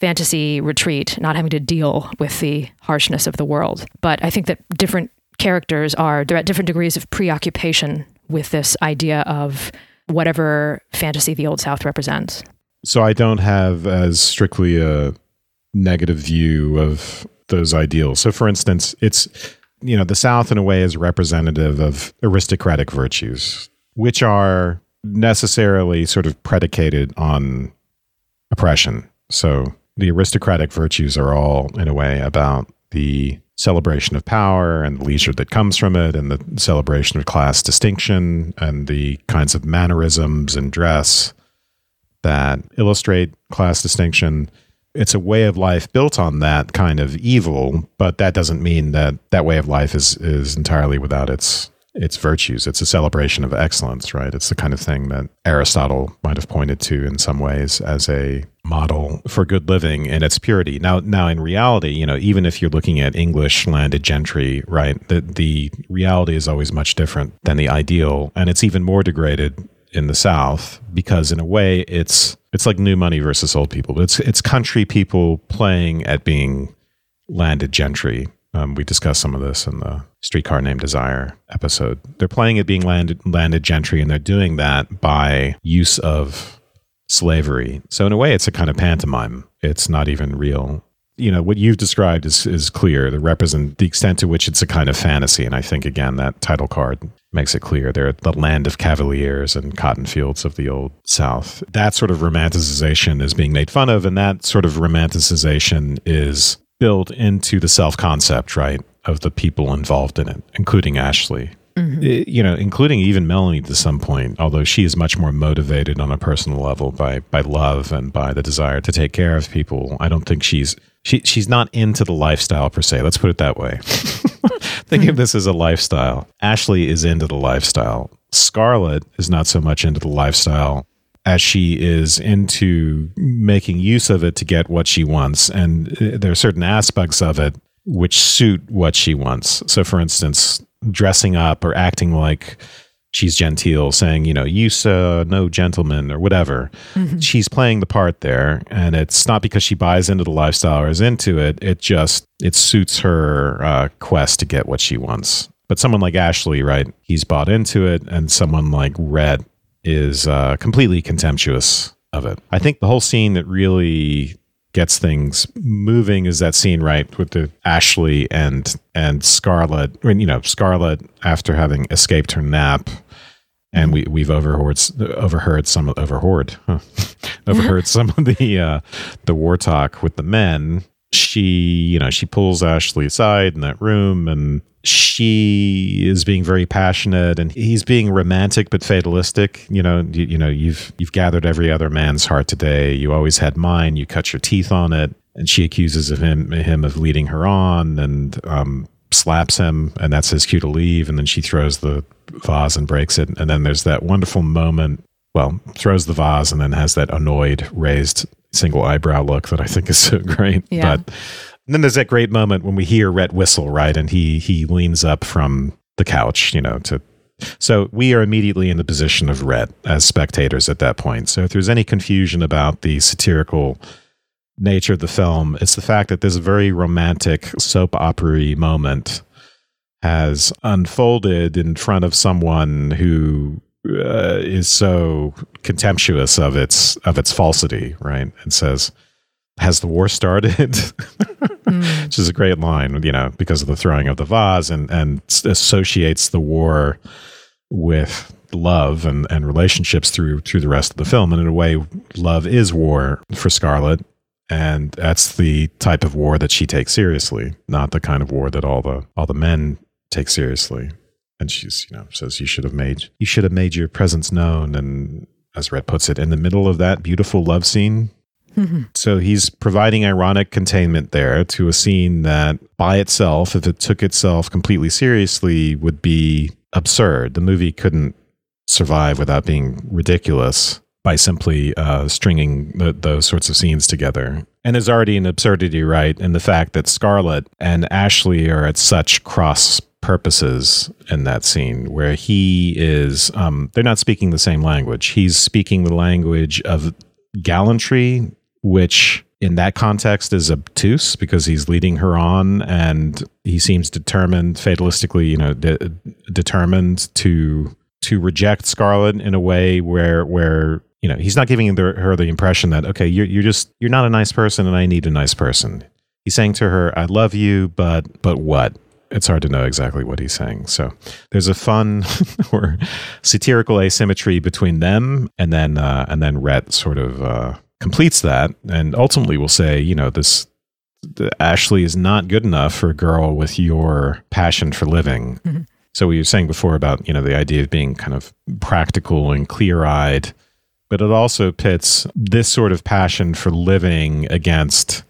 fantasy 0.00 0.60
retreat, 0.60 1.18
not 1.20 1.36
having 1.36 1.50
to 1.50 1.60
deal 1.60 2.10
with 2.18 2.40
the 2.40 2.68
harshness 2.82 3.26
of 3.26 3.36
the 3.36 3.44
world. 3.44 3.84
But 4.00 4.22
I 4.22 4.30
think 4.30 4.46
that 4.46 4.66
different 4.76 5.10
characters 5.38 5.94
are, 5.94 6.24
they're 6.24 6.36
at 6.36 6.46
different 6.46 6.66
degrees 6.66 6.96
of 6.96 7.08
preoccupation 7.10 8.04
with 8.28 8.50
this 8.50 8.76
idea 8.82 9.22
of 9.22 9.72
whatever 10.06 10.82
fantasy 10.92 11.34
the 11.34 11.46
Old 11.46 11.60
South 11.60 11.84
represents. 11.84 12.42
So 12.84 13.02
I 13.02 13.12
don't 13.12 13.38
have 13.38 13.86
as 13.86 14.20
strictly 14.20 14.80
a 14.80 15.14
negative 15.74 16.16
view 16.18 16.78
of 16.78 17.26
those 17.48 17.74
ideals. 17.74 18.20
So, 18.20 18.32
for 18.32 18.48
instance, 18.48 18.94
it's 19.00 19.28
you 19.80 19.96
know 19.96 20.04
the 20.04 20.14
South 20.14 20.50
in 20.50 20.58
a 20.58 20.62
way 20.62 20.82
is 20.82 20.96
representative 20.96 21.80
of 21.80 22.12
aristocratic 22.22 22.90
virtues, 22.90 23.68
which 23.94 24.22
are 24.22 24.80
necessarily 25.04 26.04
sort 26.04 26.26
of 26.26 26.40
predicated 26.42 27.12
on 27.16 27.72
oppression. 28.50 29.08
So 29.30 29.74
the 29.98 30.10
aristocratic 30.10 30.72
virtues 30.72 31.18
are 31.18 31.34
all 31.34 31.68
in 31.78 31.88
a 31.88 31.94
way 31.94 32.20
about 32.20 32.72
the 32.92 33.38
celebration 33.56 34.16
of 34.16 34.24
power 34.24 34.84
and 34.84 35.00
the 35.00 35.04
leisure 35.04 35.32
that 35.32 35.50
comes 35.50 35.76
from 35.76 35.96
it 35.96 36.14
and 36.14 36.30
the 36.30 36.60
celebration 36.60 37.18
of 37.18 37.26
class 37.26 37.62
distinction 37.62 38.54
and 38.58 38.86
the 38.86 39.18
kinds 39.26 39.54
of 39.54 39.64
mannerisms 39.64 40.54
and 40.54 40.70
dress 40.70 41.34
that 42.22 42.60
illustrate 42.78 43.34
class 43.50 43.82
distinction. 43.82 44.48
It's 44.94 45.14
a 45.14 45.18
way 45.18 45.42
of 45.44 45.56
life 45.56 45.92
built 45.92 46.18
on 46.18 46.38
that 46.38 46.72
kind 46.72 47.00
of 47.00 47.16
evil, 47.16 47.88
but 47.98 48.18
that 48.18 48.34
doesn't 48.34 48.62
mean 48.62 48.92
that 48.92 49.16
that 49.30 49.44
way 49.44 49.58
of 49.58 49.66
life 49.66 49.94
is 49.94 50.16
is 50.18 50.56
entirely 50.56 50.98
without 50.98 51.28
its 51.28 51.70
its 51.98 52.16
virtues. 52.16 52.66
It's 52.66 52.80
a 52.80 52.86
celebration 52.86 53.44
of 53.44 53.52
excellence, 53.52 54.14
right? 54.14 54.34
It's 54.34 54.48
the 54.48 54.54
kind 54.54 54.72
of 54.72 54.80
thing 54.80 55.08
that 55.08 55.28
Aristotle 55.44 56.16
might 56.22 56.36
have 56.36 56.48
pointed 56.48 56.80
to 56.80 57.04
in 57.04 57.18
some 57.18 57.40
ways 57.40 57.80
as 57.80 58.08
a 58.08 58.44
model 58.64 59.20
for 59.26 59.44
good 59.44 59.68
living 59.68 60.06
in 60.06 60.22
its 60.22 60.38
purity. 60.38 60.78
Now, 60.78 61.00
now 61.00 61.26
in 61.26 61.40
reality, 61.40 61.90
you 61.90 62.06
know, 62.06 62.16
even 62.16 62.46
if 62.46 62.62
you're 62.62 62.70
looking 62.70 63.00
at 63.00 63.16
English 63.16 63.66
landed 63.66 64.02
gentry, 64.02 64.62
right, 64.68 64.96
the 65.08 65.20
the 65.20 65.70
reality 65.88 66.36
is 66.36 66.46
always 66.46 66.72
much 66.72 66.94
different 66.94 67.34
than 67.42 67.56
the 67.56 67.68
ideal, 67.68 68.32
and 68.36 68.48
it's 68.48 68.64
even 68.64 68.82
more 68.84 69.02
degraded 69.02 69.68
in 69.92 70.06
the 70.06 70.14
South 70.14 70.80
because, 70.94 71.32
in 71.32 71.40
a 71.40 71.44
way, 71.44 71.80
it's 71.80 72.36
it's 72.52 72.66
like 72.66 72.78
new 72.78 72.96
money 72.96 73.18
versus 73.18 73.56
old 73.56 73.70
people. 73.70 73.94
But 73.94 74.04
it's 74.04 74.20
it's 74.20 74.40
country 74.40 74.84
people 74.84 75.38
playing 75.48 76.04
at 76.04 76.24
being 76.24 76.74
landed 77.28 77.72
gentry. 77.72 78.28
Um, 78.54 78.74
we 78.74 78.84
discussed 78.84 79.20
some 79.20 79.34
of 79.34 79.40
this 79.40 79.66
in 79.66 79.80
the 79.80 80.04
Streetcar 80.22 80.62
Named 80.62 80.80
Desire 80.80 81.36
episode. 81.50 82.00
They're 82.18 82.28
playing 82.28 82.58
at 82.58 82.66
being 82.66 82.82
landed 82.82 83.20
landed 83.24 83.62
gentry, 83.62 84.00
and 84.00 84.10
they're 84.10 84.18
doing 84.18 84.56
that 84.56 85.00
by 85.00 85.56
use 85.62 85.98
of 86.00 86.60
slavery. 87.08 87.82
So 87.90 88.06
in 88.06 88.12
a 88.12 88.16
way, 88.16 88.34
it's 88.34 88.48
a 88.48 88.52
kind 88.52 88.68
of 88.68 88.76
pantomime. 88.76 89.44
It's 89.62 89.88
not 89.88 90.08
even 90.08 90.36
real 90.36 90.84
you 91.18 91.32
know, 91.32 91.42
what 91.42 91.56
you've 91.56 91.76
described 91.76 92.24
is, 92.24 92.46
is 92.46 92.70
clear 92.70 93.10
to 93.10 93.18
represent 93.18 93.78
the 93.78 93.86
extent 93.86 94.20
to 94.20 94.28
which 94.28 94.46
it's 94.46 94.62
a 94.62 94.66
kind 94.66 94.88
of 94.88 94.96
fantasy. 94.96 95.44
And 95.44 95.54
I 95.54 95.60
think, 95.60 95.84
again, 95.84 96.16
that 96.16 96.40
title 96.40 96.68
card 96.68 97.10
makes 97.32 97.54
it 97.54 97.60
clear. 97.60 97.92
They're 97.92 98.12
the 98.12 98.38
land 98.38 98.66
of 98.68 98.78
cavaliers 98.78 99.56
and 99.56 99.76
cotton 99.76 100.06
fields 100.06 100.44
of 100.44 100.54
the 100.54 100.68
old 100.68 100.92
South. 101.04 101.62
That 101.72 101.94
sort 101.94 102.12
of 102.12 102.18
romanticization 102.18 103.20
is 103.20 103.34
being 103.34 103.52
made 103.52 103.70
fun 103.70 103.88
of. 103.88 104.06
And 104.06 104.16
that 104.16 104.44
sort 104.44 104.64
of 104.64 104.74
romanticization 104.74 105.98
is 106.06 106.56
built 106.78 107.10
into 107.10 107.58
the 107.58 107.68
self 107.68 107.96
concept, 107.96 108.56
right, 108.56 108.80
of 109.04 109.20
the 109.20 109.30
people 109.30 109.72
involved 109.72 110.18
in 110.18 110.28
it, 110.28 110.42
including 110.54 110.98
Ashley. 110.98 111.50
Mm-hmm. 111.76 112.28
You 112.28 112.42
know, 112.42 112.54
including 112.54 112.98
even 113.00 113.26
Melanie 113.26 113.60
to 113.62 113.74
some 113.74 114.00
point, 114.00 114.40
although 114.40 114.64
she 114.64 114.84
is 114.84 114.96
much 114.96 115.16
more 115.16 115.30
motivated 115.30 116.00
on 116.00 116.10
a 116.10 116.18
personal 116.18 116.60
level 116.60 116.90
by 116.90 117.20
by 117.20 117.40
love 117.40 117.92
and 117.92 118.12
by 118.12 118.32
the 118.32 118.42
desire 118.42 118.80
to 118.80 118.90
take 118.90 119.12
care 119.12 119.36
of 119.36 119.48
people. 119.50 119.96
I 120.00 120.08
don't 120.08 120.24
think 120.24 120.42
she's 120.42 120.74
she 121.04 121.20
she's 121.20 121.48
not 121.48 121.68
into 121.72 122.02
the 122.02 122.12
lifestyle 122.12 122.68
per 122.68 122.82
se. 122.82 123.02
Let's 123.02 123.18
put 123.18 123.30
it 123.30 123.38
that 123.38 123.56
way. 123.56 123.78
Think 124.88 125.06
of 125.06 125.16
this 125.16 125.34
as 125.34 125.46
a 125.46 125.52
lifestyle. 125.52 126.26
Ashley 126.40 126.88
is 126.88 127.04
into 127.04 127.26
the 127.26 127.36
lifestyle. 127.36 128.10
Scarlett 128.32 129.04
is 129.18 129.30
not 129.30 129.46
so 129.46 129.60
much 129.60 129.84
into 129.84 130.00
the 130.00 130.08
lifestyle 130.08 130.86
as 131.24 131.42
she 131.42 131.78
is 131.78 132.18
into 132.18 133.10
making 133.16 133.78
use 133.78 134.08
of 134.08 134.24
it 134.24 134.34
to 134.36 134.44
get 134.44 134.70
what 134.70 134.86
she 134.86 135.04
wants. 135.04 135.50
And 135.50 135.92
uh, 136.00 136.16
there 136.18 136.32
are 136.32 136.36
certain 136.36 136.62
aspects 136.62 137.20
of 137.20 137.38
it 137.38 137.54
which 137.88 138.20
suit 138.20 138.62
what 138.70 138.94
she 138.94 139.14
wants. 139.14 139.62
So, 139.66 139.82
for 139.82 139.98
instance, 139.98 140.62
dressing 140.90 141.36
up 141.36 141.64
or 141.64 141.74
acting 141.74 142.12
like 142.12 142.58
she's 143.12 143.34
genteel, 143.34 143.90
saying, 143.92 144.26
you 144.26 144.34
know, 144.34 144.44
you 144.44 144.68
sir, 144.68 145.24
no 145.26 145.48
gentleman 145.48 146.12
or 146.12 146.18
whatever. 146.18 146.70
Mm-hmm. 146.92 147.20
She's 147.20 147.48
playing 147.48 147.80
the 147.80 147.86
part 147.86 148.20
there. 148.20 148.62
And 148.66 148.94
it's 148.94 149.26
not 149.26 149.40
because 149.40 149.62
she 149.62 149.74
buys 149.74 150.10
into 150.10 150.22
the 150.22 150.30
lifestyle 150.30 150.82
or 150.82 150.88
is 150.88 151.00
into 151.00 151.38
it. 151.38 151.58
It 151.62 151.78
just, 151.78 152.26
it 152.42 152.54
suits 152.54 152.98
her 152.98 153.62
uh, 153.64 153.88
quest 154.00 154.38
to 154.40 154.44
get 154.44 154.66
what 154.66 154.80
she 154.80 154.98
wants. 154.98 155.48
But 155.66 155.78
someone 155.78 156.02
like 156.02 156.14
Ashley, 156.14 156.62
right? 156.62 156.86
He's 157.00 157.24
bought 157.24 157.48
into 157.48 157.86
it. 157.86 158.02
And 158.08 158.30
someone 158.30 158.70
like 158.70 158.92
Rhett 158.98 159.40
is 159.82 160.28
uh, 160.28 160.56
completely 160.58 161.00
contemptuous 161.00 161.94
of 162.12 162.26
it. 162.26 162.38
I 162.52 162.58
think 162.58 162.80
the 162.80 162.86
whole 162.86 163.00
scene 163.00 163.32
that 163.32 163.46
really 163.46 164.36
gets 164.78 164.96
things 164.96 165.44
moving 165.56 166.24
is 166.24 166.38
that 166.38 166.54
scene 166.54 166.80
right 166.80 167.18
with 167.18 167.30
the 167.30 167.50
Ashley 167.64 168.30
and 168.30 168.76
and 168.94 169.24
Scarlett. 169.24 169.90
I 170.04 170.06
mean, 170.06 170.20
you 170.20 170.26
know, 170.26 170.40
Scarlett 170.42 171.00
after 171.24 171.56
having 171.56 171.88
escaped 171.90 172.30
her 172.30 172.42
nap, 172.42 172.88
and 173.72 173.92
we 173.92 174.04
we've 174.08 174.30
overheard 174.30 174.78
overheard 175.00 175.66
some 175.66 175.92
overheard 175.96 176.56
huh, 176.66 176.78
overheard 177.48 177.88
some 177.88 178.10
of 178.10 178.24
the 178.24 178.60
uh, 178.60 178.80
the 179.24 179.34
war 179.34 179.56
talk 179.56 180.00
with 180.00 180.14
the 180.14 180.22
men. 180.22 180.84
She, 181.12 181.40
you 181.40 181.98
know, 181.98 182.10
she 182.10 182.26
pulls 182.26 182.62
Ashley 182.62 183.06
aside 183.06 183.56
in 183.56 183.60
that 183.62 183.82
room 183.82 184.28
and 184.28 184.62
she 184.88 186.02
is 186.06 186.24
being 186.24 186.42
very 186.42 186.66
passionate 186.66 187.38
and 187.38 187.52
he's 187.52 187.84
being 187.84 188.10
romantic 188.10 188.70
but 188.70 188.82
fatalistic. 188.82 189.66
You 189.68 189.82
know 189.82 190.00
you, 190.12 190.24
you, 190.24 190.38
know 190.38 190.48
you've 190.48 190.92
you've 190.98 191.12
gathered 191.12 191.46
every 191.46 191.70
other 191.70 191.90
man's 191.90 192.26
heart 192.26 192.48
today. 192.48 192.92
You 192.92 193.12
always 193.12 193.38
had 193.38 193.56
mine. 193.56 193.96
You 193.96 194.06
cut 194.06 194.32
your 194.32 194.40
teeth 194.40 194.72
on 194.72 194.92
it. 194.92 195.14
And 195.34 195.48
she 195.48 195.64
accuses 195.64 196.10
of 196.10 196.18
him 196.18 196.50
him 196.50 196.84
of 196.84 196.96
leading 196.96 197.26
her 197.28 197.46
on 197.46 197.98
and 197.98 198.44
um, 198.44 198.88
slaps 199.12 199.56
him. 199.56 199.92
And 200.00 200.12
that's 200.12 200.30
his 200.30 200.46
cue 200.46 200.60
to 200.60 200.68
leave. 200.68 201.08
And 201.08 201.18
then 201.18 201.26
she 201.26 201.40
throws 201.40 201.78
the 201.78 202.04
vase 202.30 202.76
and 202.76 202.86
breaks 202.86 203.18
it. 203.18 203.28
And 203.38 203.48
then 203.48 203.62
there's 203.62 203.84
that 203.84 204.02
wonderful 204.02 204.42
moment 204.42 205.04
well 205.34 205.60
throws 205.74 206.06
the 206.06 206.12
vase 206.12 206.50
and 206.52 206.60
then 206.60 206.72
has 206.72 206.94
that 206.94 207.12
annoyed 207.12 207.68
raised 207.72 208.26
single 208.50 208.82
eyebrow 208.82 209.22
look 209.22 209.50
that 209.50 209.60
i 209.60 209.66
think 209.66 209.90
is 209.90 209.98
so 209.98 210.18
great. 210.36 210.64
Yeah. 210.70 210.96
but 210.96 211.14
and 211.68 211.74
then 211.74 211.82
there's 211.82 211.96
that 211.96 212.08
great 212.08 212.30
moment 212.30 212.64
when 212.64 212.74
we 212.74 212.86
hear 212.86 213.12
Rhett 213.12 213.34
whistle, 213.34 213.68
right? 213.68 213.94
And 213.94 214.08
he 214.08 214.38
he 214.38 214.64
leans 214.64 215.04
up 215.04 215.22
from 215.22 215.76
the 215.98 216.04
couch, 216.04 216.54
you 216.54 216.62
know, 216.62 216.78
to 216.80 217.02
so 217.58 217.90
we 217.92 218.14
are 218.14 218.22
immediately 218.22 218.70
in 218.70 218.78
the 218.78 218.84
position 218.84 219.28
of 219.28 219.42
Rhett 219.42 219.68
as 219.84 220.02
spectators 220.02 220.70
at 220.70 220.78
that 220.78 220.96
point. 220.96 221.28
So 221.28 221.42
if 221.42 221.50
there's 221.50 221.68
any 221.68 221.84
confusion 221.84 222.42
about 222.42 222.80
the 222.80 223.00
satirical 223.00 223.78
nature 224.56 224.94
of 224.94 225.00
the 225.00 225.08
film, 225.08 225.58
it's 225.60 225.74
the 225.74 225.82
fact 225.82 226.08
that 226.08 226.22
this 226.22 226.36
very 226.36 226.72
romantic 226.72 227.48
soap 227.58 227.94
opera 227.94 228.56
moment 228.56 229.20
has 230.02 230.54
unfolded 230.62 231.58
in 231.58 231.76
front 231.76 232.02
of 232.02 232.14
someone 232.14 232.92
who 232.92 233.60
uh, 233.86 234.38
is 234.40 234.68
so 234.68 235.34
contemptuous 235.64 236.38
of 236.38 236.56
its 236.56 236.96
of 236.98 237.18
its 237.18 237.30
falsity, 237.30 237.94
right? 238.00 238.32
And 238.42 238.54
says, 238.54 238.90
has 239.58 239.80
the 239.80 239.86
war 239.86 240.08
started? 240.08 240.52
mm. 240.72 242.04
Which 242.04 242.18
is 242.18 242.28
a 242.28 242.32
great 242.32 242.58
line, 242.58 243.02
you 243.02 243.12
know, 243.12 243.32
because 243.36 243.62
of 243.62 243.68
the 243.68 243.76
throwing 243.76 244.08
of 244.08 244.16
the 244.16 244.24
vase 244.24 244.70
and, 244.70 244.90
and 244.90 245.20
associates 245.44 246.28
the 246.28 246.40
war 246.40 246.98
with 247.70 248.34
love 248.52 249.04
and, 249.04 249.26
and 249.30 249.46
relationships 249.46 250.10
through 250.10 250.40
through 250.40 250.60
the 250.60 250.68
rest 250.68 250.92
of 250.92 250.96
the 250.96 251.04
film. 251.04 251.32
And 251.32 251.40
in 251.40 251.48
a 251.48 251.52
way, 251.52 251.76
love 252.16 252.46
is 252.46 252.72
war 252.72 253.22
for 253.34 253.50
Scarlett. 253.50 254.04
And 254.50 254.92
that's 254.92 255.36
the 255.36 255.66
type 255.78 256.04
of 256.04 256.14
war 256.14 256.38
that 256.38 256.50
she 256.50 256.66
takes 256.66 256.92
seriously, 256.92 257.54
not 257.68 257.90
the 257.90 258.00
kind 258.00 258.22
of 258.22 258.32
war 258.32 258.50
that 258.50 258.64
all 258.64 258.80
the 258.80 259.06
all 259.16 259.26
the 259.26 259.34
men 259.34 259.78
take 260.10 260.28
seriously. 260.28 260.90
And 261.40 261.50
she's, 261.50 261.86
you 261.90 261.96
know, 261.96 262.06
says 262.10 262.40
you 262.40 262.46
should 262.46 262.64
have 262.64 262.72
made 262.72 263.10
you 263.18 263.26
should 263.26 263.44
have 263.44 263.52
made 263.52 263.74
your 263.74 263.88
presence 263.88 264.32
known. 264.32 264.74
And 264.74 265.26
as 265.54 265.70
Rhett 265.70 265.86
puts 265.86 266.08
it, 266.08 266.18
in 266.18 266.30
the 266.30 266.36
middle 266.36 266.66
of 266.66 266.78
that 266.78 267.02
beautiful 267.02 267.44
love 267.44 267.66
scene, 267.66 268.10
So 268.94 269.18
he's 269.18 269.50
providing 269.50 270.04
ironic 270.04 270.50
containment 270.50 271.12
there 271.12 271.44
to 271.44 271.68
a 271.68 271.72
scene 271.72 272.22
that 272.22 272.58
by 272.76 272.98
itself, 272.98 273.54
if 273.54 273.66
it 273.66 273.78
took 273.78 274.02
itself 274.02 274.50
completely 274.50 274.90
seriously, 274.90 275.76
would 275.76 276.02
be 276.02 276.50
absurd. 276.72 277.34
The 277.34 277.40
movie 277.40 277.72
couldn't 277.72 278.14
survive 278.66 279.18
without 279.18 279.44
being 279.44 279.80
ridiculous 279.90 280.80
by 281.04 281.16
simply 281.16 281.74
uh, 281.76 282.08
stringing 282.08 282.72
the, 282.76 282.92
those 282.92 283.26
sorts 283.26 283.48
of 283.48 283.56
scenes 283.56 283.86
together. 283.86 284.46
And 284.64 284.74
there's 284.74 284.88
already 284.88 285.16
an 285.16 285.26
absurdity, 285.26 285.82
right, 285.82 286.18
in 286.18 286.32
the 286.32 286.40
fact 286.40 286.72
that 286.74 286.88
Scarlett 286.88 287.46
and 287.58 287.90
Ashley 287.92 288.50
are 288.50 288.66
at 288.66 288.76
such 288.76 289.24
cross 289.24 289.80
purposes 290.00 290.90
in 291.10 291.24
that 291.24 291.44
scene 291.44 291.90
where 291.90 292.14
he 292.14 292.74
is 292.76 293.30
um, 293.34 293.70
they're 293.74 293.82
not 293.82 293.98
speaking 293.98 294.30
the 294.30 294.38
same 294.38 294.62
language 294.62 295.08
he's 295.08 295.36
speaking 295.36 295.82
the 295.82 295.94
language 295.94 296.62
of 296.62 296.94
gallantry 297.42 298.30
which 298.62 299.24
in 299.40 299.54
that 299.54 299.74
context 299.74 300.32
is 300.32 300.50
obtuse 300.50 301.14
because 301.16 301.46
he's 301.46 301.68
leading 301.68 301.96
her 301.96 302.16
on 302.16 302.62
and 302.62 303.22
he 303.44 303.58
seems 303.58 303.88
determined 303.88 304.56
fatalistically 304.56 305.28
you 305.28 305.36
know 305.36 305.54
de- 305.54 305.78
determined 306.32 307.14
to 307.14 307.74
to 308.00 308.20
reject 308.20 308.66
scarlett 308.66 309.20
in 309.20 309.34
a 309.34 309.40
way 309.40 309.80
where 309.80 310.24
where 310.24 310.82
you 311.02 311.08
know 311.08 311.16
he's 311.16 311.36
not 311.36 311.46
giving 311.46 311.74
the, 311.76 311.82
her 311.92 312.16
the 312.16 312.24
impression 312.24 312.70
that 312.70 312.84
okay 312.84 313.06
you're, 313.06 313.26
you're 313.26 313.42
just 313.42 313.72
you're 313.78 313.90
not 313.90 314.04
a 314.04 314.10
nice 314.10 314.32
person 314.32 314.66
and 314.66 314.76
i 314.76 314.86
need 314.86 315.06
a 315.06 315.10
nice 315.10 315.34
person 315.34 315.84
he's 316.24 316.34
saying 316.34 316.52
to 316.52 316.68
her 316.68 316.96
i 316.98 317.04
love 317.04 317.34
you 317.34 317.68
but 317.68 318.20
but 318.22 318.38
what 318.38 318.76
it's 319.10 319.26
hard 319.26 319.42
to 319.42 319.48
know 319.48 319.64
exactly 319.64 320.04
what 320.04 320.18
he's 320.18 320.32
saying. 320.32 320.66
So 320.66 320.92
there's 321.30 321.48
a 321.48 321.54
fun 321.54 322.04
or 322.52 322.76
satirical 323.22 323.80
asymmetry 323.80 324.38
between 324.38 324.80
them, 324.80 325.30
and 325.38 325.52
then 325.52 325.78
uh, 325.78 326.06
and 326.08 326.22
then 326.22 326.40
Rhett 326.40 326.72
sort 326.72 326.98
of 326.98 327.22
uh, 327.22 327.58
completes 327.80 328.20
that 328.22 328.50
and 328.68 328.94
ultimately 328.94 329.36
will 329.36 329.48
say, 329.48 329.80
you 329.80 329.94
know, 329.94 330.10
this 330.10 330.46
Ashley 331.38 331.84
is 331.84 331.96
not 331.96 332.28
good 332.28 332.44
enough 332.44 332.74
for 332.74 332.90
a 332.90 332.94
girl 332.94 333.34
with 333.34 333.58
your 333.58 334.22
passion 334.30 334.72
for 334.72 334.86
living. 334.86 335.38
Mm-hmm. 335.44 335.62
So 335.94 336.06
we 336.06 336.18
were 336.18 336.24
saying 336.24 336.46
before 336.46 336.74
about, 336.74 337.06
you 337.06 337.14
know, 337.14 337.22
the 337.22 337.36
idea 337.36 337.62
of 337.62 337.70
being 337.70 337.94
kind 337.94 338.14
of 338.14 338.32
practical 338.60 339.32
and 339.32 339.48
clear-eyed, 339.48 340.32
but 340.88 341.00
it 341.00 341.10
also 341.10 341.52
pits 341.52 342.06
this 342.14 342.48
sort 342.48 342.72
of 342.72 342.84
passion 342.84 343.34
for 343.34 343.50
living 343.50 344.30
against 344.30 345.04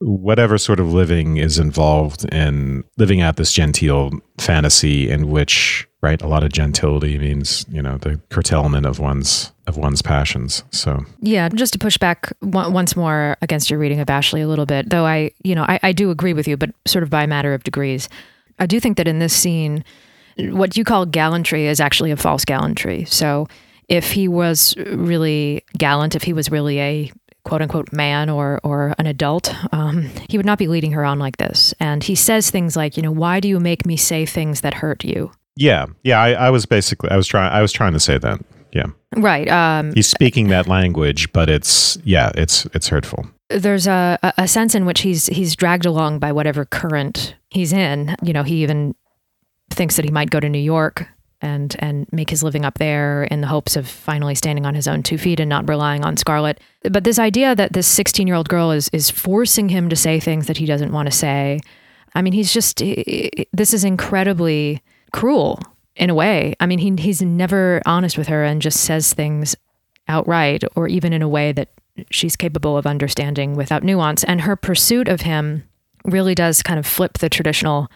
whatever 0.00 0.58
sort 0.58 0.78
of 0.78 0.92
living 0.92 1.38
is 1.38 1.58
involved 1.58 2.24
in 2.32 2.84
living 2.98 3.20
out 3.20 3.36
this 3.36 3.52
genteel 3.52 4.10
fantasy 4.38 5.08
in 5.08 5.30
which 5.30 5.88
right 6.06 6.22
a 6.22 6.28
lot 6.28 6.42
of 6.42 6.52
gentility 6.52 7.18
means 7.18 7.66
you 7.68 7.82
know 7.82 7.98
the 7.98 8.20
curtailment 8.30 8.86
of 8.86 8.98
one's 8.98 9.52
of 9.66 9.76
one's 9.76 10.02
passions 10.02 10.62
so 10.70 11.04
yeah 11.20 11.48
just 11.48 11.72
to 11.72 11.78
push 11.78 11.98
back 11.98 12.32
once 12.42 12.94
more 12.94 13.36
against 13.42 13.68
your 13.68 13.78
reading 13.78 13.98
of 13.98 14.08
ashley 14.08 14.40
a 14.40 14.48
little 14.48 14.66
bit 14.66 14.88
though 14.90 15.04
i 15.04 15.30
you 15.42 15.54
know 15.54 15.64
I, 15.64 15.80
I 15.82 15.92
do 15.92 16.10
agree 16.10 16.32
with 16.32 16.46
you 16.46 16.56
but 16.56 16.70
sort 16.86 17.02
of 17.02 17.10
by 17.10 17.24
a 17.24 17.26
matter 17.26 17.52
of 17.54 17.64
degrees 17.64 18.08
i 18.58 18.66
do 18.66 18.78
think 18.78 18.96
that 18.98 19.08
in 19.08 19.18
this 19.18 19.34
scene 19.34 19.84
what 20.38 20.76
you 20.76 20.84
call 20.84 21.06
gallantry 21.06 21.66
is 21.66 21.80
actually 21.80 22.12
a 22.12 22.16
false 22.16 22.44
gallantry 22.44 23.04
so 23.06 23.48
if 23.88 24.12
he 24.12 24.28
was 24.28 24.76
really 24.76 25.64
gallant 25.76 26.14
if 26.14 26.22
he 26.22 26.32
was 26.32 26.50
really 26.50 26.78
a 26.80 27.12
quote 27.46 27.62
unquote 27.62 27.92
man 27.92 28.28
or 28.28 28.60
or 28.64 28.92
an 28.98 29.06
adult, 29.06 29.54
um, 29.72 30.10
he 30.28 30.36
would 30.36 30.44
not 30.44 30.58
be 30.58 30.66
leading 30.66 30.90
her 30.92 31.04
on 31.04 31.20
like 31.20 31.36
this. 31.36 31.72
And 31.78 32.02
he 32.02 32.16
says 32.16 32.50
things 32.50 32.76
like, 32.76 32.96
you 32.96 33.04
know, 33.04 33.12
why 33.12 33.38
do 33.38 33.46
you 33.46 33.60
make 33.60 33.86
me 33.86 33.96
say 33.96 34.26
things 34.26 34.62
that 34.62 34.74
hurt 34.74 35.04
you? 35.04 35.30
Yeah, 35.56 35.86
yeah. 36.04 36.20
I, 36.20 36.32
I 36.32 36.50
was 36.50 36.66
basically 36.66 37.10
I 37.10 37.16
was 37.16 37.26
trying 37.26 37.52
I 37.52 37.62
was 37.62 37.72
trying 37.72 37.92
to 37.94 38.00
say 38.00 38.18
that. 38.18 38.40
Yeah. 38.72 38.86
Right. 39.16 39.48
Um, 39.48 39.94
He's 39.94 40.06
speaking 40.06 40.48
that 40.48 40.66
language, 40.68 41.32
but 41.32 41.48
it's 41.48 41.96
yeah, 42.04 42.30
it's 42.34 42.66
it's 42.74 42.88
hurtful. 42.88 43.26
there's 43.48 43.86
a, 43.86 44.18
a 44.36 44.46
sense 44.46 44.74
in 44.74 44.84
which 44.84 45.00
he's 45.00 45.26
he's 45.26 45.56
dragged 45.56 45.86
along 45.86 46.18
by 46.18 46.32
whatever 46.32 46.64
current 46.66 47.34
he's 47.48 47.72
in. 47.72 48.14
You 48.22 48.32
know, 48.34 48.42
he 48.42 48.62
even 48.62 48.94
thinks 49.70 49.96
that 49.96 50.04
he 50.04 50.10
might 50.10 50.30
go 50.30 50.40
to 50.40 50.48
New 50.48 50.58
York 50.58 51.08
and 51.40 51.74
and 51.78 52.06
make 52.12 52.28
his 52.28 52.42
living 52.42 52.64
up 52.66 52.78
there 52.78 53.24
in 53.24 53.40
the 53.40 53.46
hopes 53.46 53.76
of 53.76 53.88
finally 53.88 54.34
standing 54.34 54.66
on 54.66 54.74
his 54.74 54.86
own 54.88 55.02
two 55.02 55.16
feet 55.16 55.40
and 55.40 55.48
not 55.48 55.68
relying 55.68 56.04
on 56.04 56.16
Scarlett. 56.18 56.60
But 56.90 57.04
this 57.04 57.18
idea 57.18 57.54
that 57.54 57.72
this 57.72 57.86
16 57.86 58.26
year 58.26 58.36
old 58.36 58.48
girl 58.50 58.72
is 58.72 58.90
is 58.92 59.10
forcing 59.10 59.70
him 59.70 59.88
to 59.88 59.96
say 59.96 60.20
things 60.20 60.48
that 60.48 60.58
he 60.58 60.66
doesn't 60.66 60.92
want 60.92 61.06
to 61.06 61.16
say. 61.16 61.60
I 62.14 62.20
mean, 62.20 62.32
he's 62.34 62.52
just 62.52 62.78
this 62.78 63.72
is 63.72 63.84
incredibly 63.84 64.82
cruel 65.12 65.60
in 65.94 66.10
a 66.10 66.14
way. 66.14 66.54
I 66.60 66.66
mean, 66.66 66.78
he 66.78 66.94
he's 67.02 67.22
never 67.22 67.80
honest 67.86 68.18
with 68.18 68.28
her 68.28 68.44
and 68.44 68.62
just 68.62 68.80
says 68.80 69.12
things 69.12 69.56
outright 70.08 70.62
or 70.74 70.88
even 70.88 71.12
in 71.12 71.22
a 71.22 71.28
way 71.28 71.52
that 71.52 71.68
she's 72.10 72.36
capable 72.36 72.76
of 72.76 72.86
understanding 72.86 73.56
without 73.56 73.82
nuance. 73.82 74.22
And 74.24 74.42
her 74.42 74.56
pursuit 74.56 75.08
of 75.08 75.22
him 75.22 75.64
really 76.04 76.34
does 76.34 76.62
kind 76.62 76.78
of 76.78 76.86
flip 76.86 77.18
the 77.18 77.28
traditional 77.28 77.90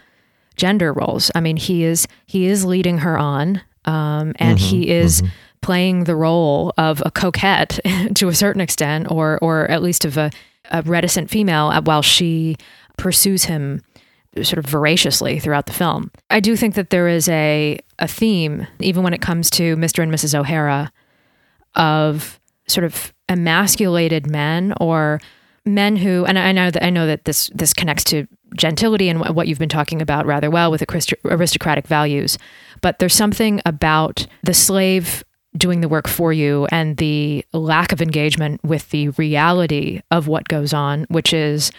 gender 0.56 0.92
roles. 0.92 1.30
I 1.34 1.40
mean, 1.40 1.56
he 1.56 1.84
is 1.84 2.06
he 2.26 2.46
is 2.46 2.64
leading 2.64 2.98
her 2.98 3.18
on, 3.18 3.62
um, 3.84 4.34
and 4.36 4.58
mm-hmm, 4.58 4.66
he 4.66 4.90
is 4.90 5.22
mm-hmm. 5.22 5.32
playing 5.60 6.04
the 6.04 6.16
role 6.16 6.72
of 6.76 7.02
a 7.04 7.10
coquette 7.10 7.80
to 8.14 8.28
a 8.28 8.34
certain 8.34 8.60
extent, 8.60 9.10
or 9.10 9.38
or 9.42 9.70
at 9.70 9.82
least 9.82 10.04
of 10.04 10.16
a, 10.16 10.30
a 10.70 10.82
reticent 10.82 11.30
female, 11.30 11.72
while 11.82 12.02
she 12.02 12.56
pursues 12.96 13.44
him 13.44 13.82
sort 14.36 14.58
of 14.58 14.66
voraciously 14.66 15.38
throughout 15.40 15.66
the 15.66 15.72
film. 15.72 16.10
I 16.30 16.40
do 16.40 16.56
think 16.56 16.74
that 16.74 16.90
there 16.90 17.08
is 17.08 17.28
a 17.28 17.78
a 17.98 18.08
theme, 18.08 18.66
even 18.78 19.02
when 19.02 19.12
it 19.12 19.20
comes 19.20 19.50
to 19.50 19.76
Mr. 19.76 20.02
and 20.02 20.12
Mrs. 20.12 20.38
O'Hara, 20.38 20.92
of 21.74 22.40
sort 22.66 22.84
of 22.84 23.12
emasculated 23.28 24.26
men 24.28 24.72
or 24.80 25.20
men 25.64 25.96
who 25.96 26.24
and 26.24 26.38
I 26.38 26.52
know 26.52 26.70
that 26.70 26.84
I 26.84 26.90
know 26.90 27.06
that 27.06 27.24
this 27.24 27.50
this 27.54 27.74
connects 27.74 28.04
to 28.04 28.26
gentility 28.56 29.08
and 29.08 29.20
what 29.34 29.46
you've 29.46 29.58
been 29.58 29.68
talking 29.68 30.02
about 30.02 30.26
rather 30.26 30.50
well 30.50 30.70
with 30.70 30.82
aristocratic 31.24 31.86
values 31.86 32.38
but 32.80 32.98
there's 32.98 33.14
something 33.14 33.60
about 33.66 34.26
the 34.42 34.54
slave 34.54 35.22
doing 35.56 35.80
the 35.80 35.88
work 35.88 36.08
for 36.08 36.32
you 36.32 36.66
and 36.72 36.96
the 36.96 37.44
lack 37.52 37.92
of 37.92 38.00
engagement 38.00 38.62
with 38.64 38.88
the 38.90 39.10
reality 39.10 40.00
of 40.10 40.26
what 40.26 40.48
goes 40.48 40.72
on 40.72 41.04
which 41.08 41.32
is 41.32 41.70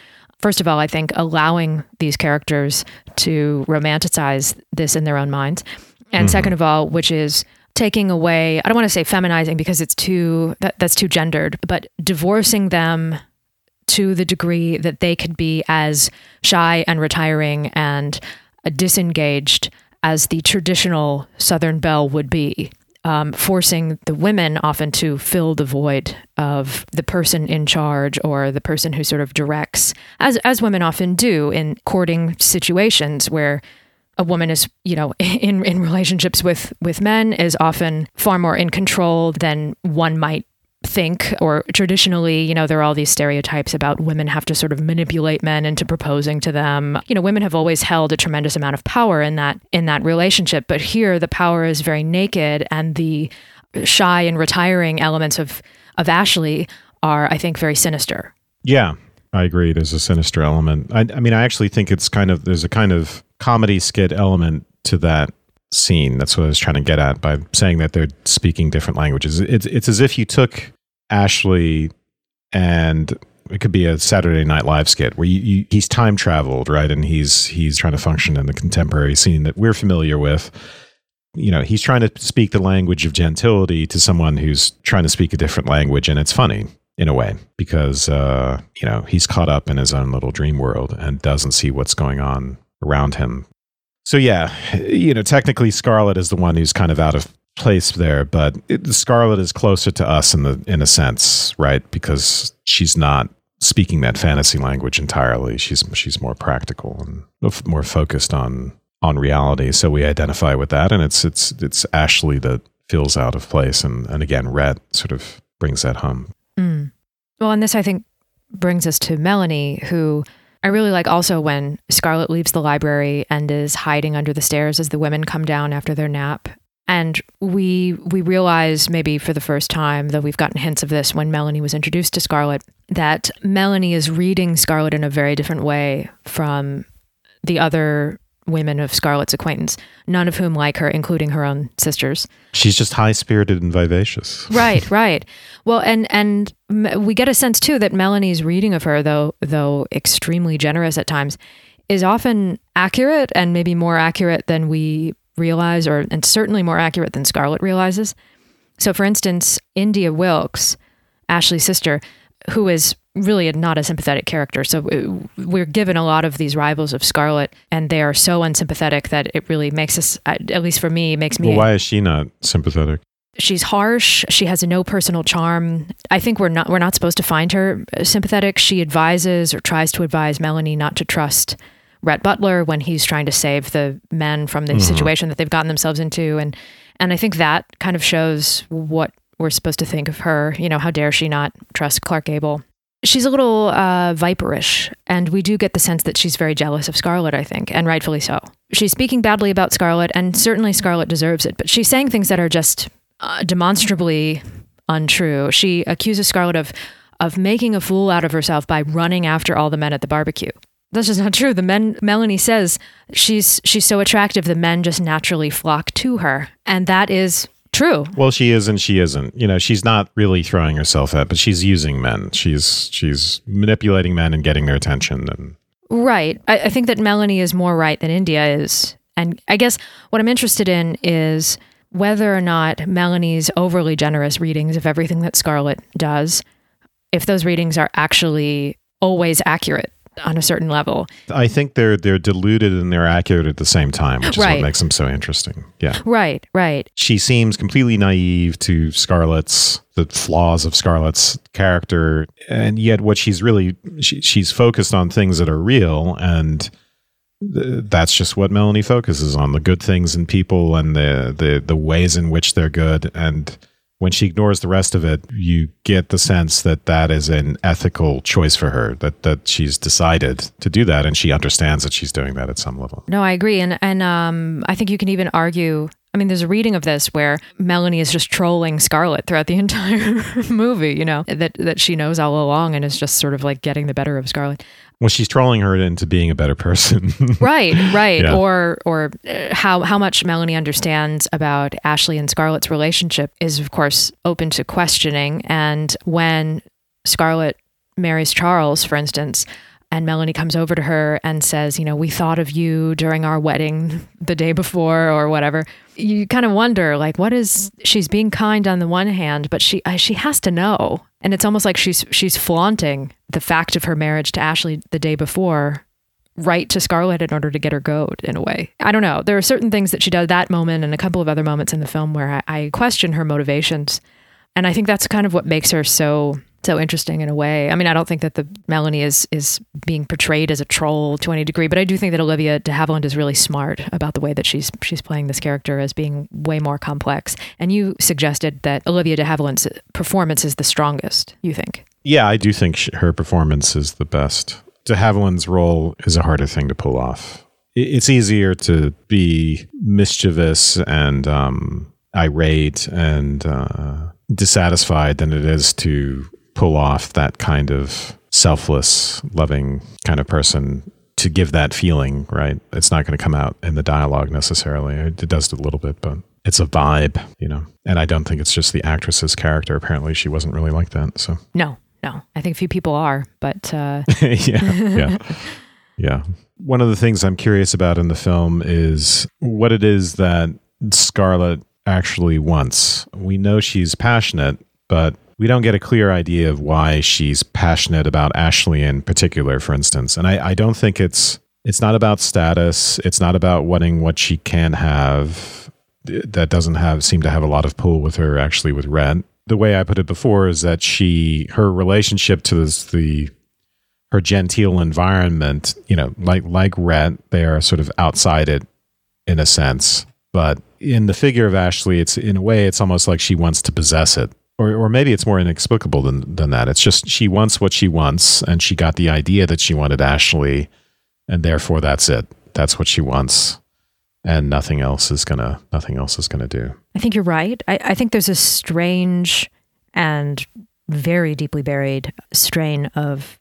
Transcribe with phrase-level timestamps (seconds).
[0.41, 2.85] first of all I think allowing these characters
[3.17, 5.63] to romanticize this in their own minds
[6.11, 6.31] and mm-hmm.
[6.31, 9.95] second of all which is taking away i don't want to say feminizing because it's
[9.95, 13.15] too that, that's too gendered but divorcing them
[13.87, 16.09] to the degree that they could be as
[16.43, 18.19] shy and retiring and
[18.75, 19.69] disengaged
[20.03, 22.71] as the traditional southern belle would be
[23.03, 28.51] um, forcing the women often to fill the void of the person in charge or
[28.51, 33.61] the person who sort of directs, as as women often do in courting situations where
[34.17, 38.55] a woman is, you know, in in relationships with with men is often far more
[38.55, 40.45] in control than one might
[40.83, 44.71] think or traditionally you know there are all these stereotypes about women have to sort
[44.71, 46.99] of manipulate men into proposing to them.
[47.07, 50.03] You know women have always held a tremendous amount of power in that in that
[50.03, 53.29] relationship but here the power is very naked and the
[53.83, 55.61] shy and retiring elements of
[55.97, 56.67] of Ashley
[57.03, 58.33] are I think very sinister.
[58.63, 58.93] Yeah
[59.33, 59.71] I agree.
[59.71, 60.91] There's a sinister element.
[60.93, 64.11] I, I mean I actually think it's kind of there's a kind of comedy skit
[64.11, 65.31] element to that
[65.71, 66.17] scene.
[66.17, 69.39] That's what I was trying to get at by saying that they're speaking different languages.
[69.39, 70.71] It's it's as if you took
[71.09, 71.91] Ashley
[72.53, 73.17] and
[73.49, 76.89] it could be a Saturday Night Live skit where you, you, he's time traveled, right?
[76.89, 80.51] And he's he's trying to function in the contemporary scene that we're familiar with.
[81.35, 85.09] You know, he's trying to speak the language of gentility to someone who's trying to
[85.09, 86.67] speak a different language, and it's funny
[86.97, 90.57] in a way because uh, you know he's caught up in his own little dream
[90.57, 93.45] world and doesn't see what's going on around him.
[94.05, 97.91] So yeah, you know, technically Scarlett is the one who's kind of out of place
[97.91, 101.89] there, but it, Scarlett is closer to us in the in a sense, right?
[101.91, 103.29] Because she's not
[103.59, 105.57] speaking that fantasy language entirely.
[105.57, 109.71] She's she's more practical and more focused on on reality.
[109.71, 113.83] So we identify with that, and it's it's it's Ashley that feels out of place,
[113.83, 116.33] and and again, Rhett sort of brings that home.
[116.57, 116.91] Mm.
[117.39, 118.03] Well, and this I think
[118.51, 120.23] brings us to Melanie, who
[120.63, 124.79] I really like also when Scarlett leaves the library and is hiding under the stairs
[124.79, 126.49] as the women come down after their nap.
[126.87, 131.15] And we we realize maybe for the first time, though we've gotten hints of this
[131.15, 135.63] when Melanie was introduced to Scarlett, that Melanie is reading Scarlett in a very different
[135.63, 136.85] way from
[137.43, 138.19] the other
[138.51, 139.77] women of Scarlett's acquaintance,
[140.07, 142.27] none of whom like her, including her own sisters.
[142.53, 144.47] She's just high spirited and vivacious.
[144.51, 145.25] right, right.
[145.65, 149.87] Well, and and we get a sense too that Melanie's reading of her, though though
[149.91, 151.37] extremely generous at times,
[151.89, 157.13] is often accurate and maybe more accurate than we realize, or and certainly more accurate
[157.13, 158.15] than Scarlett realizes.
[158.77, 160.75] So, for instance, India Wilkes,
[161.29, 162.01] Ashley's sister,
[162.51, 164.63] who is really not a sympathetic character.
[164.63, 168.43] So uh, we're given a lot of these rivals of Scarlett, and they are so
[168.43, 171.49] unsympathetic that it really makes us, at least for me, makes me.
[171.49, 173.01] Well, why is she not sympathetic?
[173.37, 174.25] She's harsh.
[174.29, 175.87] She has no personal charm.
[176.09, 178.57] I think we're not we're not supposed to find her sympathetic.
[178.57, 181.55] She advises or tries to advise Melanie not to trust
[182.01, 184.81] Rhett Butler when he's trying to save the men from the mm-hmm.
[184.81, 186.57] situation that they've gotten themselves into, and
[186.99, 190.53] and I think that kind of shows what we're supposed to think of her.
[190.59, 192.63] You know, how dare she not trust Clark Gable?
[193.03, 196.87] She's a little uh, viperish, and we do get the sense that she's very jealous
[196.87, 198.39] of Scarlett, I think, and rightfully so.
[198.73, 202.39] She's speaking badly about Scarlett, and certainly Scarlett deserves it, but she's saying things that
[202.39, 202.89] are just
[203.19, 204.43] uh, demonstrably
[204.87, 205.51] untrue.
[205.51, 206.71] She accuses Scarlett of
[207.19, 210.07] of making a fool out of herself by running after all the men at the
[210.07, 210.49] barbecue.
[210.91, 211.53] That's just not true.
[211.53, 212.77] The men Melanie says
[213.13, 216.49] she's she's so attractive the men just naturally flock to her.
[216.65, 218.05] And that is True.
[218.17, 219.35] Well, she is and she isn't.
[219.35, 222.31] You know, she's not really throwing herself at, but she's using men.
[222.31, 225.29] She's she's manipulating men and getting their attention.
[225.29, 225.55] And
[225.89, 229.77] right, I, I think that Melanie is more right than India is, and I guess
[230.09, 231.57] what I'm interested in is
[231.91, 236.41] whether or not Melanie's overly generous readings of everything that Scarlett does,
[237.11, 239.91] if those readings are actually always accurate
[240.25, 241.07] on a certain level.
[241.29, 244.55] I think they're they're diluted and they're accurate at the same time, which is Right.
[244.55, 245.63] what makes them so interesting.
[245.79, 245.99] Yeah.
[246.05, 246.89] Right, right.
[246.95, 253.41] She seems completely naive to Scarlett's the flaws of Scarlett's character, and yet what she's
[253.43, 256.69] really she, she's focused on things that are real, and
[257.53, 261.61] th- that's just what Melanie focuses on: the good things in people and the the
[261.65, 263.11] the ways in which they're good.
[263.15, 263.57] And
[264.01, 267.55] when she ignores the rest of it, you get the sense that that is an
[267.63, 268.95] ethical choice for her.
[268.95, 272.57] That that she's decided to do that, and she understands that she's doing that at
[272.57, 273.03] some level.
[273.07, 275.87] No, I agree, and and um, I think you can even argue.
[276.13, 279.55] I mean, there's a reading of this where Melanie is just trolling Scarlett throughout the
[279.57, 280.93] entire movie.
[280.93, 283.87] You know that that she knows all along, and is just sort of like getting
[283.87, 284.63] the better of Scarlett.
[284.99, 287.11] Well, she's trolling her into being a better person.
[287.39, 288.21] Right, right.
[288.21, 288.35] Yeah.
[288.35, 293.71] Or or uh, how how much Melanie understands about Ashley and Scarlett's relationship is of
[293.71, 295.41] course open to questioning.
[295.45, 296.61] And when
[297.05, 297.57] Scarlett
[297.97, 299.45] marries Charles, for instance,
[299.91, 303.25] and Melanie comes over to her and says, you know, we thought of you during
[303.25, 305.65] our wedding the day before or whatever.
[305.95, 309.61] You kind of wonder, like, what is she's being kind on the one hand, but
[309.61, 313.75] she uh, she has to know, and it's almost like she's she's flaunting the fact
[313.75, 315.85] of her marriage to Ashley the day before
[316.37, 318.71] right to Scarlett in order to get her goad in a way.
[318.79, 319.21] I don't know.
[319.21, 321.73] There are certain things that she does that moment and a couple of other moments
[321.73, 324.01] in the film where I, I question her motivations.
[324.55, 327.69] And I think that's kind of what makes her so so interesting in a way.
[327.69, 331.17] I mean, I don't think that the Melanie is is being portrayed as a troll
[331.19, 334.13] to any degree, but I do think that Olivia de Havilland is really smart about
[334.13, 337.35] the way that she's she's playing this character as being way more complex.
[337.59, 341.35] And you suggested that Olivia de Havilland's performance is the strongest.
[341.41, 341.85] You think?
[342.03, 344.61] Yeah, I do think sh- her performance is the best.
[344.85, 347.45] De Havilland's role is a harder thing to pull off.
[347.75, 356.29] It's easier to be mischievous and um, irate and uh, dissatisfied than it is to
[356.53, 360.89] pull off that kind of selfless, loving kind of person.
[361.17, 362.59] To give that feeling, right?
[362.73, 364.95] It's not going to come out in the dialogue necessarily.
[364.95, 367.63] It does a little bit, but it's a vibe, you know.
[367.85, 369.75] And I don't think it's just the actress's character.
[369.75, 371.19] Apparently, she wasn't really like that.
[371.19, 372.23] So No, no.
[372.35, 375.17] I think a few people are, but uh, yeah, yeah,
[375.97, 376.23] yeah.
[376.57, 380.49] One of the things I'm curious about in the film is what it is that
[380.91, 383.05] Scarlett actually wants.
[383.13, 388.05] We know she's passionate, but we don't get a clear idea of why she's passionate
[388.05, 390.15] about Ashley in particular, for instance.
[390.15, 392.99] And I, I don't think it's it's not about status.
[392.99, 395.71] It's not about wanting what she can have.
[396.03, 399.17] That doesn't have seem to have a lot of pull with her actually with Rhett.
[399.47, 403.31] The way I put it before is that she her relationship to this, the
[404.11, 408.61] her genteel environment, you know, like like Rhett, they are sort of outside it
[409.25, 410.05] in a sense.
[410.33, 413.63] But in the figure of Ashley, it's in a way, it's almost like she wants
[413.63, 414.31] to possess it.
[414.57, 416.67] Or, or maybe it's more inexplicable than, than that.
[416.67, 420.01] It's just she wants what she wants, and she got the idea that she wanted
[420.01, 420.69] Ashley,
[421.27, 422.27] and therefore that's it.
[422.53, 423.59] That's what she wants,
[424.23, 426.75] and nothing else is gonna nothing else is gonna do.
[426.95, 427.61] I think you're right.
[427.67, 429.49] I, I think there's a strange
[429.93, 430.45] and
[430.89, 433.39] very deeply buried strain of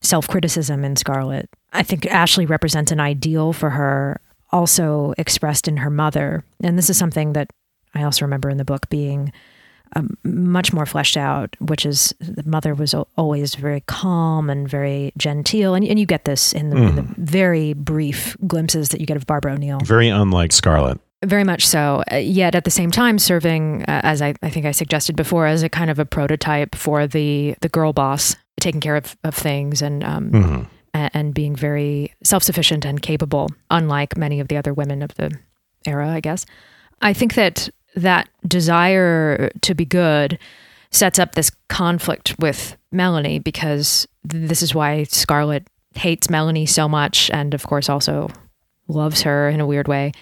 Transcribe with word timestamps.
self 0.00 0.28
criticism 0.28 0.84
in 0.84 0.96
Scarlett. 0.96 1.48
I 1.72 1.82
think 1.82 2.06
Ashley 2.06 2.46
represents 2.46 2.92
an 2.92 3.00
ideal 3.00 3.52
for 3.52 3.70
her, 3.70 4.20
also 4.50 5.14
expressed 5.18 5.68
in 5.68 5.78
her 5.78 5.90
mother. 5.90 6.44
And 6.62 6.76
this 6.76 6.90
is 6.90 6.98
something 6.98 7.32
that 7.32 7.50
I 7.94 8.02
also 8.02 8.24
remember 8.24 8.50
in 8.50 8.58
the 8.58 8.64
book 8.64 8.88
being 8.88 9.32
um, 9.94 10.16
much 10.24 10.72
more 10.72 10.86
fleshed 10.86 11.16
out, 11.16 11.54
which 11.60 11.84
is 11.86 12.14
the 12.20 12.42
mother 12.44 12.74
was 12.74 12.94
always 13.16 13.54
very 13.54 13.80
calm 13.82 14.48
and 14.50 14.68
very 14.68 15.12
genteel. 15.18 15.74
And, 15.74 15.84
and 15.86 15.98
you 15.98 16.06
get 16.06 16.24
this 16.24 16.52
in 16.52 16.70
the, 16.70 16.76
in 16.76 16.94
the 16.96 17.02
very 17.18 17.72
brief 17.74 18.36
glimpses 18.46 18.88
that 18.90 19.00
you 19.00 19.06
get 19.06 19.16
of 19.16 19.26
Barbara 19.26 19.52
O'Neill 19.54 19.80
Very 19.80 20.08
unlike 20.08 20.52
Scarlett. 20.52 20.98
very 21.24 21.44
much 21.44 21.66
so. 21.66 22.02
Uh, 22.10 22.16
yet 22.16 22.54
at 22.54 22.64
the 22.64 22.70
same 22.70 22.90
time, 22.90 23.18
serving 23.18 23.82
uh, 23.82 24.00
as 24.02 24.22
I, 24.22 24.34
I 24.42 24.50
think 24.50 24.66
I 24.66 24.72
suggested 24.72 25.14
before, 25.16 25.46
as 25.46 25.62
a 25.62 25.68
kind 25.68 25.90
of 25.90 25.98
a 25.98 26.04
prototype 26.04 26.74
for 26.74 27.06
the 27.06 27.54
the 27.60 27.68
girl 27.68 27.92
boss, 27.92 28.34
taking 28.60 28.80
care 28.80 28.96
of, 28.96 29.16
of 29.24 29.34
things 29.34 29.82
and 29.82 30.02
um, 30.04 30.30
Mhm. 30.30 30.66
a- 30.94 31.10
and 31.16 31.34
being 31.34 31.54
very 31.54 32.12
self 32.24 32.42
sufficient 32.42 32.84
and 32.84 33.00
capable, 33.02 33.48
unlike 33.70 34.16
many 34.16 34.40
of 34.40 34.48
the 34.48 34.56
other 34.56 34.72
women 34.74 35.02
of 35.02 35.14
the 35.14 35.30
era, 35.86 36.08
I 36.08 36.20
guess. 36.20 36.46
I 37.00 37.12
think 37.12 37.34
that 37.34 37.68
that 37.94 38.28
desire 38.46 39.50
to 39.60 39.74
be 39.74 39.84
good 39.84 40.38
sets 40.90 41.18
up 41.18 41.34
this 41.34 41.50
conflict 41.68 42.34
with 42.38 42.76
Melanie 42.90 43.38
because 43.38 44.06
this 44.24 44.62
is 44.62 44.74
why 44.74 45.04
Scarlett 45.04 45.66
hates 45.94 46.30
Melanie 46.30 46.66
so 46.66 46.88
much 46.88 47.30
and 47.30 47.54
of 47.54 47.66
course 47.66 47.88
also 47.88 48.28
loves 48.88 49.22
her 49.22 49.48
in 49.48 49.60
a 49.60 49.66
weird 49.66 49.88
way. 49.88 50.12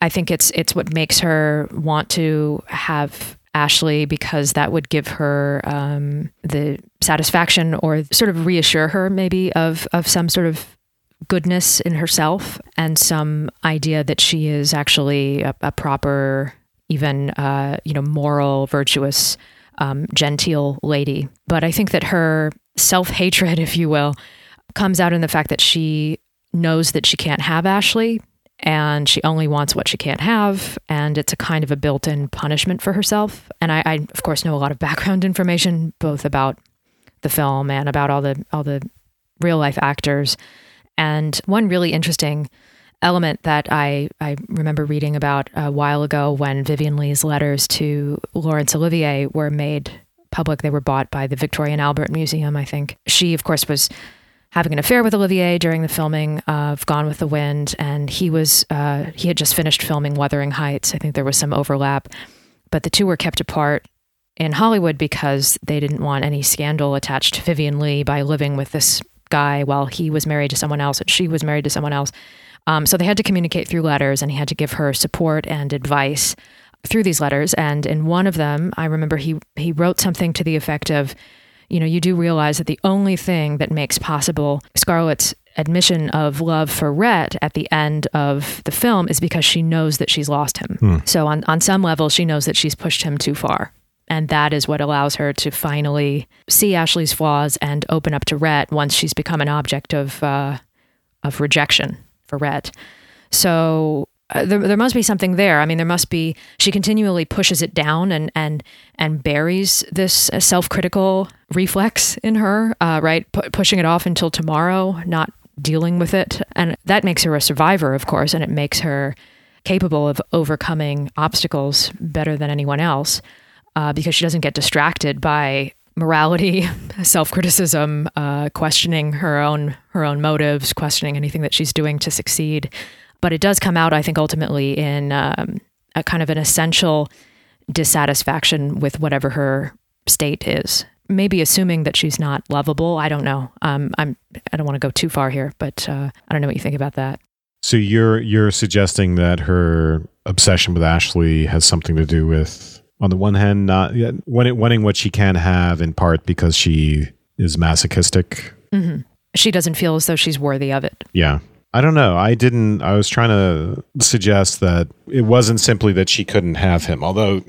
I 0.00 0.08
think 0.08 0.30
it's 0.30 0.50
it's 0.54 0.74
what 0.74 0.94
makes 0.94 1.20
her 1.20 1.68
want 1.72 2.08
to 2.10 2.62
have 2.66 3.38
Ashley 3.54 4.04
because 4.04 4.52
that 4.52 4.72
would 4.72 4.88
give 4.88 5.08
her 5.08 5.60
um, 5.64 6.30
the 6.42 6.78
satisfaction 7.00 7.74
or 7.74 8.04
sort 8.12 8.28
of 8.28 8.46
reassure 8.46 8.88
her 8.88 9.10
maybe 9.10 9.52
of 9.52 9.86
of 9.92 10.06
some 10.06 10.28
sort 10.28 10.46
of 10.46 10.76
goodness 11.28 11.80
in 11.80 11.94
herself 11.94 12.60
and 12.76 12.98
some 12.98 13.50
idea 13.64 14.02
that 14.04 14.20
she 14.20 14.46
is 14.46 14.72
actually 14.72 15.42
a, 15.42 15.54
a 15.60 15.72
proper, 15.72 16.52
even 16.90 17.30
uh, 17.30 17.78
you 17.84 17.94
know, 17.94 18.02
moral, 18.02 18.66
virtuous, 18.66 19.38
um, 19.78 20.06
genteel 20.12 20.78
lady. 20.82 21.28
But 21.46 21.64
I 21.64 21.70
think 21.70 21.92
that 21.92 22.04
her 22.04 22.52
self 22.76 23.08
hatred, 23.08 23.58
if 23.66 23.76
you 23.76 23.88
will, 23.88 24.14
comes 24.74 25.00
out 25.00 25.12
in 25.14 25.22
the 25.22 25.28
fact 25.28 25.48
that 25.48 25.60
she 25.60 26.18
knows 26.52 26.92
that 26.92 27.06
she 27.06 27.16
can't 27.16 27.40
have 27.40 27.64
Ashley 27.64 28.20
and 28.58 29.08
she 29.08 29.22
only 29.22 29.48
wants 29.48 29.74
what 29.74 29.88
she 29.88 29.96
can't 29.96 30.20
have. 30.20 30.78
And 30.88 31.16
it's 31.16 31.32
a 31.32 31.36
kind 31.36 31.64
of 31.64 31.70
a 31.70 31.76
built-in 31.76 32.28
punishment 32.28 32.82
for 32.82 32.92
herself. 32.92 33.48
And 33.60 33.72
I, 33.72 33.82
I, 33.86 33.94
of 34.12 34.22
course 34.22 34.44
know 34.44 34.54
a 34.54 34.58
lot 34.58 34.72
of 34.72 34.78
background 34.80 35.24
information 35.24 35.94
both 35.98 36.24
about 36.24 36.58
the 37.22 37.28
film 37.28 37.70
and 37.70 37.88
about 37.88 38.10
all 38.10 38.22
the 38.22 38.44
all 38.52 38.64
the 38.64 38.82
real 39.40 39.58
life 39.58 39.78
actors. 39.80 40.36
And 40.98 41.40
one 41.46 41.68
really 41.68 41.92
interesting 41.92 42.50
element 43.02 43.42
that 43.42 43.70
I, 43.70 44.08
I 44.20 44.36
remember 44.48 44.84
reading 44.84 45.16
about 45.16 45.50
a 45.54 45.70
while 45.70 46.02
ago 46.02 46.32
when 46.32 46.64
Vivien 46.64 46.96
Leigh's 46.96 47.24
letters 47.24 47.66
to 47.68 48.20
Laurence 48.34 48.74
Olivier 48.74 49.26
were 49.26 49.50
made 49.50 49.90
public. 50.30 50.62
They 50.62 50.70
were 50.70 50.80
bought 50.80 51.10
by 51.10 51.26
the 51.26 51.36
Victoria 51.36 51.72
and 51.72 51.80
Albert 51.80 52.10
Museum, 52.10 52.56
I 52.56 52.64
think. 52.64 52.96
She, 53.06 53.34
of 53.34 53.44
course, 53.44 53.68
was 53.68 53.88
having 54.50 54.72
an 54.72 54.78
affair 54.78 55.02
with 55.02 55.14
Olivier 55.14 55.58
during 55.58 55.82
the 55.82 55.88
filming 55.88 56.40
of 56.40 56.84
Gone 56.86 57.06
with 57.06 57.18
the 57.18 57.26
Wind, 57.26 57.74
and 57.78 58.10
he 58.10 58.30
was 58.30 58.66
uh, 58.70 59.04
he 59.14 59.28
had 59.28 59.36
just 59.36 59.54
finished 59.54 59.82
filming 59.82 60.14
Wuthering 60.14 60.50
Heights. 60.50 60.94
I 60.94 60.98
think 60.98 61.14
there 61.14 61.24
was 61.24 61.36
some 61.36 61.52
overlap, 61.52 62.08
but 62.70 62.82
the 62.82 62.90
two 62.90 63.06
were 63.06 63.16
kept 63.16 63.40
apart 63.40 63.86
in 64.36 64.52
Hollywood 64.52 64.98
because 64.98 65.58
they 65.64 65.80
didn't 65.80 66.02
want 66.02 66.24
any 66.24 66.42
scandal 66.42 66.94
attached 66.94 67.34
to 67.34 67.42
Vivien 67.42 67.78
Leigh 67.78 68.02
by 68.02 68.22
living 68.22 68.56
with 68.56 68.72
this 68.72 69.02
guy 69.28 69.62
while 69.62 69.86
he 69.86 70.10
was 70.10 70.26
married 70.26 70.50
to 70.50 70.56
someone 70.56 70.80
else 70.80 71.00
and 71.00 71.08
she 71.08 71.28
was 71.28 71.44
married 71.44 71.64
to 71.64 71.70
someone 71.70 71.92
else. 71.92 72.10
Um, 72.66 72.86
so 72.86 72.96
they 72.96 73.04
had 73.04 73.16
to 73.16 73.22
communicate 73.22 73.68
through 73.68 73.82
letters, 73.82 74.22
and 74.22 74.30
he 74.30 74.36
had 74.36 74.48
to 74.48 74.54
give 74.54 74.72
her 74.72 74.92
support 74.92 75.46
and 75.46 75.72
advice 75.72 76.36
through 76.86 77.02
these 77.02 77.20
letters. 77.20 77.54
And 77.54 77.86
in 77.86 78.06
one 78.06 78.26
of 78.26 78.34
them, 78.34 78.72
I 78.76 78.86
remember 78.86 79.16
he 79.16 79.36
he 79.56 79.72
wrote 79.72 80.00
something 80.00 80.32
to 80.34 80.44
the 80.44 80.56
effect 80.56 80.90
of 80.90 81.14
you 81.70 81.78
know, 81.78 81.86
you 81.86 82.00
do 82.00 82.16
realize 82.16 82.58
that 82.58 82.66
the 82.66 82.80
only 82.82 83.16
thing 83.16 83.58
that 83.58 83.70
makes 83.70 83.96
possible 83.96 84.60
Scarlett's 84.74 85.34
admission 85.56 86.10
of 86.10 86.40
love 86.40 86.68
for 86.68 86.92
Rhett 86.92 87.36
at 87.40 87.54
the 87.54 87.70
end 87.70 88.08
of 88.12 88.60
the 88.64 88.72
film 88.72 89.08
is 89.08 89.20
because 89.20 89.44
she 89.44 89.62
knows 89.62 89.98
that 89.98 90.10
she's 90.10 90.28
lost 90.28 90.58
him. 90.58 90.76
Hmm. 90.80 90.96
So 91.04 91.28
on, 91.28 91.44
on 91.44 91.60
some 91.60 91.82
level, 91.82 92.08
she 92.08 92.24
knows 92.24 92.44
that 92.46 92.56
she's 92.56 92.74
pushed 92.74 93.02
him 93.02 93.16
too 93.16 93.36
far. 93.36 93.72
And 94.08 94.28
that 94.28 94.52
is 94.52 94.66
what 94.66 94.80
allows 94.80 95.14
her 95.16 95.32
to 95.34 95.52
finally 95.52 96.26
see 96.48 96.74
Ashley's 96.74 97.12
flaws 97.12 97.56
and 97.58 97.86
open 97.88 98.14
up 98.14 98.24
to 98.26 98.36
Rhett 98.36 98.72
once 98.72 98.92
she's 98.92 99.14
become 99.14 99.40
an 99.40 99.48
object 99.48 99.94
of 99.94 100.20
uh, 100.24 100.58
of 101.22 101.40
rejection 101.40 101.98
for 102.30 102.38
Rhett. 102.38 102.70
So 103.30 104.08
uh, 104.30 104.44
there, 104.44 104.58
there 104.58 104.76
must 104.76 104.94
be 104.94 105.02
something 105.02 105.36
there. 105.36 105.60
I 105.60 105.66
mean, 105.66 105.76
there 105.76 105.84
must 105.84 106.08
be. 106.08 106.36
She 106.58 106.70
continually 106.70 107.24
pushes 107.24 107.62
it 107.62 107.74
down 107.74 108.12
and 108.12 108.30
and 108.34 108.62
and 108.94 109.22
buries 109.22 109.84
this 109.92 110.30
uh, 110.30 110.40
self-critical 110.40 111.28
reflex 111.54 112.16
in 112.18 112.36
her, 112.36 112.74
uh, 112.80 113.00
right? 113.02 113.30
P- 113.32 113.50
pushing 113.52 113.78
it 113.78 113.84
off 113.84 114.06
until 114.06 114.30
tomorrow, 114.30 115.02
not 115.04 115.32
dealing 115.60 115.98
with 115.98 116.14
it, 116.14 116.40
and 116.56 116.76
that 116.84 117.04
makes 117.04 117.24
her 117.24 117.34
a 117.36 117.40
survivor, 117.40 117.92
of 117.94 118.06
course, 118.06 118.32
and 118.32 118.42
it 118.42 118.50
makes 118.50 118.80
her 118.80 119.14
capable 119.64 120.08
of 120.08 120.22
overcoming 120.32 121.10
obstacles 121.16 121.92
better 122.00 122.36
than 122.36 122.50
anyone 122.50 122.80
else, 122.80 123.20
uh, 123.76 123.92
because 123.92 124.14
she 124.14 124.24
doesn't 124.24 124.40
get 124.40 124.54
distracted 124.54 125.20
by 125.20 125.72
morality, 125.96 126.68
self-criticism, 127.02 128.08
uh, 128.16 128.48
questioning 128.50 129.12
her 129.14 129.38
own 129.40 129.76
her 129.90 130.04
own 130.04 130.20
motives, 130.20 130.72
questioning 130.72 131.16
anything 131.16 131.42
that 131.42 131.54
she's 131.54 131.72
doing 131.72 131.98
to 132.00 132.10
succeed. 132.10 132.72
But 133.20 133.32
it 133.32 133.40
does 133.40 133.58
come 133.58 133.76
out, 133.76 133.92
I 133.92 134.02
think, 134.02 134.18
ultimately 134.18 134.78
in 134.78 135.12
um, 135.12 135.60
a 135.94 136.02
kind 136.02 136.22
of 136.22 136.30
an 136.30 136.38
essential 136.38 137.08
dissatisfaction 137.70 138.80
with 138.80 139.00
whatever 139.00 139.30
her 139.30 139.74
state 140.06 140.46
is. 140.48 140.84
Maybe 141.08 141.40
assuming 141.40 141.82
that 141.82 141.96
she's 141.96 142.20
not 142.20 142.44
lovable. 142.48 142.96
I 142.96 143.08
don't 143.08 143.24
know. 143.24 143.50
Um, 143.62 143.90
I'm. 143.98 144.16
I 144.52 144.56
don't 144.56 144.66
want 144.66 144.76
to 144.76 144.86
go 144.86 144.90
too 144.90 145.08
far 145.08 145.28
here, 145.28 145.52
but 145.58 145.88
uh, 145.88 146.10
I 146.28 146.32
don't 146.32 146.40
know 146.40 146.46
what 146.46 146.56
you 146.56 146.62
think 146.62 146.76
about 146.76 146.94
that. 146.94 147.20
So 147.62 147.76
you're 147.76 148.20
you're 148.20 148.50
suggesting 148.50 149.16
that 149.16 149.40
her 149.40 150.06
obsession 150.26 150.72
with 150.72 150.82
Ashley 150.82 151.46
has 151.46 151.64
something 151.64 151.96
to 151.96 152.06
do 152.06 152.26
with, 152.26 152.79
on 153.00 153.10
the 153.10 153.16
one 153.16 153.34
hand, 153.34 153.66
not 153.66 153.92
wanting, 154.26 154.56
wanting 154.56 154.82
what 154.82 154.96
she 154.96 155.10
can 155.10 155.34
have, 155.34 155.80
in 155.80 155.92
part 155.92 156.26
because 156.26 156.54
she 156.56 157.08
is 157.38 157.56
masochistic. 157.56 158.52
Mm-hmm. 158.72 159.02
She 159.34 159.50
doesn't 159.50 159.74
feel 159.74 159.96
as 159.96 160.06
though 160.06 160.16
she's 160.16 160.38
worthy 160.38 160.72
of 160.72 160.84
it. 160.84 161.04
Yeah. 161.12 161.40
I 161.72 161.80
don't 161.80 161.94
know. 161.94 162.16
I 162.16 162.34
didn't. 162.34 162.82
I 162.82 162.94
was 162.94 163.08
trying 163.08 163.28
to 163.28 163.84
suggest 164.04 164.58
that 164.58 164.88
it 165.06 165.22
wasn't 165.22 165.60
simply 165.60 165.92
that 165.92 166.08
she 166.08 166.24
couldn't 166.24 166.56
have 166.56 166.86
him, 166.86 167.04
although 167.04 167.42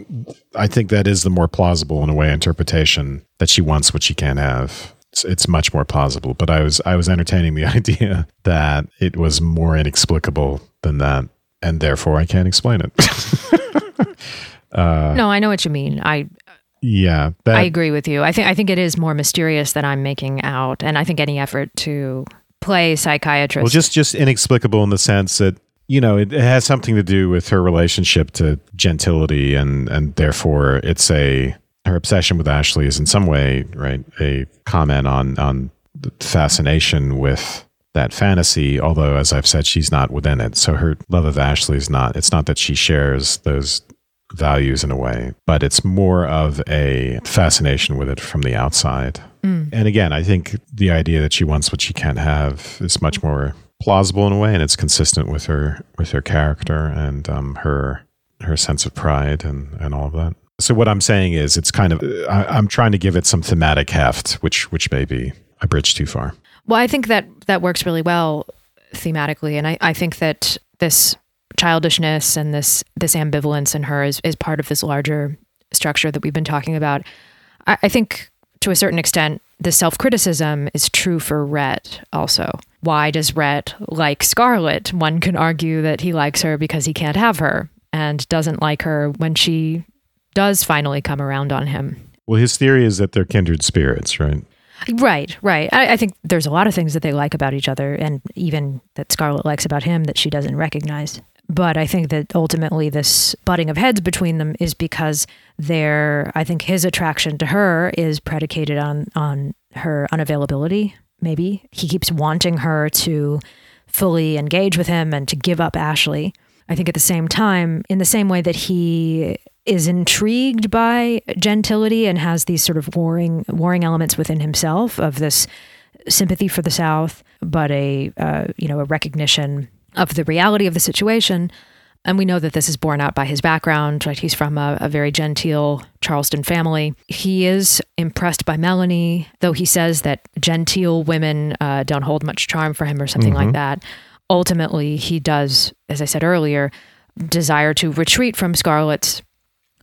I 0.55 0.67
think 0.67 0.91
that 0.91 1.07
is 1.07 1.23
the 1.23 1.31
more 1.31 1.47
plausible 1.47 2.03
in 2.03 2.09
a 2.09 2.13
way 2.13 2.31
interpretation 2.31 3.25
that 3.39 3.49
she 3.49 3.61
wants 3.61 3.95
what 3.95 4.03
she 4.03 4.13
can't 4.13 4.37
have. 4.37 4.93
It's, 5.11 5.25
it's 5.25 5.47
much 5.47 5.73
more 5.73 5.85
plausible. 5.85 6.35
But 6.35 6.51
I 6.51 6.61
was 6.61 6.79
I 6.85 6.95
was 6.95 7.09
entertaining 7.09 7.55
the 7.55 7.65
idea 7.75 8.27
that 8.43 8.85
it 8.99 9.17
was 9.17 9.41
more 9.41 9.75
inexplicable 9.75 10.61
than 10.83 10.99
that, 10.99 11.25
and 11.63 11.79
therefore 11.79 12.17
I 12.17 12.27
can't 12.27 12.47
explain 12.47 12.81
it. 12.81 12.91
uh, 14.73 15.13
no, 15.15 15.29
I 15.29 15.39
know 15.39 15.49
what 15.49 15.65
you 15.65 15.71
mean. 15.71 16.01
I 16.03 16.29
yeah, 16.81 17.31
that, 17.43 17.55
I 17.55 17.61
agree 17.61 17.91
with 17.91 18.07
you. 18.07 18.23
I 18.23 18.31
think 18.31 18.47
I 18.47 18.55
think 18.55 18.69
it 18.69 18.79
is 18.79 18.97
more 18.97 19.13
mysterious 19.13 19.73
than 19.73 19.85
I'm 19.85 20.01
making 20.01 20.41
out, 20.43 20.83
and 20.83 20.97
I 20.97 21.03
think 21.03 21.19
any 21.19 21.37
effort 21.37 21.69
to 21.77 22.25
play 22.59 22.95
psychiatrist. 22.95 23.63
Well, 23.63 23.69
just 23.69 23.91
just 23.91 24.15
inexplicable 24.15 24.83
in 24.83 24.89
the 24.89 24.97
sense 24.97 25.37
that 25.37 25.57
you 25.87 26.01
know 26.01 26.17
it, 26.17 26.33
it 26.33 26.41
has 26.41 26.65
something 26.65 26.95
to 26.95 27.03
do 27.03 27.29
with 27.29 27.49
her 27.49 27.61
relationship 27.61 28.31
to 28.31 28.59
gentility, 28.75 29.53
and 29.53 29.89
and 29.89 30.15
therefore 30.15 30.77
it's 30.77 31.11
a 31.11 31.55
her 31.85 31.95
obsession 31.95 32.37
with 32.37 32.47
Ashley 32.47 32.87
is 32.87 32.99
in 32.99 33.05
some 33.05 33.27
way 33.27 33.65
right 33.75 34.03
a 34.19 34.45
comment 34.65 35.07
on 35.07 35.37
on 35.37 35.69
the 35.93 36.11
fascination 36.19 37.19
with 37.19 37.65
that 37.93 38.13
fantasy 38.13 38.79
although 38.79 39.17
as 39.17 39.33
i've 39.33 39.45
said 39.45 39.65
she's 39.65 39.91
not 39.91 40.11
within 40.11 40.39
it 40.39 40.55
so 40.55 40.75
her 40.75 40.97
love 41.09 41.25
of 41.25 41.37
ashley 41.37 41.75
is 41.75 41.89
not 41.89 42.15
it's 42.15 42.31
not 42.31 42.45
that 42.45 42.57
she 42.57 42.73
shares 42.73 43.37
those 43.39 43.81
values 44.35 44.83
in 44.83 44.91
a 44.91 44.95
way, 44.95 45.33
but 45.45 45.63
it's 45.63 45.83
more 45.83 46.25
of 46.25 46.61
a 46.67 47.19
fascination 47.23 47.97
with 47.97 48.09
it 48.09 48.19
from 48.19 48.41
the 48.41 48.55
outside. 48.55 49.19
Mm. 49.43 49.69
And 49.71 49.87
again, 49.87 50.13
I 50.13 50.23
think 50.23 50.55
the 50.73 50.91
idea 50.91 51.21
that 51.21 51.33
she 51.33 51.43
wants 51.43 51.71
what 51.71 51.81
she 51.81 51.93
can't 51.93 52.19
have 52.19 52.77
is 52.79 53.01
much 53.01 53.23
more 53.23 53.55
plausible 53.81 54.27
in 54.27 54.33
a 54.33 54.39
way, 54.39 54.53
and 54.53 54.61
it's 54.61 54.75
consistent 54.75 55.27
with 55.27 55.45
her 55.45 55.83
with 55.97 56.11
her 56.11 56.21
character 56.21 56.85
and 56.85 57.27
um, 57.29 57.55
her 57.55 58.03
her 58.41 58.57
sense 58.57 58.85
of 58.85 58.93
pride 58.93 59.43
and 59.43 59.75
and 59.79 59.93
all 59.93 60.07
of 60.07 60.13
that. 60.13 60.35
So 60.59 60.75
what 60.75 60.87
I'm 60.87 61.01
saying 61.01 61.33
is, 61.33 61.57
it's 61.57 61.71
kind 61.71 61.91
of 61.91 62.01
I, 62.29 62.45
I'm 62.45 62.67
trying 62.67 62.91
to 62.91 62.97
give 62.97 63.15
it 63.15 63.25
some 63.25 63.41
thematic 63.41 63.89
heft, 63.89 64.33
which 64.35 64.71
which 64.71 64.91
may 64.91 65.05
be 65.05 65.33
a 65.61 65.67
bridge 65.67 65.95
too 65.95 66.05
far. 66.05 66.35
Well, 66.67 66.79
I 66.79 66.87
think 66.87 67.07
that 67.07 67.25
that 67.47 67.61
works 67.61 67.85
really 67.85 68.03
well 68.03 68.45
thematically, 68.93 69.53
and 69.53 69.67
I, 69.67 69.77
I 69.81 69.93
think 69.93 70.19
that 70.19 70.57
this 70.79 71.15
childishness 71.57 72.37
and 72.37 72.53
this 72.53 72.83
this 72.95 73.15
ambivalence 73.15 73.75
in 73.75 73.83
her 73.83 74.03
is, 74.03 74.19
is 74.23 74.35
part 74.35 74.59
of 74.59 74.67
this 74.67 74.83
larger 74.83 75.37
structure 75.73 76.11
that 76.11 76.23
we've 76.23 76.33
been 76.33 76.43
talking 76.43 76.75
about. 76.75 77.03
I, 77.67 77.77
I 77.83 77.89
think 77.89 78.29
to 78.61 78.71
a 78.71 78.75
certain 78.75 78.99
extent, 78.99 79.41
the 79.59 79.71
self 79.71 79.97
criticism 79.97 80.69
is 80.73 80.89
true 80.89 81.19
for 81.19 81.45
Rhett 81.45 82.05
also. 82.13 82.59
Why 82.81 83.11
does 83.11 83.35
Rhett 83.35 83.75
like 83.87 84.23
Scarlett? 84.23 84.93
One 84.93 85.19
can 85.19 85.35
argue 85.35 85.81
that 85.81 86.01
he 86.01 86.13
likes 86.13 86.41
her 86.41 86.57
because 86.57 86.85
he 86.85 86.93
can't 86.93 87.15
have 87.15 87.39
her 87.39 87.69
and 87.93 88.27
doesn't 88.29 88.61
like 88.61 88.83
her 88.83 89.09
when 89.09 89.35
she 89.35 89.85
does 90.33 90.63
finally 90.63 91.01
come 91.01 91.21
around 91.21 91.51
on 91.51 91.67
him. 91.67 92.09
Well, 92.25 92.39
his 92.39 92.57
theory 92.57 92.85
is 92.85 92.97
that 92.97 93.11
they're 93.11 93.25
kindred 93.25 93.63
spirits, 93.63 94.19
right? 94.19 94.43
Right, 94.93 95.37
right. 95.41 95.69
I, 95.71 95.93
I, 95.93 95.97
think 95.97 96.15
there's 96.23 96.47
a 96.47 96.51
lot 96.51 96.65
of 96.65 96.73
things 96.73 96.93
that 96.93 97.03
they 97.03 97.11
like 97.11 97.35
about 97.35 97.53
each 97.53 97.69
other, 97.69 97.93
and 97.93 98.19
even 98.33 98.81
that 98.95 99.11
Scarlett 99.11 99.45
likes 99.45 99.65
about 99.65 99.83
him 99.83 100.05
that 100.05 100.17
she 100.17 100.29
doesn't 100.29 100.55
recognize. 100.55 101.21
But 101.51 101.75
I 101.75 101.85
think 101.85 102.09
that 102.11 102.33
ultimately 102.33 102.89
this 102.89 103.35
butting 103.43 103.69
of 103.69 103.75
heads 103.75 103.99
between 103.99 104.37
them 104.37 104.55
is 104.61 104.73
because 104.73 105.27
their 105.57 106.31
I 106.33 106.45
think 106.45 106.61
his 106.61 106.85
attraction 106.85 107.37
to 107.39 107.47
her 107.47 107.91
is 107.97 108.21
predicated 108.21 108.77
on 108.77 109.07
on 109.15 109.53
her 109.73 110.07
unavailability. 110.13 110.93
Maybe 111.19 111.67
he 111.71 111.89
keeps 111.89 112.09
wanting 112.09 112.57
her 112.57 112.87
to 112.89 113.41
fully 113.85 114.37
engage 114.37 114.77
with 114.77 114.87
him 114.87 115.13
and 115.13 115.27
to 115.27 115.35
give 115.35 115.59
up 115.59 115.75
Ashley. 115.75 116.33
I 116.69 116.75
think 116.75 116.87
at 116.87 116.93
the 116.93 117.01
same 117.01 117.27
time, 117.27 117.83
in 117.89 117.97
the 117.97 118.05
same 118.05 118.29
way 118.29 118.41
that 118.41 118.55
he 118.55 119.37
is 119.65 119.87
intrigued 119.87 120.71
by 120.71 121.21
gentility 121.37 122.07
and 122.07 122.17
has 122.17 122.45
these 122.45 122.63
sort 122.63 122.77
of 122.77 122.95
warring 122.95 123.43
warring 123.49 123.83
elements 123.83 124.17
within 124.17 124.39
himself 124.39 125.01
of 125.01 125.19
this 125.19 125.47
sympathy 126.07 126.47
for 126.47 126.61
the 126.61 126.71
South, 126.71 127.23
but 127.41 127.71
a 127.71 128.13
uh, 128.15 128.45
you 128.55 128.69
know 128.69 128.79
a 128.79 128.85
recognition 128.85 129.67
of 129.95 130.15
the 130.15 130.23
reality 130.23 130.67
of 130.67 130.73
the 130.73 130.79
situation. 130.79 131.51
And 132.03 132.17
we 132.17 132.25
know 132.25 132.39
that 132.39 132.53
this 132.53 132.67
is 132.67 132.77
borne 132.77 132.99
out 132.99 133.13
by 133.13 133.25
his 133.25 133.41
background, 133.41 134.05
right? 134.07 134.17
He's 134.17 134.33
from 134.33 134.57
a, 134.57 134.77
a, 134.81 134.89
very 134.89 135.11
genteel 135.11 135.83
Charleston 136.01 136.41
family. 136.41 136.95
He 137.07 137.45
is 137.45 137.79
impressed 137.95 138.43
by 138.43 138.57
Melanie, 138.57 139.27
though 139.39 139.51
he 139.53 139.65
says 139.65 140.01
that 140.01 140.27
genteel 140.39 141.03
women 141.03 141.55
uh, 141.61 141.83
don't 141.83 142.01
hold 142.01 142.23
much 142.23 142.47
charm 142.47 142.73
for 142.73 142.85
him 142.85 142.99
or 142.99 143.05
something 143.05 143.33
mm-hmm. 143.33 143.43
like 143.45 143.53
that. 143.53 143.83
Ultimately, 144.31 144.95
he 144.95 145.19
does, 145.19 145.73
as 145.89 146.01
I 146.01 146.05
said 146.05 146.23
earlier, 146.23 146.71
desire 147.27 147.73
to 147.75 147.91
retreat 147.91 148.35
from 148.35 148.55
Scarlett's 148.55 149.21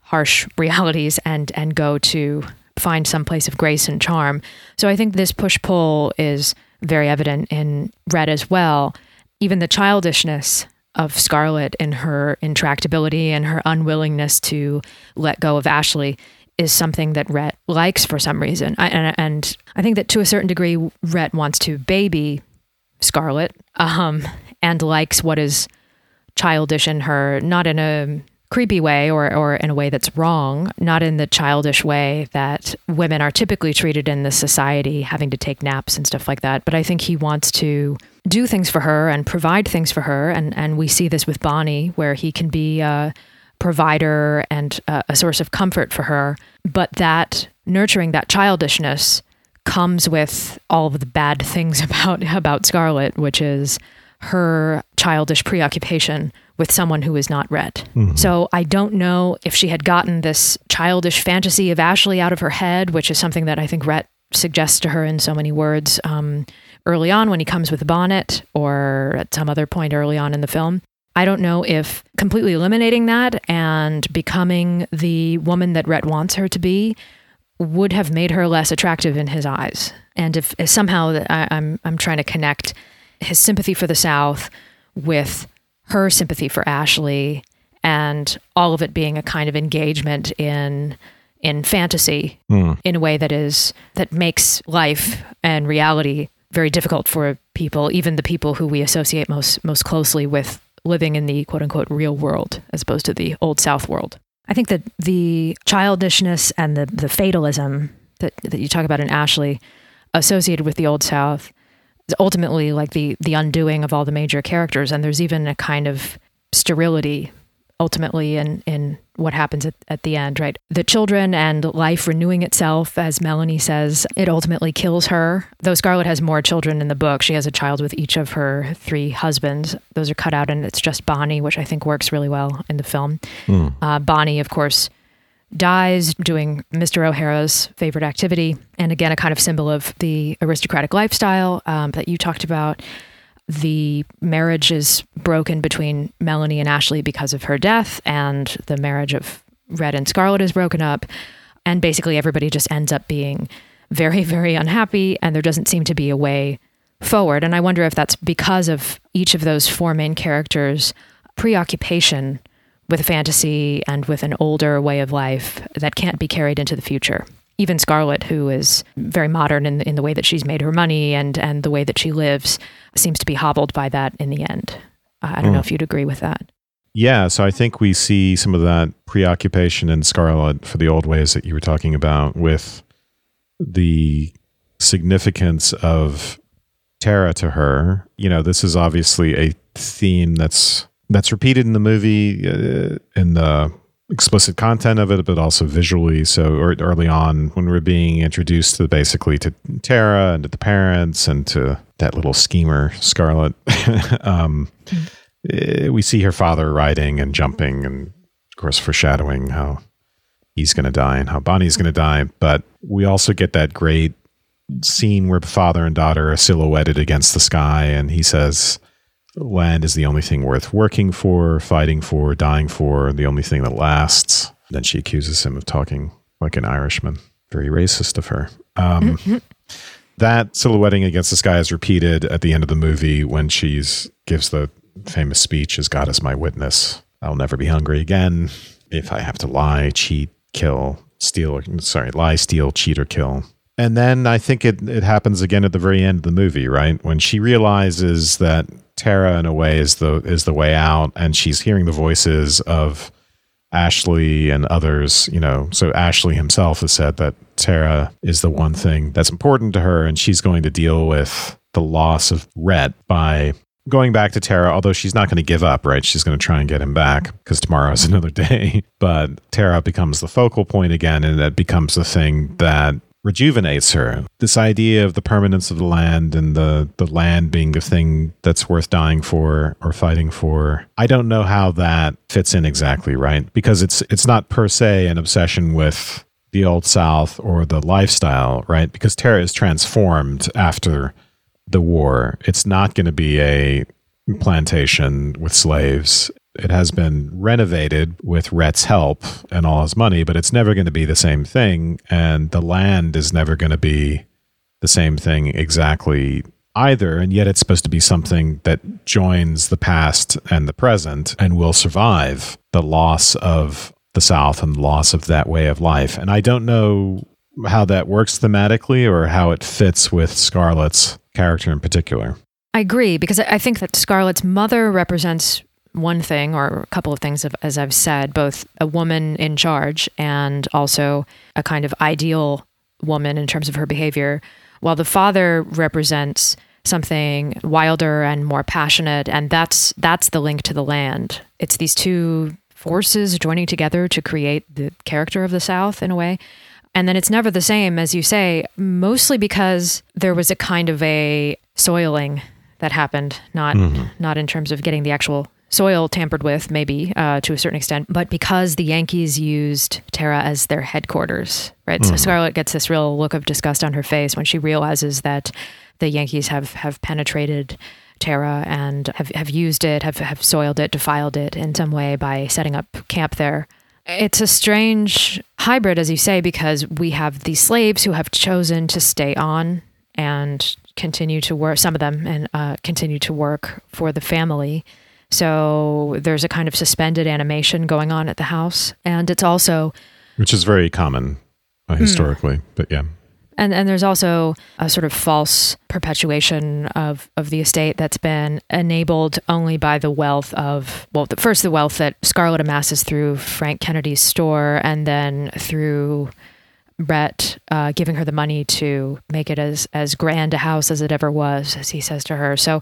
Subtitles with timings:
[0.03, 2.43] harsh realities and and go to
[2.79, 4.41] find some place of grace and charm.
[4.79, 8.95] So I think this push pull is very evident in Rhett as well
[9.41, 14.81] even the childishness of Scarlett in her intractability and her unwillingness to
[15.15, 16.19] let go of Ashley
[16.59, 18.75] is something that Rhett likes for some reason.
[18.79, 22.43] I, and, and, I think that to a certain degree, Rhett wants to baby
[23.01, 24.27] Scarlett um,
[24.61, 25.69] and likes what is
[26.35, 28.21] childish in her, not in a
[28.51, 32.75] creepy way or, or in a way that's wrong, not in the childish way that
[32.89, 36.65] women are typically treated in this society, having to take naps and stuff like that.
[36.65, 37.97] But I think he wants to
[38.27, 40.31] do things for her and provide things for her.
[40.31, 43.13] And, and we see this with Bonnie, where he can be a
[43.59, 46.37] provider and a, a source of comfort for her.
[46.65, 49.23] But that nurturing that childishness
[49.65, 53.79] comes with all of the bad things about about Scarlett, which is
[54.21, 57.85] her childish preoccupation with someone who is not Rhett.
[57.95, 58.17] Mm-hmm.
[58.17, 62.41] So I don't know if she had gotten this childish fantasy of Ashley out of
[62.41, 65.53] her head, which is something that I think Rhett suggests to her in so many
[65.53, 66.47] words um,
[66.89, 70.41] early on when he comes with bonnet or at some other point early on in
[70.41, 70.83] the film.
[71.15, 76.49] I don't know if completely eliminating that and becoming the woman that Rhett wants her
[76.49, 76.97] to be
[77.59, 79.93] would have made her less attractive in his eyes.
[80.17, 82.73] And if, if somehow I, I'm I'm trying to connect
[83.21, 84.49] his sympathy for the South
[84.95, 85.47] with
[85.87, 87.43] her sympathy for Ashley
[87.83, 90.97] and all of it being a kind of engagement in
[91.41, 92.79] in fantasy mm.
[92.85, 98.17] in a way that is that makes life and reality very difficult for people, even
[98.17, 102.17] the people who we associate most most closely with living in the quote unquote real
[102.17, 104.19] world as opposed to the old South world.
[104.49, 109.11] I think that the childishness and the the fatalism that that you talk about in
[109.11, 109.61] Ashley
[110.15, 111.53] associated with the old South
[112.09, 115.55] is ultimately like the the undoing of all the major characters and there's even a
[115.55, 116.19] kind of
[116.53, 117.31] sterility
[117.81, 122.43] ultimately in in what happens at, at the end right the children and life renewing
[122.43, 126.95] itself as melanie says it ultimately kills her though scarlett has more children in the
[126.95, 130.51] book she has a child with each of her three husbands those are cut out
[130.51, 133.73] and it's just bonnie which i think works really well in the film mm.
[133.83, 134.91] uh, bonnie of course
[135.57, 137.09] dies doing Mr.
[137.09, 138.57] O'Hara's favorite activity.
[138.79, 142.83] And again, a kind of symbol of the aristocratic lifestyle um, that you talked about.
[143.49, 149.15] The marriage is broken between Melanie and Ashley because of her death, and the marriage
[149.15, 151.07] of Rhett and Scarlett is broken up.
[151.65, 153.49] And basically, everybody just ends up being
[153.91, 156.59] very, very unhappy, and there doesn't seem to be a way
[157.01, 157.43] forward.
[157.43, 160.93] And I wonder if that's because of each of those four main characters'
[161.37, 162.41] preoccupation
[162.89, 166.83] with fantasy and with an older way of life that can't be carried into the
[166.83, 167.27] future.
[167.59, 171.15] Even Scarlett, who is very modern in, in the way that she's made her money
[171.15, 172.59] and, and the way that she lives,
[172.97, 174.79] seems to be hobbled by that in the end.
[175.23, 175.55] Uh, I don't mm.
[175.55, 176.53] know if you'd agree with that.
[176.95, 181.07] Yeah, so I think we see some of that preoccupation in Scarlett for the old
[181.07, 182.83] ways that you were talking about with
[183.61, 184.33] the
[184.79, 186.39] significance of
[187.01, 188.09] Tara to her.
[188.17, 193.35] You know, this is obviously a theme that's that's repeated in the movie uh, in
[193.35, 193.73] the
[194.11, 196.25] explicit content of it, but also visually.
[196.25, 199.53] So early on, when we're being introduced to basically to
[199.83, 203.55] Tara and to the parents and to that little schemer Scarlett,
[204.23, 205.93] um, mm-hmm.
[205.93, 209.79] we see her father riding and jumping, and of course foreshadowing how
[210.55, 212.25] he's going to die and how Bonnie's going to die.
[212.41, 214.15] But we also get that great
[214.83, 218.79] scene where father and daughter are silhouetted against the sky, and he says
[219.39, 223.63] land is the only thing worth working for, fighting for, dying for, the only thing
[223.63, 224.53] that lasts.
[224.71, 227.19] Then she accuses him of talking like an Irishman.
[227.51, 228.51] Very racist of her.
[228.77, 229.39] Um, mm-hmm.
[230.19, 234.11] That silhouetting against the sky is repeated at the end of the movie when she's
[234.27, 234.69] gives the
[235.07, 238.51] famous speech, "As God is my witness, I'll never be hungry again.
[238.91, 243.45] If I have to lie, cheat, kill, steal, or, sorry, lie, steal, cheat, or kill."
[243.79, 246.67] And then I think it it happens again at the very end of the movie,
[246.67, 247.03] right?
[247.05, 248.67] When she realizes that
[248.99, 252.61] Tara in a way is the is the way out, and she's hearing the voices
[252.63, 253.11] of
[253.73, 255.29] Ashley and others.
[255.33, 259.73] You know, so Ashley himself has said that Tara is the one thing that's important
[259.75, 263.55] to her, and she's going to deal with the loss of Rhett by
[263.89, 266.05] going back to Tara, although she's not going to give up, right?
[266.05, 268.83] She's going to try and get him back because tomorrow is another day.
[268.99, 272.97] But Tara becomes the focal point again, and that becomes the thing that
[273.29, 274.25] rejuvenates her.
[274.39, 278.33] This idea of the permanence of the land and the, the land being a thing
[278.41, 280.87] that's worth dying for or fighting for.
[280.97, 283.53] I don't know how that fits in exactly, right?
[283.53, 288.65] Because it's it's not per se an obsession with the old South or the lifestyle,
[288.67, 288.91] right?
[288.91, 291.13] Because Tara is transformed after
[291.67, 292.39] the war.
[292.47, 293.85] It's not going to be a
[294.41, 300.37] plantation with slaves it has been renovated with Rhett's help and all his money, but
[300.37, 302.01] it's never going to be the same thing.
[302.11, 304.25] And the land is never going to be
[304.81, 306.45] the same thing exactly
[306.75, 307.19] either.
[307.19, 311.57] And yet it's supposed to be something that joins the past and the present and
[311.57, 316.17] will survive the loss of the South and the loss of that way of life.
[316.19, 317.27] And I don't know
[317.67, 322.37] how that works thematically or how it fits with Scarlett's character in particular.
[322.75, 325.63] I agree because I think that Scarlett's mother represents
[326.01, 330.09] one thing or a couple of things, as I've said, both a woman in charge
[330.19, 331.27] and also
[331.57, 332.67] a kind of ideal
[333.03, 334.41] woman in terms of her behavior,
[334.81, 340.75] while the father represents something wilder and more passionate and that's that's the link to
[340.75, 341.43] the land.
[341.59, 346.17] It's these two forces joining together to create the character of the south in a
[346.17, 346.39] way.
[346.95, 350.89] And then it's never the same as you say mostly because there was a kind
[350.89, 352.41] of a soiling
[352.79, 354.07] that happened not mm-hmm.
[354.19, 357.77] not in terms of getting the actual soil tampered with, maybe uh, to a certain
[357.77, 362.01] extent, but because the Yankees used Tara as their headquarters, right?
[362.01, 362.07] Mm.
[362.07, 362.17] So hmm.
[362.17, 365.51] Scarlett gets this real look of disgust on her face when she realizes that
[365.99, 367.77] the Yankees have have penetrated
[368.19, 372.17] Tara and have, have used it, have, have soiled it, defiled it in some way
[372.17, 373.67] by setting up camp there.
[374.07, 378.87] It's a strange hybrid, as you say, because we have these slaves who have chosen
[378.89, 379.83] to stay on
[380.15, 384.85] and continue to work, some of them, and uh, continue to work for the family
[385.31, 388.95] so there's a kind of suspended animation going on at the house.
[389.05, 389.93] And it's also.
[390.37, 391.39] Which is very common
[391.89, 392.03] uh, hmm.
[392.03, 392.63] historically, mm.
[392.75, 393.03] but yeah.
[393.59, 398.61] And, and there's also a sort of false perpetuation of, of the estate that's been
[398.71, 403.37] enabled only by the wealth of, well, the, first the wealth that Scarlett amasses through
[403.37, 406.31] Frank Kennedy's store and then through
[407.01, 411.03] Rhett uh, giving her the money to make it as, as grand a house as
[411.03, 412.57] it ever was, as he says to her.
[412.57, 412.81] So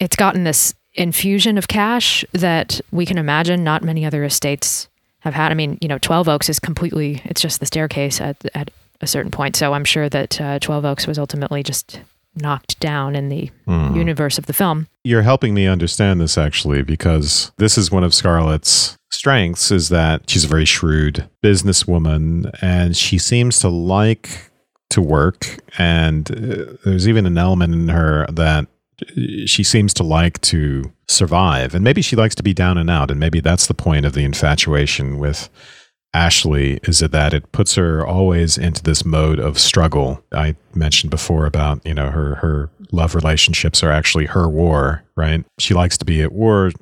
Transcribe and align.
it's 0.00 0.16
gotten 0.16 0.44
this 0.44 0.74
infusion 0.94 1.58
of 1.58 1.68
cash 1.68 2.24
that 2.32 2.80
we 2.90 3.06
can 3.06 3.18
imagine 3.18 3.62
not 3.62 3.82
many 3.82 4.04
other 4.04 4.24
estates 4.24 4.88
have 5.20 5.34
had. 5.34 5.52
I 5.52 5.54
mean, 5.54 5.78
you 5.80 5.88
know, 5.88 5.98
12 5.98 6.28
Oaks 6.28 6.48
is 6.48 6.58
completely, 6.58 7.22
it's 7.24 7.40
just 7.40 7.60
the 7.60 7.66
staircase 7.66 8.20
at, 8.20 8.36
at 8.54 8.70
a 9.00 9.06
certain 9.06 9.30
point. 9.30 9.56
So 9.56 9.72
I'm 9.72 9.84
sure 9.84 10.08
that 10.08 10.40
uh, 10.40 10.58
12 10.58 10.84
Oaks 10.84 11.06
was 11.06 11.18
ultimately 11.18 11.62
just 11.62 12.00
knocked 12.36 12.78
down 12.80 13.16
in 13.16 13.28
the 13.28 13.50
mm. 13.66 13.96
universe 13.96 14.38
of 14.38 14.46
the 14.46 14.52
film. 14.52 14.86
You're 15.04 15.22
helping 15.22 15.54
me 15.54 15.66
understand 15.66 16.20
this 16.20 16.38
actually 16.38 16.82
because 16.82 17.52
this 17.58 17.76
is 17.76 17.90
one 17.90 18.04
of 18.04 18.14
Scarlett's 18.14 18.96
strengths 19.10 19.70
is 19.70 19.88
that 19.88 20.28
she's 20.30 20.44
a 20.44 20.48
very 20.48 20.64
shrewd 20.64 21.28
businesswoman 21.42 22.50
and 22.62 22.96
she 22.96 23.18
seems 23.18 23.58
to 23.58 23.68
like 23.68 24.50
to 24.90 25.00
work 25.00 25.58
and 25.78 26.30
uh, 26.30 26.76
there's 26.84 27.08
even 27.08 27.26
an 27.26 27.38
element 27.38 27.74
in 27.74 27.88
her 27.88 28.26
that 28.30 28.66
she 29.46 29.62
seems 29.62 29.94
to 29.94 30.02
like 30.02 30.40
to 30.40 30.92
survive 31.08 31.74
and 31.74 31.84
maybe 31.84 32.02
she 32.02 32.16
likes 32.16 32.34
to 32.34 32.42
be 32.42 32.54
down 32.54 32.78
and 32.78 32.90
out 32.90 33.10
and 33.10 33.18
maybe 33.18 33.40
that's 33.40 33.66
the 33.66 33.74
point 33.74 34.06
of 34.06 34.12
the 34.12 34.24
infatuation 34.24 35.18
with 35.18 35.48
Ashley 36.12 36.80
is 36.82 37.02
it 37.02 37.12
that 37.12 37.32
it 37.32 37.52
puts 37.52 37.76
her 37.76 38.04
always 38.04 38.58
into 38.58 38.82
this 38.82 39.04
mode 39.04 39.38
of 39.38 39.58
struggle. 39.58 40.22
I 40.32 40.56
mentioned 40.74 41.10
before 41.10 41.46
about, 41.46 41.84
you 41.86 41.94
know, 41.94 42.10
her 42.10 42.36
her 42.36 42.70
love 42.92 43.14
relationships 43.14 43.82
are 43.82 43.92
actually 43.92 44.26
her 44.26 44.48
war, 44.48 45.04
right? 45.16 45.44
She 45.58 45.74
likes 45.74 45.96
to 45.98 46.04
be 46.04 46.22
at 46.22 46.32
war 46.32 46.72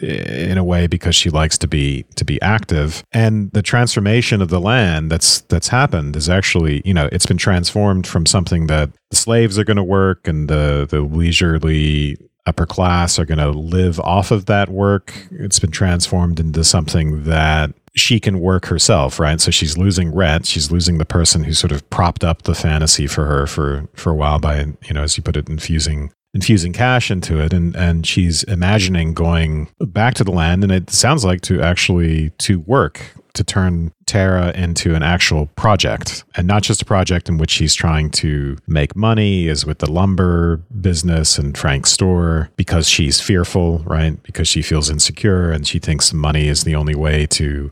eh, 0.00 0.50
in 0.50 0.56
a 0.56 0.64
way 0.64 0.86
because 0.86 1.14
she 1.14 1.28
likes 1.28 1.58
to 1.58 1.68
be 1.68 2.04
to 2.16 2.24
be 2.24 2.40
active. 2.40 3.04
And 3.12 3.50
the 3.52 3.62
transformation 3.62 4.40
of 4.40 4.48
the 4.48 4.60
land 4.60 5.10
that's 5.10 5.42
that's 5.42 5.68
happened 5.68 6.16
is 6.16 6.28
actually, 6.28 6.80
you 6.84 6.94
know, 6.94 7.08
it's 7.12 7.26
been 7.26 7.36
transformed 7.36 8.06
from 8.06 8.24
something 8.24 8.68
that 8.68 8.90
the 9.10 9.16
slaves 9.16 9.58
are 9.58 9.64
going 9.64 9.76
to 9.76 9.84
work 9.84 10.26
and 10.26 10.48
the 10.48 10.86
the 10.88 11.02
leisurely 11.02 12.16
upper 12.48 12.66
class 12.66 13.18
are 13.18 13.24
going 13.24 13.38
to 13.38 13.50
live 13.50 14.00
off 14.00 14.30
of 14.30 14.46
that 14.46 14.68
work. 14.68 15.12
It's 15.30 15.58
been 15.58 15.70
transformed 15.70 16.40
into 16.40 16.64
something 16.64 17.24
that 17.24 17.72
she 17.94 18.18
can 18.18 18.40
work 18.40 18.66
herself, 18.66 19.18
right? 19.18 19.40
So 19.40 19.50
she's 19.50 19.76
losing 19.76 20.14
Rhett. 20.14 20.46
She's 20.46 20.70
losing 20.70 20.98
the 20.98 21.04
person 21.04 21.44
who 21.44 21.52
sort 21.52 21.72
of 21.72 21.88
propped 21.90 22.24
up 22.24 22.42
the 22.42 22.54
fantasy 22.54 23.06
for 23.06 23.26
her 23.26 23.46
for 23.46 23.88
for 23.94 24.10
a 24.10 24.14
while 24.14 24.38
by 24.38 24.60
you 24.60 24.94
know, 24.94 25.02
as 25.02 25.16
you 25.16 25.22
put 25.22 25.36
it, 25.36 25.48
infusing 25.48 26.12
infusing 26.34 26.74
cash 26.74 27.10
into 27.10 27.40
it 27.40 27.54
and 27.54 27.74
and 27.74 28.06
she's 28.06 28.42
imagining 28.44 29.14
going 29.14 29.66
back 29.80 30.12
to 30.12 30.22
the 30.22 30.30
land 30.30 30.62
and 30.62 30.70
it 30.70 30.90
sounds 30.90 31.24
like 31.24 31.40
to 31.40 31.62
actually 31.62 32.28
to 32.38 32.60
work 32.60 33.00
to 33.38 33.44
turn 33.44 33.92
Tara 34.06 34.52
into 34.54 34.94
an 34.94 35.02
actual 35.02 35.46
project 35.56 36.24
and 36.34 36.46
not 36.46 36.62
just 36.62 36.82
a 36.82 36.84
project 36.84 37.28
in 37.28 37.38
which 37.38 37.50
she's 37.50 37.74
trying 37.74 38.10
to 38.10 38.56
make 38.66 38.94
money 38.96 39.46
is 39.46 39.64
with 39.64 39.78
the 39.78 39.90
lumber 39.90 40.56
business 40.80 41.38
and 41.38 41.56
Frank's 41.56 41.92
store 41.92 42.50
because 42.56 42.88
she's 42.88 43.20
fearful, 43.20 43.78
right? 43.86 44.20
Because 44.24 44.48
she 44.48 44.60
feels 44.60 44.90
insecure 44.90 45.50
and 45.50 45.66
she 45.66 45.78
thinks 45.78 46.12
money 46.12 46.48
is 46.48 46.64
the 46.64 46.74
only 46.74 46.94
way 46.94 47.26
to 47.26 47.70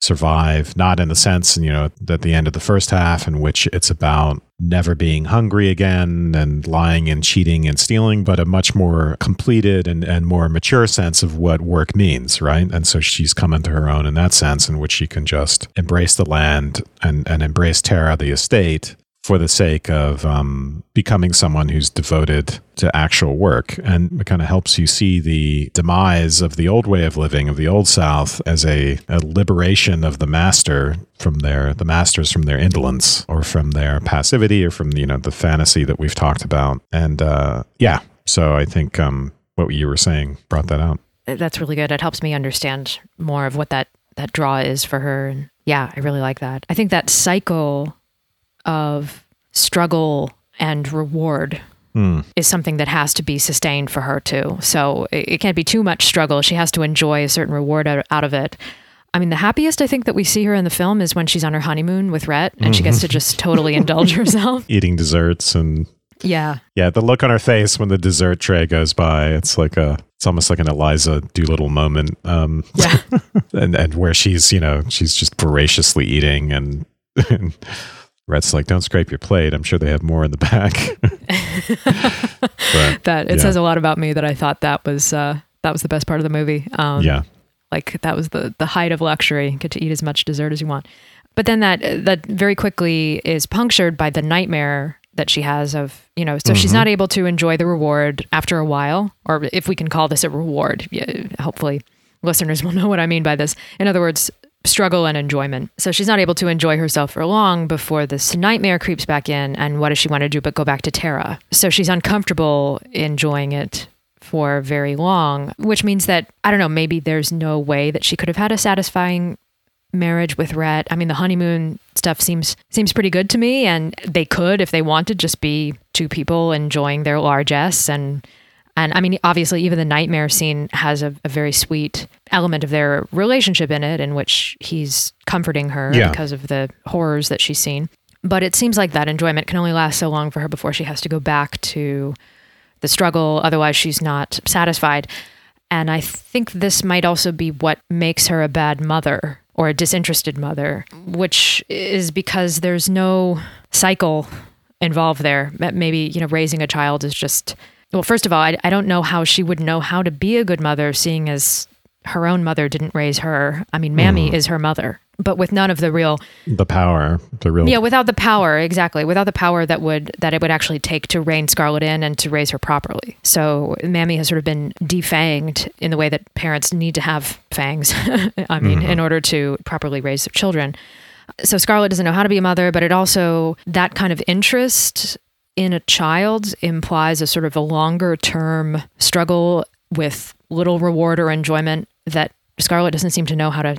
survive, 0.00 0.76
not 0.76 0.98
in 0.98 1.08
the 1.08 1.14
sense, 1.14 1.56
you 1.56 1.70
know, 1.70 1.90
at 2.08 2.22
the 2.22 2.32
end 2.32 2.46
of 2.46 2.54
the 2.54 2.60
first 2.60 2.90
half, 2.90 3.28
in 3.28 3.40
which 3.40 3.66
it's 3.68 3.90
about 3.90 4.42
never 4.58 4.94
being 4.94 5.26
hungry 5.26 5.68
again 5.68 6.34
and 6.34 6.66
lying 6.66 7.08
and 7.08 7.22
cheating 7.22 7.68
and 7.68 7.78
stealing, 7.78 8.24
but 8.24 8.40
a 8.40 8.44
much 8.44 8.74
more 8.74 9.16
completed 9.20 9.86
and, 9.86 10.04
and 10.04 10.26
more 10.26 10.48
mature 10.48 10.86
sense 10.86 11.22
of 11.22 11.36
what 11.36 11.60
work 11.60 11.94
means, 11.94 12.40
right? 12.40 12.70
And 12.72 12.86
so 12.86 13.00
she's 13.00 13.34
come 13.34 13.52
into 13.52 13.70
her 13.70 13.88
own 13.88 14.06
in 14.06 14.14
that 14.14 14.32
sense, 14.32 14.68
in 14.68 14.78
which 14.78 14.92
she 14.92 15.06
can 15.06 15.26
just 15.26 15.68
embrace 15.76 16.14
the 16.14 16.28
land 16.28 16.82
and, 17.02 17.28
and 17.28 17.42
embrace 17.42 17.82
Tara, 17.82 18.16
the 18.16 18.30
estate, 18.30 18.96
for 19.22 19.36
the 19.36 19.48
sake 19.48 19.90
of 19.90 20.24
um, 20.24 20.82
becoming 20.94 21.32
someone 21.32 21.68
who's 21.68 21.90
devoted 21.90 22.58
to 22.76 22.94
actual 22.96 23.36
work. 23.36 23.78
And 23.84 24.20
it 24.20 24.26
kind 24.26 24.40
of 24.40 24.48
helps 24.48 24.78
you 24.78 24.86
see 24.86 25.20
the 25.20 25.70
demise 25.74 26.40
of 26.40 26.56
the 26.56 26.68
old 26.68 26.86
way 26.86 27.04
of 27.04 27.16
living, 27.16 27.48
of 27.48 27.56
the 27.56 27.68
old 27.68 27.86
South, 27.86 28.40
as 28.46 28.64
a, 28.64 28.98
a 29.08 29.18
liberation 29.18 30.04
of 30.04 30.18
the 30.18 30.26
master 30.26 30.96
from 31.18 31.40
their 31.40 31.74
the 31.74 31.84
masters 31.84 32.32
from 32.32 32.42
their 32.42 32.58
indolence 32.58 33.26
or 33.28 33.42
from 33.42 33.72
their 33.72 34.00
passivity 34.00 34.64
or 34.64 34.70
from 34.70 34.92
you 34.92 35.06
know 35.06 35.18
the 35.18 35.30
fantasy 35.30 35.84
that 35.84 35.98
we've 35.98 36.14
talked 36.14 36.44
about. 36.44 36.80
And 36.90 37.20
uh, 37.20 37.64
yeah, 37.78 38.00
so 38.26 38.54
I 38.54 38.64
think 38.64 38.98
um, 38.98 39.32
what 39.56 39.74
you 39.74 39.86
were 39.86 39.98
saying 39.98 40.38
brought 40.48 40.68
that 40.68 40.80
out. 40.80 40.98
That's 41.26 41.60
really 41.60 41.76
good. 41.76 41.92
It 41.92 42.00
helps 42.00 42.22
me 42.22 42.32
understand 42.32 42.98
more 43.18 43.44
of 43.44 43.54
what 43.54 43.68
that 43.70 43.88
that 44.16 44.32
draw 44.32 44.58
is 44.58 44.84
for 44.84 44.98
her. 44.98 45.28
And 45.28 45.50
yeah, 45.66 45.92
I 45.94 46.00
really 46.00 46.20
like 46.20 46.40
that. 46.40 46.64
I 46.68 46.74
think 46.74 46.90
that 46.90 47.10
cycle 47.10 47.94
of 48.64 49.24
struggle 49.52 50.30
and 50.58 50.92
reward 50.92 51.60
mm. 51.94 52.24
is 52.36 52.46
something 52.46 52.76
that 52.76 52.88
has 52.88 53.14
to 53.14 53.22
be 53.22 53.38
sustained 53.38 53.90
for 53.90 54.02
her 54.02 54.20
too. 54.20 54.58
So 54.60 55.06
it, 55.10 55.28
it, 55.28 55.38
can't 55.38 55.56
be 55.56 55.64
too 55.64 55.82
much 55.82 56.04
struggle. 56.04 56.42
She 56.42 56.54
has 56.54 56.70
to 56.72 56.82
enjoy 56.82 57.24
a 57.24 57.28
certain 57.28 57.54
reward 57.54 57.86
out, 57.86 58.06
out, 58.10 58.24
of 58.24 58.34
it. 58.34 58.56
I 59.12 59.18
mean, 59.18 59.30
the 59.30 59.36
happiest 59.36 59.82
I 59.82 59.86
think 59.86 60.04
that 60.04 60.14
we 60.14 60.24
see 60.24 60.44
her 60.44 60.54
in 60.54 60.64
the 60.64 60.70
film 60.70 61.00
is 61.00 61.14
when 61.14 61.26
she's 61.26 61.44
on 61.44 61.52
her 61.52 61.60
honeymoon 61.60 62.12
with 62.12 62.28
Rhett 62.28 62.52
and 62.54 62.66
mm-hmm. 62.66 62.72
she 62.72 62.82
gets 62.82 63.00
to 63.00 63.08
just 63.08 63.38
totally 63.38 63.74
indulge 63.74 64.12
herself, 64.16 64.64
eating 64.68 64.96
desserts 64.96 65.54
and 65.54 65.86
yeah, 66.22 66.58
yeah. 66.74 66.90
The 66.90 67.00
look 67.00 67.22
on 67.22 67.30
her 67.30 67.38
face 67.38 67.78
when 67.78 67.88
the 67.88 67.98
dessert 67.98 68.40
tray 68.40 68.66
goes 68.66 68.92
by, 68.92 69.28
it's 69.28 69.56
like 69.56 69.76
a, 69.76 69.98
it's 70.16 70.26
almost 70.26 70.50
like 70.50 70.58
an 70.58 70.68
Eliza 70.68 71.22
Doolittle 71.32 71.70
moment. 71.70 72.18
Um, 72.24 72.64
yeah, 72.74 72.98
and 73.52 73.74
and 73.74 73.94
where 73.94 74.14
she's 74.14 74.52
you 74.52 74.60
know 74.60 74.82
she's 74.88 75.14
just 75.14 75.40
voraciously 75.40 76.04
eating 76.04 76.52
and, 76.52 76.84
and 77.30 77.56
Rhett's 78.30 78.54
like, 78.54 78.66
don't 78.66 78.80
scrape 78.80 79.10
your 79.10 79.18
plate. 79.18 79.52
I'm 79.52 79.62
sure 79.62 79.78
they 79.78 79.90
have 79.90 80.02
more 80.02 80.24
in 80.24 80.30
the 80.30 80.36
back. 80.36 80.72
but, 82.72 83.04
that 83.04 83.26
it 83.30 83.36
yeah. 83.36 83.42
says 83.42 83.56
a 83.56 83.62
lot 83.62 83.78
about 83.78 83.98
me 83.98 84.12
that 84.12 84.24
I 84.24 84.34
thought 84.34 84.60
that 84.60 84.84
was 84.84 85.12
uh, 85.12 85.40
that 85.62 85.72
was 85.72 85.82
the 85.82 85.88
best 85.88 86.06
part 86.06 86.20
of 86.20 86.24
the 86.24 86.30
movie. 86.30 86.66
Um, 86.72 87.02
yeah, 87.02 87.22
like 87.72 88.00
that 88.02 88.16
was 88.16 88.30
the 88.30 88.54
the 88.58 88.66
height 88.66 88.92
of 88.92 89.00
luxury. 89.00 89.50
Get 89.52 89.72
to 89.72 89.84
eat 89.84 89.90
as 89.90 90.02
much 90.02 90.24
dessert 90.24 90.52
as 90.52 90.60
you 90.60 90.66
want. 90.66 90.86
But 91.34 91.46
then 91.46 91.60
that 91.60 92.04
that 92.04 92.26
very 92.26 92.54
quickly 92.54 93.20
is 93.24 93.46
punctured 93.46 93.96
by 93.96 94.10
the 94.10 94.22
nightmare 94.22 95.00
that 95.14 95.28
she 95.28 95.42
has 95.42 95.74
of, 95.74 96.08
you 96.16 96.24
know, 96.24 96.38
so 96.38 96.54
she's 96.54 96.72
not 96.72 96.86
able 96.86 97.08
to 97.08 97.26
enjoy 97.26 97.56
the 97.56 97.66
reward 97.66 98.26
after 98.32 98.58
a 98.58 98.64
while, 98.64 99.12
or 99.26 99.48
if 99.52 99.68
we 99.68 99.74
can 99.74 99.88
call 99.88 100.08
this 100.08 100.24
a 100.24 100.30
reward. 100.30 100.88
Yeah, 100.90 101.26
hopefully, 101.40 101.82
listeners 102.22 102.62
will 102.62 102.72
know 102.72 102.88
what 102.88 103.00
I 103.00 103.06
mean 103.06 103.22
by 103.22 103.36
this. 103.36 103.56
In 103.78 103.88
other 103.88 104.00
words, 104.00 104.30
struggle 104.64 105.06
and 105.06 105.16
enjoyment. 105.16 105.70
So 105.78 105.92
she's 105.92 106.06
not 106.06 106.18
able 106.18 106.34
to 106.36 106.48
enjoy 106.48 106.76
herself 106.76 107.12
for 107.12 107.24
long 107.24 107.66
before 107.66 108.06
this 108.06 108.36
nightmare 108.36 108.78
creeps 108.78 109.06
back 109.06 109.28
in. 109.28 109.56
And 109.56 109.80
what 109.80 109.88
does 109.88 109.98
she 109.98 110.08
want 110.08 110.22
to 110.22 110.28
do 110.28 110.40
but 110.40 110.54
go 110.54 110.64
back 110.64 110.82
to 110.82 110.90
Tara? 110.90 111.38
So 111.50 111.70
she's 111.70 111.88
uncomfortable 111.88 112.80
enjoying 112.92 113.52
it 113.52 113.88
for 114.20 114.60
very 114.60 114.96
long, 114.96 115.54
which 115.58 115.82
means 115.82 116.06
that, 116.06 116.28
I 116.44 116.50
don't 116.50 116.60
know, 116.60 116.68
maybe 116.68 117.00
there's 117.00 117.32
no 117.32 117.58
way 117.58 117.90
that 117.90 118.04
she 118.04 118.16
could 118.16 118.28
have 118.28 118.36
had 118.36 118.52
a 118.52 118.58
satisfying 118.58 119.38
marriage 119.92 120.36
with 120.36 120.54
Rhett. 120.54 120.86
I 120.90 120.96
mean, 120.96 121.08
the 121.08 121.14
honeymoon 121.14 121.78
stuff 121.96 122.20
seems 122.20 122.56
seems 122.70 122.92
pretty 122.92 123.10
good 123.10 123.28
to 123.30 123.38
me, 123.38 123.66
and 123.66 123.94
they 124.06 124.24
could, 124.24 124.60
if 124.60 124.70
they 124.70 124.82
wanted, 124.82 125.18
just 125.18 125.40
be 125.40 125.74
two 125.92 126.08
people 126.08 126.52
enjoying 126.52 127.02
their 127.02 127.18
largesse 127.18 127.88
and 127.88 128.24
and 128.76 128.92
I 128.94 129.00
mean, 129.00 129.18
obviously, 129.24 129.62
even 129.62 129.78
the 129.78 129.84
nightmare 129.84 130.28
scene 130.28 130.68
has 130.72 131.02
a, 131.02 131.14
a, 131.24 131.28
very 131.28 131.52
sweet 131.52 132.06
element 132.30 132.64
of 132.64 132.70
their 132.70 133.06
relationship 133.12 133.70
in 133.70 133.82
it, 133.82 134.00
in 134.00 134.14
which 134.14 134.56
he's 134.60 135.12
comforting 135.26 135.70
her 135.70 135.92
yeah. 135.94 136.10
because 136.10 136.32
of 136.32 136.46
the 136.46 136.70
horrors 136.86 137.28
that 137.28 137.40
she's 137.40 137.58
seen. 137.58 137.88
But 138.22 138.42
it 138.42 138.54
seems 138.54 138.76
like 138.76 138.92
that 138.92 139.08
enjoyment 139.08 139.46
can 139.46 139.58
only 139.58 139.72
last 139.72 139.98
so 139.98 140.08
long 140.08 140.30
for 140.30 140.40
her 140.40 140.48
before 140.48 140.72
she 140.72 140.84
has 140.84 141.00
to 141.02 141.08
go 141.08 141.20
back 141.20 141.60
to 141.62 142.14
the 142.80 142.88
struggle. 142.88 143.40
Otherwise, 143.42 143.76
she's 143.76 144.02
not 144.02 144.40
satisfied. 144.46 145.08
And 145.70 145.90
I 145.90 146.00
think 146.00 146.52
this 146.52 146.82
might 146.82 147.04
also 147.04 147.32
be 147.32 147.50
what 147.50 147.78
makes 147.88 148.26
her 148.26 148.42
a 148.42 148.48
bad 148.48 148.80
mother 148.80 149.40
or 149.54 149.68
a 149.68 149.74
disinterested 149.74 150.36
mother, 150.36 150.84
which 151.06 151.64
is 151.68 152.10
because 152.10 152.60
there's 152.60 152.88
no 152.88 153.40
cycle 153.70 154.26
involved 154.80 155.22
there. 155.22 155.52
Maybe, 155.58 155.98
you 155.98 156.20
know, 156.20 156.26
raising 156.26 156.62
a 156.62 156.66
child 156.66 157.04
is 157.04 157.14
just 157.14 157.54
well, 157.92 158.02
first 158.02 158.26
of 158.26 158.32
all, 158.32 158.40
I, 158.40 158.56
I 158.62 158.70
don't 158.70 158.86
know 158.86 159.02
how 159.02 159.24
she 159.24 159.42
would 159.42 159.60
know 159.60 159.80
how 159.80 160.02
to 160.02 160.10
be 160.10 160.36
a 160.36 160.44
good 160.44 160.60
mother, 160.60 160.92
seeing 160.92 161.28
as 161.28 161.66
her 162.04 162.26
own 162.26 162.44
mother 162.44 162.68
didn't 162.68 162.94
raise 162.94 163.18
her. 163.18 163.64
I 163.72 163.78
mean, 163.78 163.94
Mammy 163.94 164.30
mm. 164.30 164.34
is 164.34 164.46
her 164.46 164.58
mother, 164.58 165.00
but 165.18 165.36
with 165.36 165.52
none 165.52 165.70
of 165.70 165.78
the 165.78 165.92
real 165.92 166.18
the 166.46 166.64
power, 166.64 167.20
the 167.40 167.52
real 167.52 167.68
yeah, 167.68 167.78
without 167.78 168.06
the 168.06 168.14
power, 168.14 168.58
exactly, 168.58 169.04
without 169.04 169.24
the 169.24 169.32
power 169.32 169.66
that 169.66 169.82
would 169.82 170.12
that 170.18 170.32
it 170.32 170.40
would 170.40 170.50
actually 170.50 170.78
take 170.78 171.08
to 171.08 171.20
rein 171.20 171.48
Scarlett 171.48 171.82
in 171.82 172.02
and 172.02 172.16
to 172.18 172.30
raise 172.30 172.50
her 172.50 172.58
properly. 172.58 173.18
So 173.22 173.76
Mammy 173.82 174.16
has 174.16 174.28
sort 174.28 174.38
of 174.38 174.44
been 174.44 174.72
defanged 174.80 175.68
in 175.80 175.90
the 175.90 175.96
way 175.96 176.08
that 176.08 176.32
parents 176.34 176.72
need 176.72 176.94
to 176.94 177.00
have 177.00 177.38
fangs. 177.50 177.92
I 177.96 178.60
mean, 178.60 178.80
mm-hmm. 178.80 178.90
in 178.90 179.00
order 179.00 179.20
to 179.22 179.58
properly 179.64 180.00
raise 180.00 180.24
their 180.24 180.32
children. 180.32 180.74
So 181.44 181.58
Scarlett 181.58 181.90
doesn't 181.90 182.04
know 182.04 182.12
how 182.12 182.22
to 182.22 182.28
be 182.28 182.38
a 182.38 182.42
mother, 182.42 182.72
but 182.72 182.82
it 182.82 182.92
also 182.92 183.56
that 183.66 183.94
kind 183.94 184.12
of 184.12 184.22
interest 184.26 185.18
in 185.56 185.72
a 185.72 185.80
child 185.80 186.54
implies 186.60 187.20
a 187.20 187.26
sort 187.26 187.44
of 187.44 187.56
a 187.56 187.60
longer 187.60 188.16
term 188.16 188.82
struggle 188.98 189.64
with 189.90 190.34
little 190.48 190.78
reward 190.78 191.20
or 191.20 191.30
enjoyment 191.30 191.88
that 192.06 192.32
Scarlett 192.58 192.92
doesn't 192.92 193.10
seem 193.10 193.26
to 193.26 193.36
know 193.36 193.50
how 193.50 193.62
to 193.62 193.76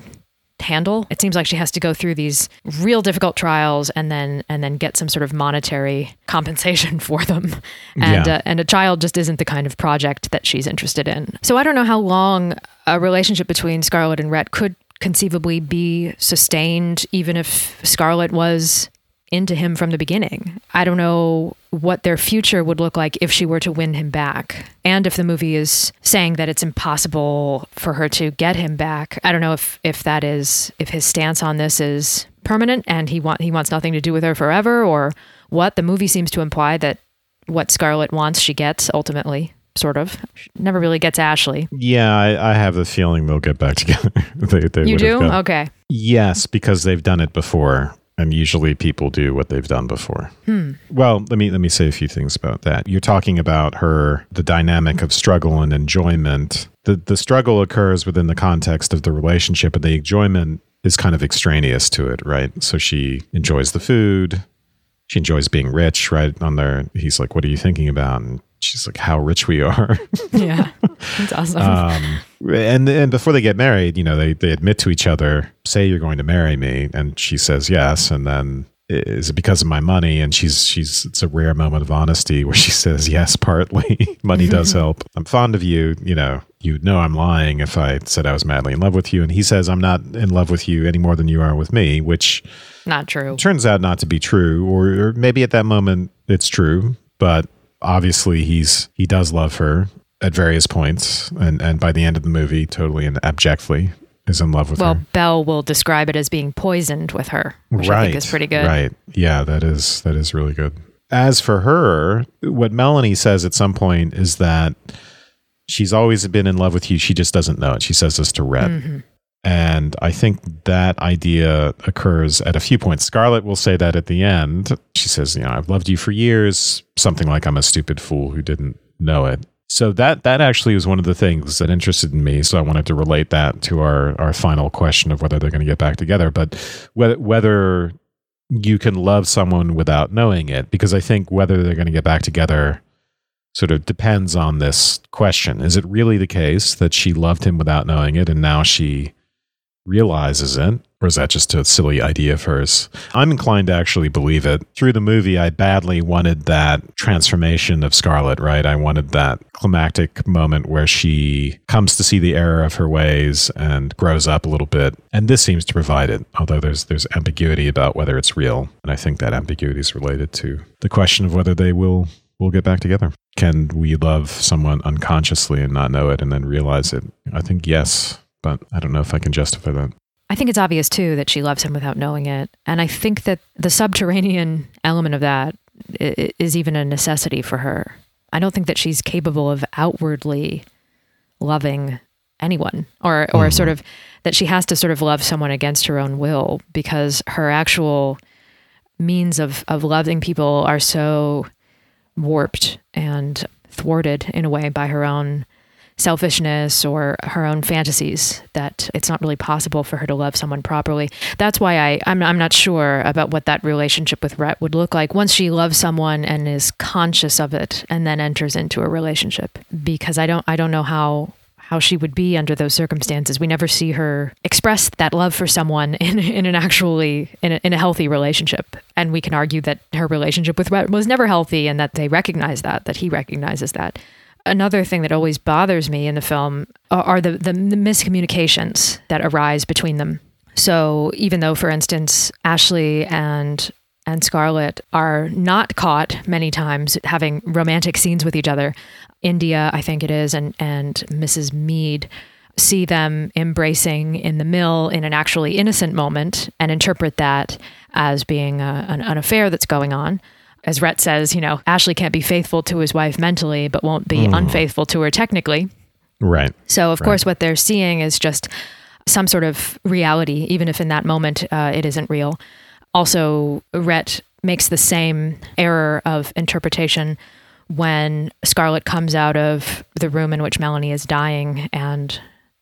handle. 0.62 1.06
It 1.10 1.20
seems 1.20 1.36
like 1.36 1.48
she 1.48 1.56
has 1.56 1.72
to 1.72 1.80
go 1.80 1.94
through 1.94 2.16
these 2.16 2.48
real 2.80 3.02
difficult 3.02 3.36
trials 3.36 3.90
and 3.92 4.12
then 4.12 4.44
and 4.48 4.64
then 4.64 4.78
get 4.78 4.96
some 4.96 5.10
sort 5.10 5.24
of 5.24 5.34
monetary 5.34 6.16
compensation 6.28 7.00
for 7.08 7.24
them. 7.26 7.56
And 7.96 8.26
yeah. 8.26 8.36
uh, 8.36 8.42
and 8.46 8.60
a 8.60 8.66
child 8.66 9.02
just 9.02 9.18
isn't 9.18 9.38
the 9.38 9.46
kind 9.46 9.68
of 9.68 9.78
project 9.78 10.32
that 10.32 10.46
she's 10.46 10.68
interested 10.68 11.08
in. 11.08 11.34
So 11.42 11.58
I 11.58 11.64
don't 11.64 11.76
know 11.76 11.84
how 11.84 12.00
long 12.00 12.54
a 12.88 13.00
relationship 13.00 13.48
between 13.48 13.82
Scarlett 13.82 14.20
and 14.20 14.32
Rhett 14.32 14.52
could 14.52 14.76
conceivably 15.00 15.60
be 15.60 16.14
sustained 16.20 17.06
even 17.12 17.36
if 17.36 17.80
Scarlett 17.84 18.32
was 18.32 18.90
into 19.32 19.56
him 19.56 19.76
from 19.76 19.92
the 19.92 19.98
beginning. 19.98 20.62
I 20.74 20.84
don't 20.84 20.98
know 20.98 21.56
what 21.70 22.04
their 22.04 22.18
future 22.18 22.64
would 22.64 22.82
look 22.82 22.98
like 22.98 23.18
if 23.22 23.32
she 23.32 23.46
were 23.46 23.62
to 23.62 23.72
win 23.72 23.94
him 23.94 24.10
back. 24.10 24.66
And 24.84 25.08
if 25.08 25.16
the 25.16 25.24
movie 25.24 25.56
is 25.56 25.94
saying 26.02 26.34
that 26.34 26.50
it's 26.50 26.64
impossible 26.64 27.68
for 27.72 27.94
her 27.94 28.10
to 28.10 28.32
get 28.32 28.58
him 28.58 28.76
back. 28.76 29.20
I 29.24 29.32
don't 29.32 29.42
know 29.42 29.54
if 29.54 29.80
if 29.84 30.04
that 30.04 30.24
is 30.24 30.72
if 30.80 30.90
his 30.90 31.06
stance 31.06 31.42
on 31.42 31.58
this 31.58 31.80
is 31.80 32.28
permanent 32.44 32.84
and 32.88 33.10
he 33.10 33.20
want 33.20 33.42
he 33.42 33.52
wants 33.52 33.72
nothing 33.72 33.94
to 33.94 34.02
do 34.02 34.12
with 34.14 34.24
her 34.24 34.36
forever 34.36 34.84
or 34.84 35.14
what. 35.50 35.78
The 35.78 35.82
movie 35.82 36.08
seems 36.08 36.30
to 36.32 36.42
imply 36.42 36.78
that 36.78 37.00
what 37.48 37.72
Scarlett 37.72 38.12
wants 38.12 38.40
she 38.40 38.54
gets 38.54 38.92
ultimately 38.94 39.54
sort 39.76 39.96
of. 39.96 40.18
Never 40.58 40.80
really 40.80 41.00
gets 41.00 41.18
Ashley. 41.18 41.70
Yeah, 41.72 42.14
I, 42.14 42.52
I 42.52 42.54
have 42.54 42.76
the 42.76 42.84
feeling 42.84 43.26
they'll 43.26 43.40
get 43.40 43.58
back 43.58 43.76
together. 43.78 44.12
they, 44.36 44.68
they 44.68 44.90
you 44.90 44.98
do? 44.98 45.24
Okay. 45.24 45.70
Yes, 45.90 46.46
because 46.46 46.84
they've 46.84 47.02
done 47.02 47.22
it 47.22 47.32
before 47.32 47.96
and 48.22 48.34
usually 48.34 48.76
people 48.76 49.10
do 49.10 49.34
what 49.34 49.50
they've 49.50 49.68
done 49.68 49.88
before. 49.88 50.32
Hmm. 50.46 50.74
Well, 50.90 51.26
let 51.30 51.38
me 51.38 51.52
let 51.52 51.62
me 51.62 51.70
say 51.70 51.88
a 51.88 51.92
few 51.92 52.08
things 52.08 52.36
about 52.36 52.62
that. 52.62 52.88
You're 52.88 53.02
talking 53.02 53.40
about 53.40 53.76
her 53.76 54.26
the 54.32 54.44
dynamic 54.44 55.02
of 55.02 55.12
struggle 55.12 55.62
and 55.62 55.74
enjoyment. 55.74 56.68
The 56.86 56.96
the 56.96 57.18
struggle 57.18 57.62
occurs 57.62 58.06
within 58.06 58.28
the 58.28 58.36
context 58.36 58.94
of 58.94 59.04
the 59.04 59.12
relationship 59.12 59.76
and 59.76 59.84
the 59.84 59.96
enjoyment 59.96 60.62
is 60.84 60.98
kind 60.98 61.14
of 61.14 61.22
extraneous 61.22 61.90
to 61.92 62.08
it, 62.08 62.26
right? 62.26 62.52
So 62.64 62.78
she 62.78 63.22
enjoys 63.34 63.72
the 63.72 63.80
food, 63.80 64.44
she 65.08 65.20
enjoys 65.20 65.48
being 65.48 65.68
rich, 65.68 66.12
right? 66.12 66.40
On 66.42 66.56
there 66.56 66.86
he's 66.94 67.20
like, 67.20 67.36
"What 67.36 67.44
are 67.44 67.50
you 67.50 67.58
thinking 67.58 67.90
about?" 67.90 68.22
And 68.22 68.42
she's 68.62 68.88
like, 68.88 68.98
"How 68.98 69.20
rich 69.20 69.48
we 69.48 69.62
are." 69.62 69.98
yeah. 70.32 70.72
That's 71.18 71.34
awesome. 71.34 71.62
Um, 71.62 72.20
and 72.54 72.88
and 72.88 73.12
before 73.12 73.34
they 73.34 73.42
get 73.42 73.56
married, 73.56 73.98
you 73.98 74.04
know, 74.04 74.16
they 74.16 74.34
they 74.34 74.52
admit 74.52 74.78
to 74.80 74.90
each 74.90 75.08
other, 75.08 75.52
say 75.66 75.86
you're 75.86 76.00
going 76.00 76.18
to 76.18 76.24
marry 76.24 76.56
me, 76.56 76.90
and 76.94 77.18
she 77.20 77.38
says 77.38 77.70
yes, 77.70 78.12
and 78.12 78.26
then 78.26 78.66
is 78.92 79.30
it 79.30 79.34
because 79.34 79.62
of 79.62 79.68
my 79.68 79.80
money? 79.80 80.20
And 80.20 80.34
she's 80.34 80.66
she's 80.66 81.06
it's 81.06 81.24
a 81.24 81.28
rare 81.28 81.54
moment 81.54 81.82
of 81.82 81.92
honesty 81.92 82.44
where 82.44 82.54
she 82.54 82.72
says 82.84 83.08
yes, 83.08 83.36
partly 83.36 84.18
money 84.24 84.48
does 84.48 84.74
help. 84.74 85.04
I'm 85.16 85.26
fond 85.26 85.56
of 85.56 85.64
you, 85.64 85.96
you 86.04 86.16
know. 86.16 86.42
You'd 86.64 86.84
know 86.84 87.00
I'm 87.00 87.16
lying 87.16 87.60
if 87.60 87.76
I 87.76 87.98
said 88.06 88.28
I 88.28 88.34
was 88.34 88.46
madly 88.46 88.74
in 88.74 88.80
love 88.80 88.94
with 88.94 89.14
you. 89.14 89.24
And 89.24 89.32
he 89.32 89.42
says 89.42 89.68
I'm 89.68 89.82
not 89.82 90.02
in 90.16 90.30
love 90.30 90.52
with 90.52 90.68
you 90.68 90.86
any 90.86 91.00
more 91.00 91.16
than 91.16 91.28
you 91.28 91.42
are 91.42 91.56
with 91.56 91.74
me, 91.74 92.02
which 92.02 92.44
not 92.86 93.08
true. 93.08 93.36
Turns 93.36 93.66
out 93.66 93.82
not 93.82 93.98
to 94.00 94.06
be 94.06 94.20
true, 94.20 94.68
or, 94.68 95.08
or 95.08 95.14
maybe 95.14 95.42
at 95.42 95.52
that 95.52 95.66
moment 95.66 96.12
it's 96.28 96.48
true, 96.48 96.96
but 97.18 97.48
obviously 97.82 98.44
he's 98.44 98.90
he 98.94 99.06
does 99.06 99.34
love 99.34 99.58
her 99.58 99.88
at 100.22 100.34
various 100.34 100.68
points, 100.68 101.32
and 101.32 101.62
and 101.62 101.80
by 101.80 101.92
the 101.92 102.04
end 102.04 102.18
of 102.18 102.24
the 102.24 102.30
movie, 102.30 102.66
totally 102.66 103.06
and 103.06 103.20
abjectly 103.24 103.92
is 104.28 104.42
in 104.42 104.52
love 104.52 104.70
with 104.70 104.80
well, 104.80 104.94
her. 104.94 105.00
Well, 105.00 105.08
Belle 105.14 105.44
will 105.44 105.62
describe 105.62 106.10
it 106.10 106.16
as 106.16 106.30
being 106.30 106.54
poisoned 106.54 107.12
with 107.12 107.30
her, 107.30 107.56
which 107.70 107.88
right, 107.88 108.00
I 108.00 108.04
think 108.06 108.16
is 108.16 108.28
pretty 108.28 108.48
good. 108.48 108.66
Right. 108.66 108.92
Yeah, 109.14 109.44
that 109.44 109.64
is 109.64 110.02
that 110.02 110.16
is 110.16 110.34
really 110.34 110.54
good. 110.54 110.74
As 111.10 111.42
for 111.42 111.62
her, 111.62 112.26
what 112.42 112.72
Melanie 112.72 113.16
says 113.16 113.44
at 113.44 113.54
some 113.54 113.74
point 113.74 114.14
is 114.14 114.38
that 114.38 114.76
she's 115.68 115.92
always 115.92 116.26
been 116.28 116.48
in 116.48 116.58
love 116.58 116.74
with 116.74 116.90
you. 116.90 116.98
She 116.98 117.14
just 117.14 117.34
doesn't 117.34 117.60
know 117.60 117.74
it. 117.74 117.84
She 117.84 117.94
says 117.94 118.18
this 118.18 118.32
to 118.34 118.44
Rhett. 118.44 118.70
Mm-hmm. 118.70 119.00
And 119.44 119.96
I 120.02 120.12
think 120.12 120.66
that 120.66 121.00
idea 121.00 121.74
occurs 121.88 122.42
at 122.42 122.56
a 122.56 122.60
few 122.60 122.78
points. 122.78 123.06
Scarlett 123.06 123.44
will 123.44 123.56
say 123.56 123.76
that 123.76 123.96
at 123.96 124.06
the 124.06 124.24
end. 124.24 124.78
She 124.96 125.10
says, 125.10 125.36
You 125.36 125.44
know, 125.44 125.50
I've 125.50 125.70
loved 125.70 125.90
you 125.90 125.98
for 125.98 126.12
years, 126.12 126.84
something 126.96 127.28
like 127.28 127.48
I'm 127.48 127.58
a 127.58 127.64
stupid 127.64 128.00
fool 128.00 128.32
who 128.32 128.44
didn't 128.44 128.80
know 129.00 129.26
it. 129.26 129.46
So 129.68 129.94
that 129.94 130.24
that 130.24 130.42
actually 130.42 130.76
was 130.76 130.86
one 130.86 131.00
of 131.00 131.06
the 131.06 131.16
things 131.16 131.58
that 131.58 131.70
interested 131.70 132.12
in 132.12 132.24
me. 132.24 132.44
So 132.44 132.58
I 132.58 132.62
wanted 132.62 132.86
to 132.88 132.94
relate 132.94 133.30
that 133.30 133.62
to 133.64 133.80
our 133.80 134.20
our 134.20 134.34
final 134.34 134.70
question 134.70 135.12
of 135.12 135.22
whether 135.22 135.40
they're 135.40 135.50
going 135.50 135.62
to 135.62 135.66
get 135.66 135.78
back 135.78 135.96
together. 135.96 136.30
But 136.30 136.56
whether 136.94 137.18
whether 137.18 137.94
you 138.50 138.78
can 138.78 138.96
love 138.96 139.30
someone 139.30 139.74
without 139.74 140.12
knowing 140.12 140.50
it, 140.50 140.70
because 140.72 140.94
I 140.94 141.00
think 141.00 141.32
whether 141.32 141.64
they're 141.64 141.74
going 141.74 141.86
to 141.86 141.92
get 141.92 142.04
back 142.04 142.22
together 142.22 142.82
sort 143.54 143.72
of 143.72 143.86
depends 143.86 144.36
on 144.36 144.60
this 144.60 145.00
question. 145.12 145.62
Is 145.62 145.78
it 145.78 145.86
really 145.86 146.18
the 146.18 146.28
case 146.28 146.76
that 146.76 146.94
she 146.94 147.14
loved 147.14 147.46
him 147.46 147.58
without 147.58 147.88
knowing 147.88 148.18
it, 148.18 148.30
and 148.30 148.42
now 148.42 148.64
she 148.64 149.14
realizes 149.92 150.56
it, 150.56 150.80
or 151.02 151.08
is 151.08 151.16
that 151.16 151.30
just 151.30 151.54
a 151.54 151.66
silly 151.66 152.02
idea 152.02 152.34
of 152.34 152.44
hers? 152.46 152.88
I'm 153.14 153.30
inclined 153.30 153.68
to 153.68 153.74
actually 153.74 154.08
believe 154.08 154.46
it. 154.46 154.66
Through 154.74 154.94
the 154.94 155.02
movie, 155.02 155.38
I 155.38 155.50
badly 155.50 156.02
wanted 156.02 156.46
that 156.46 156.96
transformation 156.96 157.84
of 157.84 157.94
Scarlett, 157.94 158.40
right? 158.40 158.66
I 158.66 158.78
wanted 158.78 159.10
that 159.10 159.40
climactic 159.52 160.26
moment 160.26 160.68
where 160.68 160.88
she 160.88 161.60
comes 161.68 161.98
to 161.98 162.06
see 162.06 162.20
the 162.20 162.36
error 162.36 162.64
of 162.64 162.76
her 162.76 162.88
ways 162.88 163.50
and 163.58 163.96
grows 163.98 164.28
up 164.28 164.46
a 164.46 164.50
little 164.50 164.66
bit. 164.66 164.96
And 165.12 165.28
this 165.28 165.42
seems 165.42 165.66
to 165.66 165.74
provide 165.74 166.10
it, 166.10 166.26
although 166.40 166.62
there's 166.62 166.86
there's 166.86 167.06
ambiguity 167.14 167.68
about 167.68 167.96
whether 167.96 168.18
it's 168.18 168.38
real. 168.38 168.70
And 168.84 168.92
I 168.92 168.96
think 168.96 169.20
that 169.20 169.34
ambiguity 169.34 169.82
is 169.82 169.94
related 169.94 170.32
to 170.34 170.62
the 170.80 170.90
question 170.90 171.26
of 171.26 171.36
whether 171.36 171.54
they 171.54 171.74
will 171.74 172.08
will 172.40 172.52
get 172.52 172.64
back 172.64 172.80
together. 172.80 173.12
Can 173.36 173.68
we 173.68 173.96
love 173.96 174.30
someone 174.30 174.82
unconsciously 174.84 175.62
and 175.62 175.74
not 175.74 175.92
know 175.92 176.10
it 176.10 176.22
and 176.22 176.32
then 176.32 176.46
realize 176.46 176.94
it? 176.94 177.04
I 177.34 177.42
think 177.42 177.68
yes 177.68 178.22
but 178.42 178.62
I 178.72 178.80
don't 178.80 178.92
know 178.92 179.02
if 179.02 179.14
I 179.14 179.20
can 179.20 179.32
justify 179.32 179.72
that. 179.72 179.94
I 180.30 180.36
think 180.36 180.50
it's 180.50 180.58
obvious 180.58 180.88
too 180.88 181.16
that 181.18 181.30
she 181.30 181.42
loves 181.42 181.64
him 181.64 181.74
without 181.74 181.98
knowing 181.98 182.26
it. 182.26 182.50
And 182.66 182.82
I 182.82 182.88
think 182.88 183.24
that 183.24 183.40
the 183.56 183.70
subterranean 183.70 184.68
element 184.84 185.14
of 185.14 185.22
that 185.22 185.56
is 186.00 186.56
even 186.56 186.76
a 186.76 186.86
necessity 186.86 187.42
for 187.42 187.58
her. 187.58 187.96
I 188.32 188.40
don't 188.40 188.54
think 188.54 188.68
that 188.68 188.78
she's 188.78 189.02
capable 189.02 189.52
of 189.52 189.66
outwardly 189.76 190.64
loving 191.40 192.00
anyone 192.40 192.86
or 193.02 193.24
or 193.34 193.46
mm-hmm. 193.46 193.50
sort 193.52 193.70
of 193.70 193.84
that 194.24 194.36
she 194.36 194.46
has 194.46 194.66
to 194.68 194.76
sort 194.76 194.92
of 194.92 195.02
love 195.02 195.22
someone 195.22 195.52
against 195.52 195.88
her 195.88 196.00
own 196.00 196.18
will 196.18 196.62
because 196.74 197.22
her 197.28 197.50
actual 197.50 198.18
means 198.98 199.40
of 199.40 199.64
of 199.68 199.84
loving 199.84 200.22
people 200.22 200.64
are 200.66 200.80
so 200.80 201.46
warped 202.18 202.78
and 202.94 203.46
thwarted 203.68 204.30
in 204.34 204.46
a 204.46 204.50
way 204.50 204.70
by 204.70 204.88
her 204.88 205.04
own 205.04 205.46
selfishness 205.98 206.84
or 206.84 207.16
her 207.24 207.46
own 207.46 207.62
fantasies 207.62 208.42
that 208.54 208.90
it's 208.94 209.10
not 209.10 209.22
really 209.22 209.36
possible 209.36 209.84
for 209.84 209.98
her 209.98 210.08
to 210.08 210.16
love 210.16 210.36
someone 210.36 210.64
properly. 210.64 211.10
That's 211.38 211.60
why 211.60 211.78
I 211.78 212.00
I'm 212.06 212.24
I'm 212.24 212.38
not 212.38 212.54
sure 212.54 213.02
about 213.02 213.32
what 213.32 213.46
that 213.46 213.64
relationship 213.64 214.24
with 214.24 214.40
Rhett 214.40 214.60
would 214.62 214.76
look 214.76 214.94
like 214.94 215.14
once 215.14 215.34
she 215.34 215.52
loves 215.52 215.78
someone 215.78 216.26
and 216.26 216.48
is 216.48 216.72
conscious 216.72 217.40
of 217.40 217.54
it 217.54 217.86
and 217.90 218.06
then 218.06 218.20
enters 218.20 218.56
into 218.56 218.82
a 218.82 218.90
relationship 218.90 219.60
because 219.84 220.18
I 220.18 220.28
don't 220.28 220.44
I 220.48 220.56
don't 220.56 220.72
know 220.72 220.84
how 220.84 221.34
how 221.72 221.80
she 221.80 221.96
would 221.96 222.14
be 222.14 222.36
under 222.36 222.54
those 222.54 222.74
circumstances. 222.74 223.40
We 223.40 223.48
never 223.48 223.66
see 223.66 223.94
her 223.94 224.34
express 224.44 224.90
that 224.98 225.14
love 225.14 225.34
for 225.34 225.48
someone 225.48 225.94
in, 225.96 226.20
in 226.20 226.46
an 226.46 226.54
actually 226.54 227.30
in 227.42 227.54
a, 227.54 227.62
in 227.64 227.72
a 227.72 227.78
healthy 227.78 228.10
relationship. 228.10 228.76
And 228.98 229.14
we 229.14 229.22
can 229.22 229.34
argue 229.34 229.62
that 229.62 229.80
her 229.94 230.06
relationship 230.08 230.58
with 230.58 230.70
Rhett 230.70 230.90
was 230.90 231.08
never 231.08 231.28
healthy 231.28 231.70
and 231.70 231.80
that 231.80 231.94
they 231.94 232.10
recognize 232.10 232.62
that, 232.64 232.84
that 232.86 232.98
he 232.98 233.08
recognizes 233.08 233.72
that. 233.72 233.98
Another 234.46 234.84
thing 234.84 235.02
that 235.04 235.12
always 235.12 235.38
bothers 235.38 235.90
me 235.90 236.08
in 236.08 236.16
the 236.16 236.22
film 236.22 236.68
are 236.90 237.22
the, 237.22 237.32
the, 237.32 237.54
the 237.54 237.76
miscommunications 237.76 239.00
that 239.08 239.24
arise 239.24 239.66
between 239.66 239.98
them. 239.98 240.20
So 240.56 241.12
even 241.14 241.40
though, 241.40 241.56
for 241.56 241.70
instance, 241.70 242.32
Ashley 242.44 243.06
and 243.06 243.72
and 244.08 244.24
Scarlett 244.24 244.82
are 244.94 245.30
not 245.30 245.76
caught 245.76 246.28
many 246.28 246.50
times 246.50 246.98
having 247.04 247.42
romantic 247.46 247.98
scenes 247.98 248.26
with 248.26 248.36
each 248.36 248.48
other. 248.48 248.74
India, 249.22 249.70
I 249.74 249.82
think 249.82 250.04
it 250.04 250.10
is, 250.10 250.34
and 250.34 250.56
and 250.60 250.96
Mrs. 251.10 251.54
Meade 251.54 252.10
see 252.58 252.86
them 252.86 253.32
embracing 253.36 254.16
in 254.16 254.38
the 254.38 254.46
mill 254.46 254.90
in 254.90 255.04
an 255.04 255.14
actually 255.14 255.58
innocent 255.58 255.94
moment 255.94 256.50
and 256.60 256.72
interpret 256.72 257.18
that 257.18 257.58
as 257.94 258.24
being 258.24 258.60
a, 258.60 258.86
an, 258.90 259.02
an 259.02 259.18
affair 259.18 259.50
that's 259.50 259.66
going 259.66 259.94
on 259.94 260.20
as 260.64 260.82
Rhett 260.82 261.02
says, 261.02 261.34
you 261.34 261.42
know, 261.42 261.62
Ashley 261.66 261.94
can't 261.94 262.14
be 262.14 262.22
faithful 262.22 262.62
to 262.64 262.78
his 262.78 262.94
wife 262.94 263.18
mentally, 263.18 263.68
but 263.68 263.84
won't 263.84 264.08
be 264.08 264.20
mm. 264.20 264.38
unfaithful 264.38 264.86
to 264.88 265.02
her 265.02 265.12
technically. 265.12 265.70
Right. 266.20 266.54
So, 266.68 266.92
of 266.92 267.02
right. 267.02 267.06
course, 267.06 267.26
what 267.26 267.40
they're 267.40 267.56
seeing 267.56 268.02
is 268.02 268.20
just 268.20 268.48
some 269.08 269.28
sort 269.28 269.44
of 269.44 269.80
reality, 269.84 270.46
even 270.50 270.68
if 270.68 270.80
in 270.80 270.90
that 270.90 271.06
moment 271.06 271.44
uh, 271.52 271.72
it 271.74 271.86
isn't 271.86 272.10
real. 272.10 272.40
Also, 272.94 273.64
Rhett 273.74 274.22
makes 274.44 274.70
the 274.70 274.78
same 274.78 275.38
error 275.58 276.02
of 276.06 276.32
interpretation 276.36 277.18
when 277.68 278.32
Scarlett 278.44 278.86
comes 278.86 279.16
out 279.16 279.38
of 279.38 279.84
the 280.00 280.10
room 280.10 280.34
in 280.34 280.44
which 280.44 280.60
Melanie 280.60 280.92
is 280.92 281.06
dying 281.06 281.70
and 281.72 282.20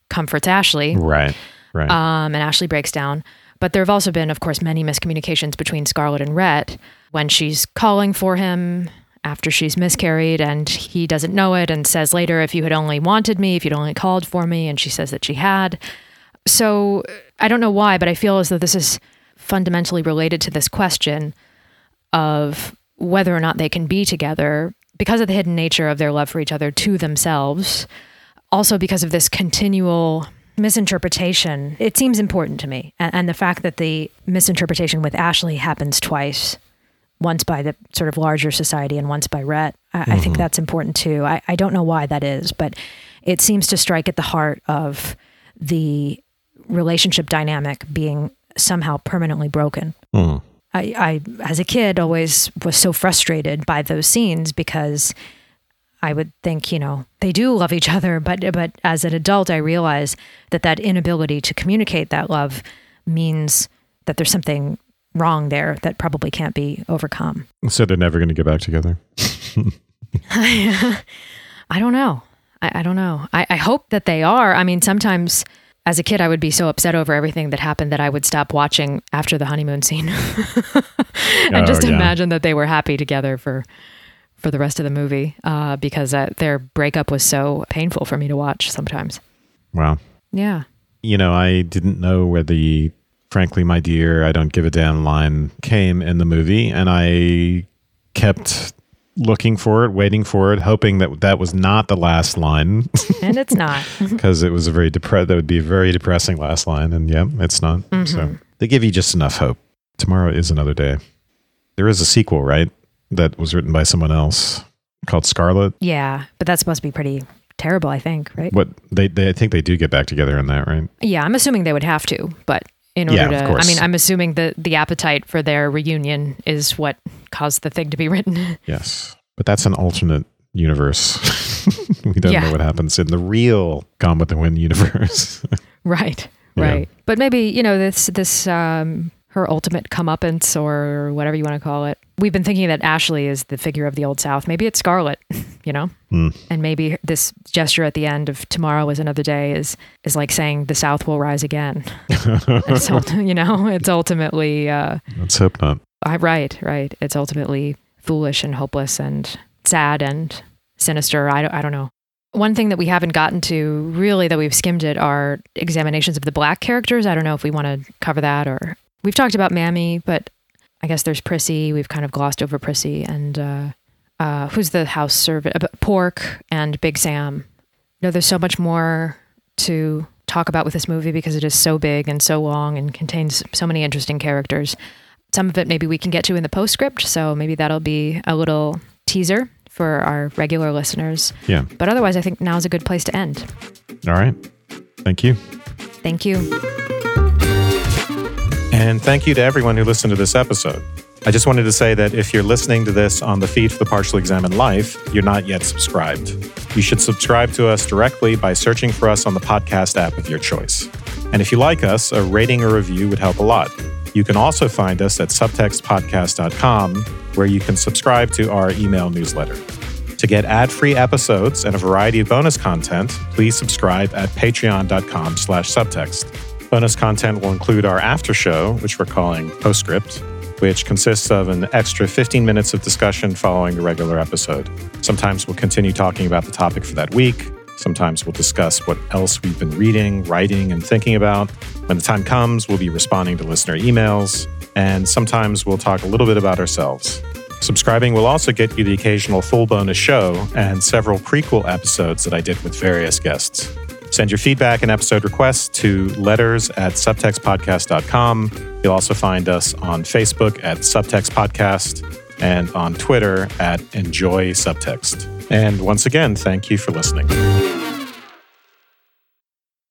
comforts 0.10 0.48
Ashley. 0.48 0.96
Right. 0.96 1.36
Right. 1.74 1.90
Um, 1.90 2.34
and 2.34 2.38
Ashley 2.38 2.68
breaks 2.68 2.92
down. 2.92 3.24
But 3.60 3.74
there 3.74 3.82
have 3.82 3.90
also 3.90 4.12
been, 4.12 4.30
of 4.30 4.40
course, 4.40 4.62
many 4.62 4.84
miscommunications 4.84 5.58
between 5.58 5.86
Scarlett 5.86 6.22
and 6.22 6.36
Rhett 6.36 6.78
when 7.12 7.30
she's 7.30 7.66
calling 7.66 8.14
for 8.14 8.36
him 8.36 8.90
after 9.24 9.52
she's 9.52 9.78
miscarried 9.78 10.42
and 10.42 10.70
he 10.70 11.06
doesn't 11.06 11.34
know 11.34 11.56
it 11.56 11.70
and 11.70 11.86
says 11.86 12.14
later, 12.14 12.42
if 12.42 12.56
you 12.56 12.64
had 12.64 12.72
only 12.72 13.00
wanted 13.00 13.40
me, 13.40 13.56
if 13.56 13.66
you'd 13.66 13.74
only 13.74 13.94
called 13.94 14.26
for 14.26 14.48
me, 14.48 14.68
and 14.68 14.80
she 14.80 14.90
says 14.90 15.12
that 15.12 15.26
she 15.26 15.34
had. 15.34 15.78
So 16.48 17.04
I 17.40 17.48
don't 17.48 17.60
know 17.60 17.72
why, 17.72 17.98
but 17.98 18.08
I 18.08 18.14
feel 18.14 18.40
as 18.40 18.50
though 18.50 18.58
this 18.58 18.76
is 18.76 19.00
fundamentally 19.36 20.02
related 20.02 20.42
to 20.42 20.52
this 20.52 20.68
question 20.68 21.34
of 22.14 22.76
whether 22.96 23.36
or 23.36 23.40
not 23.40 23.58
they 23.58 23.70
can 23.70 23.88
be 23.88 24.06
together 24.06 24.74
because 24.98 25.22
of 25.22 25.28
the 25.28 25.34
hidden 25.34 25.56
nature 25.56 25.88
of 25.88 25.98
their 25.98 26.12
love 26.12 26.30
for 26.30 26.40
each 26.40 26.52
other 26.52 26.72
to 26.72 26.98
themselves. 26.98 27.88
Also, 28.52 28.78
because 28.78 29.04
of 29.04 29.12
this 29.12 29.30
continual 29.30 30.28
misinterpretation, 30.58 31.78
it 31.80 31.98
seems 31.98 32.20
important 32.20 32.60
to 32.60 32.68
me. 32.68 32.94
And, 33.00 33.30
the 33.30 33.34
fact 33.34 33.64
that 33.64 33.78
the 33.78 34.12
misinterpretation 34.26 35.02
with 35.02 35.16
Ashley 35.16 35.56
happens 35.58 36.00
twice 36.00 36.58
once 37.22 37.44
by 37.44 37.62
the 37.62 37.76
sort 37.94 38.08
of 38.08 38.18
larger 38.18 38.52
society 38.52 38.98
and 38.98 39.10
once 39.10 39.28
by 39.28 39.44
Rhett. 39.44 39.76
I, 39.94 40.00
mm-hmm. 40.00 40.12
I 40.12 40.16
think 40.16 40.34
mm-hmm. 40.34 40.42
that's 40.42 40.60
important 40.60 40.96
too. 40.96 41.26
I, 41.26 41.42
I 41.48 41.56
don't 41.56 41.74
know 41.74 41.84
why 41.84 42.06
that 42.06 42.24
is, 42.24 42.52
but 42.52 42.76
it 43.24 43.42
seems 43.42 43.68
to 43.68 43.78
strike 43.78 44.08
at 44.08 44.16
the 44.16 44.22
heart 44.22 44.62
of 44.68 45.16
the 45.60 46.24
relationship 46.68 47.30
dynamic 47.30 47.84
being 47.92 48.32
somehow 48.58 48.98
permanently 48.98 49.48
broken. 49.48 49.94
Mm. 50.14 50.42
I, 50.74 50.94
I, 50.98 51.22
as 51.44 51.60
a 51.60 51.64
kid, 51.64 52.00
always 52.00 52.52
was 52.64 52.78
so 52.78 52.94
frustrated 52.94 53.66
by 53.66 53.82
those 53.82 54.06
scenes 54.06 54.52
because 54.52 55.14
I 56.02 56.14
would 56.14 56.32
think, 56.44 56.72
you 56.72 56.80
know, 56.80 57.06
they 57.20 57.32
do 57.32 57.56
love 57.56 57.74
each 57.74 57.90
other, 57.90 58.20
but 58.20 58.40
but 58.54 58.72
as 58.84 59.04
an 59.04 59.14
adult, 59.14 59.50
I 59.50 59.58
realize 59.58 60.16
that 60.52 60.62
that 60.62 60.80
inability 60.80 61.42
to 61.42 61.54
communicate 61.54 62.10
that 62.10 62.30
love 62.30 62.64
means 63.06 63.68
that 64.06 64.18
there's 64.18 64.32
something 64.32 64.78
wrong 65.16 65.50
there 65.50 65.78
that 65.82 65.98
probably 65.98 66.32
can't 66.32 66.56
be 66.56 66.84
overcome. 66.88 67.48
So 67.68 67.86
they're 67.86 67.98
never 67.98 68.20
going 68.20 68.30
to 68.30 68.36
get 68.36 68.46
back 68.46 68.62
together. 68.62 68.98
I, 70.30 71.02
I 71.70 71.80
don't 71.80 71.94
know. 71.94 72.24
I, 72.62 72.72
I 72.76 72.84
don't 72.84 72.96
know. 72.96 73.28
I, 73.34 73.46
I 73.50 73.56
hope 73.56 73.90
that 73.90 74.06
they 74.06 74.24
are. 74.24 74.54
I 74.54 74.64
mean, 74.64 74.82
sometimes 74.82 75.46
as 75.86 75.98
a 75.98 76.04
kid, 76.04 76.22
I 76.22 76.28
would 76.28 76.40
be 76.40 76.52
so 76.52 76.70
upset 76.70 76.94
over 76.94 77.14
everything 77.14 77.50
that 77.50 77.60
happened 77.60 77.92
that 77.92 78.00
I 78.00 78.10
would 78.10 78.26
stop 78.26 78.54
watching 78.54 79.02
after 79.12 79.38
the 79.38 79.46
honeymoon 79.46 79.82
scene 79.82 80.10
and 80.76 81.56
oh, 81.56 81.66
just 81.66 81.84
yeah. 81.84 81.90
imagine 81.90 82.30
that 82.30 82.44
they 82.44 82.54
were 82.54 82.66
happy 82.66 82.98
together 82.98 83.38
for 83.38 83.64
for 84.36 84.52
the 84.52 84.60
rest 84.60 84.80
of 84.80 84.86
the 84.86 84.90
movie 84.90 85.36
uh, 85.44 85.76
because 85.76 86.14
uh, 86.14 86.30
their 86.38 86.60
breakup 86.60 87.12
was 87.12 87.24
so 87.24 87.66
painful 87.70 88.06
for 88.06 88.18
me 88.18 88.28
to 88.28 88.38
watch 88.38 88.72
sometimes. 88.72 89.20
Wow. 89.74 89.98
Yeah. 90.32 90.64
You 91.02 91.18
know, 91.18 91.34
I 91.34 91.64
didn't 91.64 92.00
know 92.00 92.26
where 92.26 92.44
the 92.44 92.92
frankly, 93.32 93.64
my 93.64 93.80
dear, 93.80 94.24
I 94.24 94.32
don't 94.32 94.52
give 94.52 94.66
a 94.66 94.72
damn 94.72 95.04
line 95.04 95.52
came 95.62 96.02
in 96.02 96.18
the 96.18 96.26
movie, 96.26 96.70
and 96.70 96.90
I 96.90 97.68
kept 98.14 98.74
looking 99.20 99.58
for 99.58 99.86
it, 99.86 99.92
waiting 99.92 100.24
for 100.24 100.54
it, 100.54 100.60
hoping 100.60 101.00
that 101.00 101.22
that 101.22 101.40
was 101.40 101.54
not 101.54 101.88
the 101.88 101.98
last 101.98 102.38
line. 102.38 102.90
and 103.22 103.38
it's 103.38 103.54
not. 103.54 103.86
Because 104.10 104.44
it 104.44 104.52
was 104.52 104.68
a 104.68 104.72
very 104.72 104.90
depressed, 104.90 105.28
that 105.28 105.36
would 105.36 105.48
be 105.48 105.60
a 105.60 105.64
very 105.64 105.92
depressing 105.92 106.38
last 106.38 106.68
line. 106.68 106.94
And 106.94 107.10
yeah, 107.10 107.26
it's 107.40 107.62
not. 107.62 107.82
Mm-hmm. 107.92 108.06
So 108.06 108.38
they 108.58 108.68
give 108.68 108.84
you 108.84 108.92
just 108.92 109.14
enough 109.14 109.38
hope. 109.38 109.58
Tomorrow 109.98 110.32
is 110.32 110.50
another 110.50 110.74
day. 110.74 110.98
There 111.76 111.88
is 111.88 112.02
a 112.02 112.06
sequel, 112.06 112.44
right? 112.44 112.72
That 113.12 113.38
was 113.38 113.54
written 113.54 113.72
by 113.72 113.84
someone 113.84 114.12
else 114.12 114.64
called 115.08 115.26
Scarlett. 115.26 115.74
Yeah, 115.80 116.26
but 116.38 116.48
that's 116.48 116.60
supposed 116.60 116.82
to 116.82 116.88
be 116.88 116.92
pretty 116.92 117.24
terrible, 117.58 117.90
I 117.90 118.00
think, 118.00 118.32
right? 118.36 118.54
What 118.54 118.70
they, 118.92 119.08
they 119.08 119.30
I 119.30 119.34
think 119.34 119.52
they 119.52 119.62
do 119.62 119.78
get 119.78 119.90
back 119.90 120.06
together 120.06 120.38
in 120.38 120.48
that, 120.48 120.68
right? 120.68 120.88
Yeah, 121.02 121.24
I'm 121.24 121.36
assuming 121.36 121.64
they 121.64 121.74
would 121.74 121.84
have 121.84 122.06
to, 122.08 122.30
but 122.46 122.64
in 123.00 123.10
order 123.10 123.32
yeah, 123.32 123.48
to 123.48 123.54
I 123.54 123.66
mean 123.66 123.80
I'm 123.80 123.94
assuming 123.94 124.34
the 124.34 124.54
the 124.58 124.76
appetite 124.76 125.26
for 125.26 125.42
their 125.42 125.70
reunion 125.70 126.36
is 126.46 126.78
what 126.78 126.98
caused 127.32 127.64
the 127.64 127.70
thing 127.70 127.90
to 127.90 127.98
be 127.98 128.08
written. 128.08 128.58
Yes. 128.66 129.16
But 129.36 129.46
that's 129.46 129.66
an 129.66 129.74
alternate 129.74 130.26
universe. 130.54 131.18
we 132.06 132.14
don't 132.14 132.32
yeah. 132.32 132.42
know 132.42 132.52
what 132.52 132.60
happens 132.60 133.00
in 133.00 133.08
the 133.08 133.18
real 133.18 133.86
Gone 134.00 134.18
with 134.18 134.30
the 134.30 134.38
Wind 134.38 134.58
universe. 134.58 135.44
right. 135.84 136.28
Right. 136.56 136.90
Yeah. 136.90 137.02
But 137.06 137.20
maybe, 137.20 137.42
you 137.42 137.64
know, 137.64 137.78
this 137.78 138.08
this 138.08 138.46
um 138.46 139.12
her 139.30 139.50
ultimate 139.50 139.90
comeuppance 139.90 140.60
or 140.60 141.14
whatever 141.14 141.36
you 141.36 141.44
want 141.44 141.54
to 141.54 141.60
call 141.60 141.86
it. 141.86 142.00
We've 142.18 142.34
been 142.34 142.44
thinking 142.44 142.68
that 142.68 142.82
Ashley 142.82 143.28
is 143.28 143.44
the 143.46 143.58
figure 143.58 143.86
of 143.86 143.96
the 143.96 144.04
Old 144.04 144.20
South. 144.20 144.48
Maybe 144.48 144.66
it's 144.66 144.80
Scarlett, 144.80 145.20
you 145.64 145.72
know? 145.72 145.90
Mm. 146.12 146.36
And 146.50 146.62
maybe 146.62 146.98
this 147.04 147.32
gesture 147.50 147.84
at 147.84 147.94
the 147.94 148.08
end 148.08 148.28
of 148.28 148.48
tomorrow 148.50 148.90
is 148.90 149.00
another 149.00 149.24
day 149.24 149.54
is 149.54 149.78
is 150.04 150.16
like 150.16 150.32
saying 150.32 150.66
the 150.66 150.76
South 150.76 151.06
will 151.06 151.20
rise 151.20 151.44
again. 151.44 151.84
it's, 152.10 152.90
you 153.12 153.36
know, 153.36 153.68
it's 153.68 153.90
ultimately 153.90 154.70
uh 154.70 154.98
Let's 155.18 155.38
hope 155.38 155.62
not. 155.62 155.80
I, 156.04 156.16
right, 156.18 156.58
right. 156.62 156.94
It's 157.02 157.16
ultimately 157.16 157.76
foolish 157.98 158.44
and 158.44 158.56
hopeless 158.56 159.00
and 159.00 159.38
sad 159.66 160.02
and 160.02 160.42
sinister. 160.78 161.30
I 161.30 161.42
don't, 161.44 161.54
I 161.54 161.62
don't 161.62 161.72
know. 161.72 161.90
One 162.32 162.56
thing 162.56 162.70
that 162.70 162.78
we 162.78 162.86
haven't 162.86 163.14
gotten 163.14 163.42
to 163.42 163.92
really 163.96 164.28
that 164.28 164.38
we've 164.38 164.54
skimmed 164.54 164.84
it 164.84 164.98
are 164.98 165.40
examinations 165.56 166.16
of 166.16 166.26
the 166.26 166.32
black 166.32 166.60
characters. 166.60 167.06
I 167.06 167.16
don't 167.16 167.24
know 167.24 167.34
if 167.34 167.44
we 167.44 167.52
want 167.52 167.66
to 167.66 167.94
cover 168.00 168.22
that 168.22 168.48
or 168.48 168.78
We've 169.04 169.16
talked 169.16 169.36
about 169.36 169.52
Mammy, 169.52 170.00
but 170.00 170.30
I 170.82 170.88
guess 170.88 171.04
there's 171.04 171.22
Prissy. 171.22 171.74
We've 171.74 171.90
kind 171.90 172.06
of 172.06 172.12
glossed 172.12 172.42
over 172.42 172.60
Prissy 172.60 173.04
and 173.04 173.38
uh, 173.40 173.68
uh, 174.20 174.48
who's 174.50 174.72
the 174.72 174.86
house 174.86 175.14
servant? 175.16 175.64
Uh, 175.64 175.68
Pork 175.80 176.44
and 176.52 176.80
Big 176.82 176.98
Sam. 176.98 177.46
No, 178.02 178.12
there's 178.12 178.26
so 178.26 178.40
much 178.40 178.60
more 178.60 179.18
to 179.58 180.08
talk 180.28 180.48
about 180.48 180.64
with 180.64 180.74
this 180.74 180.88
movie 180.88 181.12
because 181.12 181.36
it 181.36 181.44
is 181.44 181.58
so 181.58 181.78
big 181.78 182.08
and 182.08 182.22
so 182.22 182.42
long 182.42 182.78
and 182.78 182.94
contains 182.94 183.44
so 183.54 183.66
many 183.66 183.84
interesting 183.84 184.20
characters. 184.20 184.76
Some 185.34 185.50
of 185.50 185.58
it 185.58 185.68
maybe 185.68 185.88
we 185.88 185.98
can 185.98 186.12
get 186.12 186.24
to 186.26 186.36
in 186.36 186.44
the 186.44 186.50
postscript, 186.50 187.02
so 187.02 187.36
maybe 187.36 187.56
that'll 187.56 187.80
be 187.80 188.22
a 188.26 188.36
little 188.36 188.80
teaser 189.06 189.50
for 189.70 190.00
our 190.02 190.32
regular 190.36 190.72
listeners. 190.72 191.34
Yeah. 191.48 191.64
But 191.78 191.90
otherwise, 191.90 192.16
I 192.18 192.22
think 192.22 192.42
now's 192.42 192.66
a 192.66 192.70
good 192.70 192.86
place 192.86 193.04
to 193.06 193.16
end. 193.16 193.46
All 194.08 194.14
right. 194.14 194.36
Thank 195.00 195.24
you. 195.24 195.36
Thank 195.36 196.26
you. 196.26 196.99
And 198.80 199.02
thank 199.02 199.28
you 199.28 199.34
to 199.34 199.42
everyone 199.42 199.76
who 199.76 199.84
listened 199.84 200.12
to 200.12 200.16
this 200.16 200.36
episode. 200.36 200.82
I 201.26 201.32
just 201.32 201.46
wanted 201.46 201.64
to 201.64 201.72
say 201.74 201.94
that 201.96 202.14
if 202.14 202.34
you're 202.34 202.44
listening 202.44 202.86
to 202.86 202.94
this 202.94 203.22
on 203.22 203.42
the 203.42 203.48
feed 203.48 203.74
for 203.74 203.78
the 203.78 203.86
Partially 203.86 204.20
Examined 204.20 204.58
Life, 204.58 204.98
you're 205.14 205.22
not 205.22 205.46
yet 205.46 205.64
subscribed. 205.64 206.30
You 206.78 206.82
should 206.82 207.02
subscribe 207.02 207.52
to 207.56 207.68
us 207.68 207.86
directly 207.86 208.38
by 208.38 208.54
searching 208.54 208.94
for 208.94 209.10
us 209.10 209.26
on 209.26 209.34
the 209.34 209.42
podcast 209.42 209.98
app 209.98 210.18
of 210.18 210.30
your 210.30 210.40
choice. 210.40 210.88
And 211.34 211.42
if 211.42 211.52
you 211.52 211.58
like 211.58 211.84
us, 211.84 212.14
a 212.14 212.24
rating 212.24 212.64
or 212.64 212.74
review 212.74 213.10
would 213.10 213.20
help 213.20 213.40
a 213.40 213.44
lot. 213.44 213.70
You 214.14 214.24
can 214.24 214.38
also 214.38 214.70
find 214.70 215.02
us 215.02 215.20
at 215.20 215.28
subtextpodcast.com, 215.28 217.04
where 217.36 217.48
you 217.48 217.60
can 217.60 217.76
subscribe 217.76 218.32
to 218.32 218.50
our 218.50 218.72
email 218.72 219.10
newsletter. 219.10 219.58
To 220.16 220.26
get 220.26 220.46
ad-free 220.46 220.96
episodes 220.96 221.66
and 221.66 221.76
a 221.76 221.78
variety 221.78 222.22
of 222.22 222.30
bonus 222.30 222.56
content, 222.56 223.10
please 223.34 223.58
subscribe 223.58 224.14
at 224.14 224.30
patreon.com 224.30 225.36
slash 225.36 225.70
subtext. 225.70 226.49
Bonus 226.70 226.96
content 226.96 227.42
will 227.42 227.52
include 227.52 227.84
our 227.84 227.98
after 227.98 228.32
show, 228.32 228.74
which 228.74 229.00
we're 229.00 229.06
calling 229.06 229.50
Postscript, 229.60 230.20
which 230.62 230.86
consists 230.86 231.32
of 231.32 231.50
an 231.50 231.68
extra 231.74 232.08
15 232.08 232.46
minutes 232.46 232.76
of 232.76 232.84
discussion 232.84 233.34
following 233.34 233.76
the 233.76 233.82
regular 233.82 234.20
episode. 234.20 234.70
Sometimes 235.04 235.48
we'll 235.48 235.56
continue 235.56 235.92
talking 235.92 236.28
about 236.28 236.46
the 236.46 236.52
topic 236.52 236.86
for 236.86 236.94
that 236.94 237.16
week. 237.16 237.52
Sometimes 237.78 238.24
we'll 238.24 238.34
discuss 238.34 238.86
what 238.86 239.00
else 239.12 239.42
we've 239.42 239.58
been 239.58 239.72
reading, 239.72 240.24
writing, 240.26 240.72
and 240.72 240.86
thinking 240.86 241.16
about. 241.16 241.50
When 241.88 241.98
the 241.98 242.04
time 242.04 242.24
comes, 242.24 242.68
we'll 242.68 242.78
be 242.78 242.90
responding 242.90 243.38
to 243.38 243.44
listener 243.44 243.76
emails. 243.76 244.48
And 244.76 245.10
sometimes 245.10 245.66
we'll 245.66 245.80
talk 245.80 246.04
a 246.04 246.08
little 246.08 246.28
bit 246.28 246.38
about 246.38 246.60
ourselves. 246.60 247.24
Subscribing 247.62 248.14
will 248.14 248.28
also 248.28 248.52
get 248.52 248.78
you 248.78 248.84
the 248.84 248.94
occasional 248.94 249.42
full 249.42 249.66
bonus 249.66 249.98
show 249.98 250.48
and 250.56 250.84
several 250.84 251.18
prequel 251.18 251.68
episodes 251.68 252.24
that 252.26 252.34
I 252.34 252.42
did 252.42 252.62
with 252.62 252.80
various 252.80 253.20
guests. 253.20 253.76
Send 254.12 254.32
your 254.32 254.38
feedback 254.38 254.82
and 254.82 254.92
episode 254.92 255.24
requests 255.24 255.70
to 255.80 256.08
letters 256.10 256.70
at 256.72 256.94
subtextpodcast.com. 256.94 258.82
You'll 258.84 258.94
also 258.94 259.14
find 259.14 259.50
us 259.50 259.74
on 259.76 260.04
Facebook 260.04 260.64
at 260.64 260.80
Subtext 260.80 261.32
Podcast 261.32 262.04
and 262.42 262.72
on 262.72 262.94
Twitter 262.96 263.48
at 263.60 263.82
Enjoy 263.94 264.52
Subtext. 264.52 265.28
And 265.52 265.82
once 265.82 266.06
again, 266.06 266.36
thank 266.36 266.70
you 266.70 266.78
for 266.78 266.92
listening. 266.92 267.89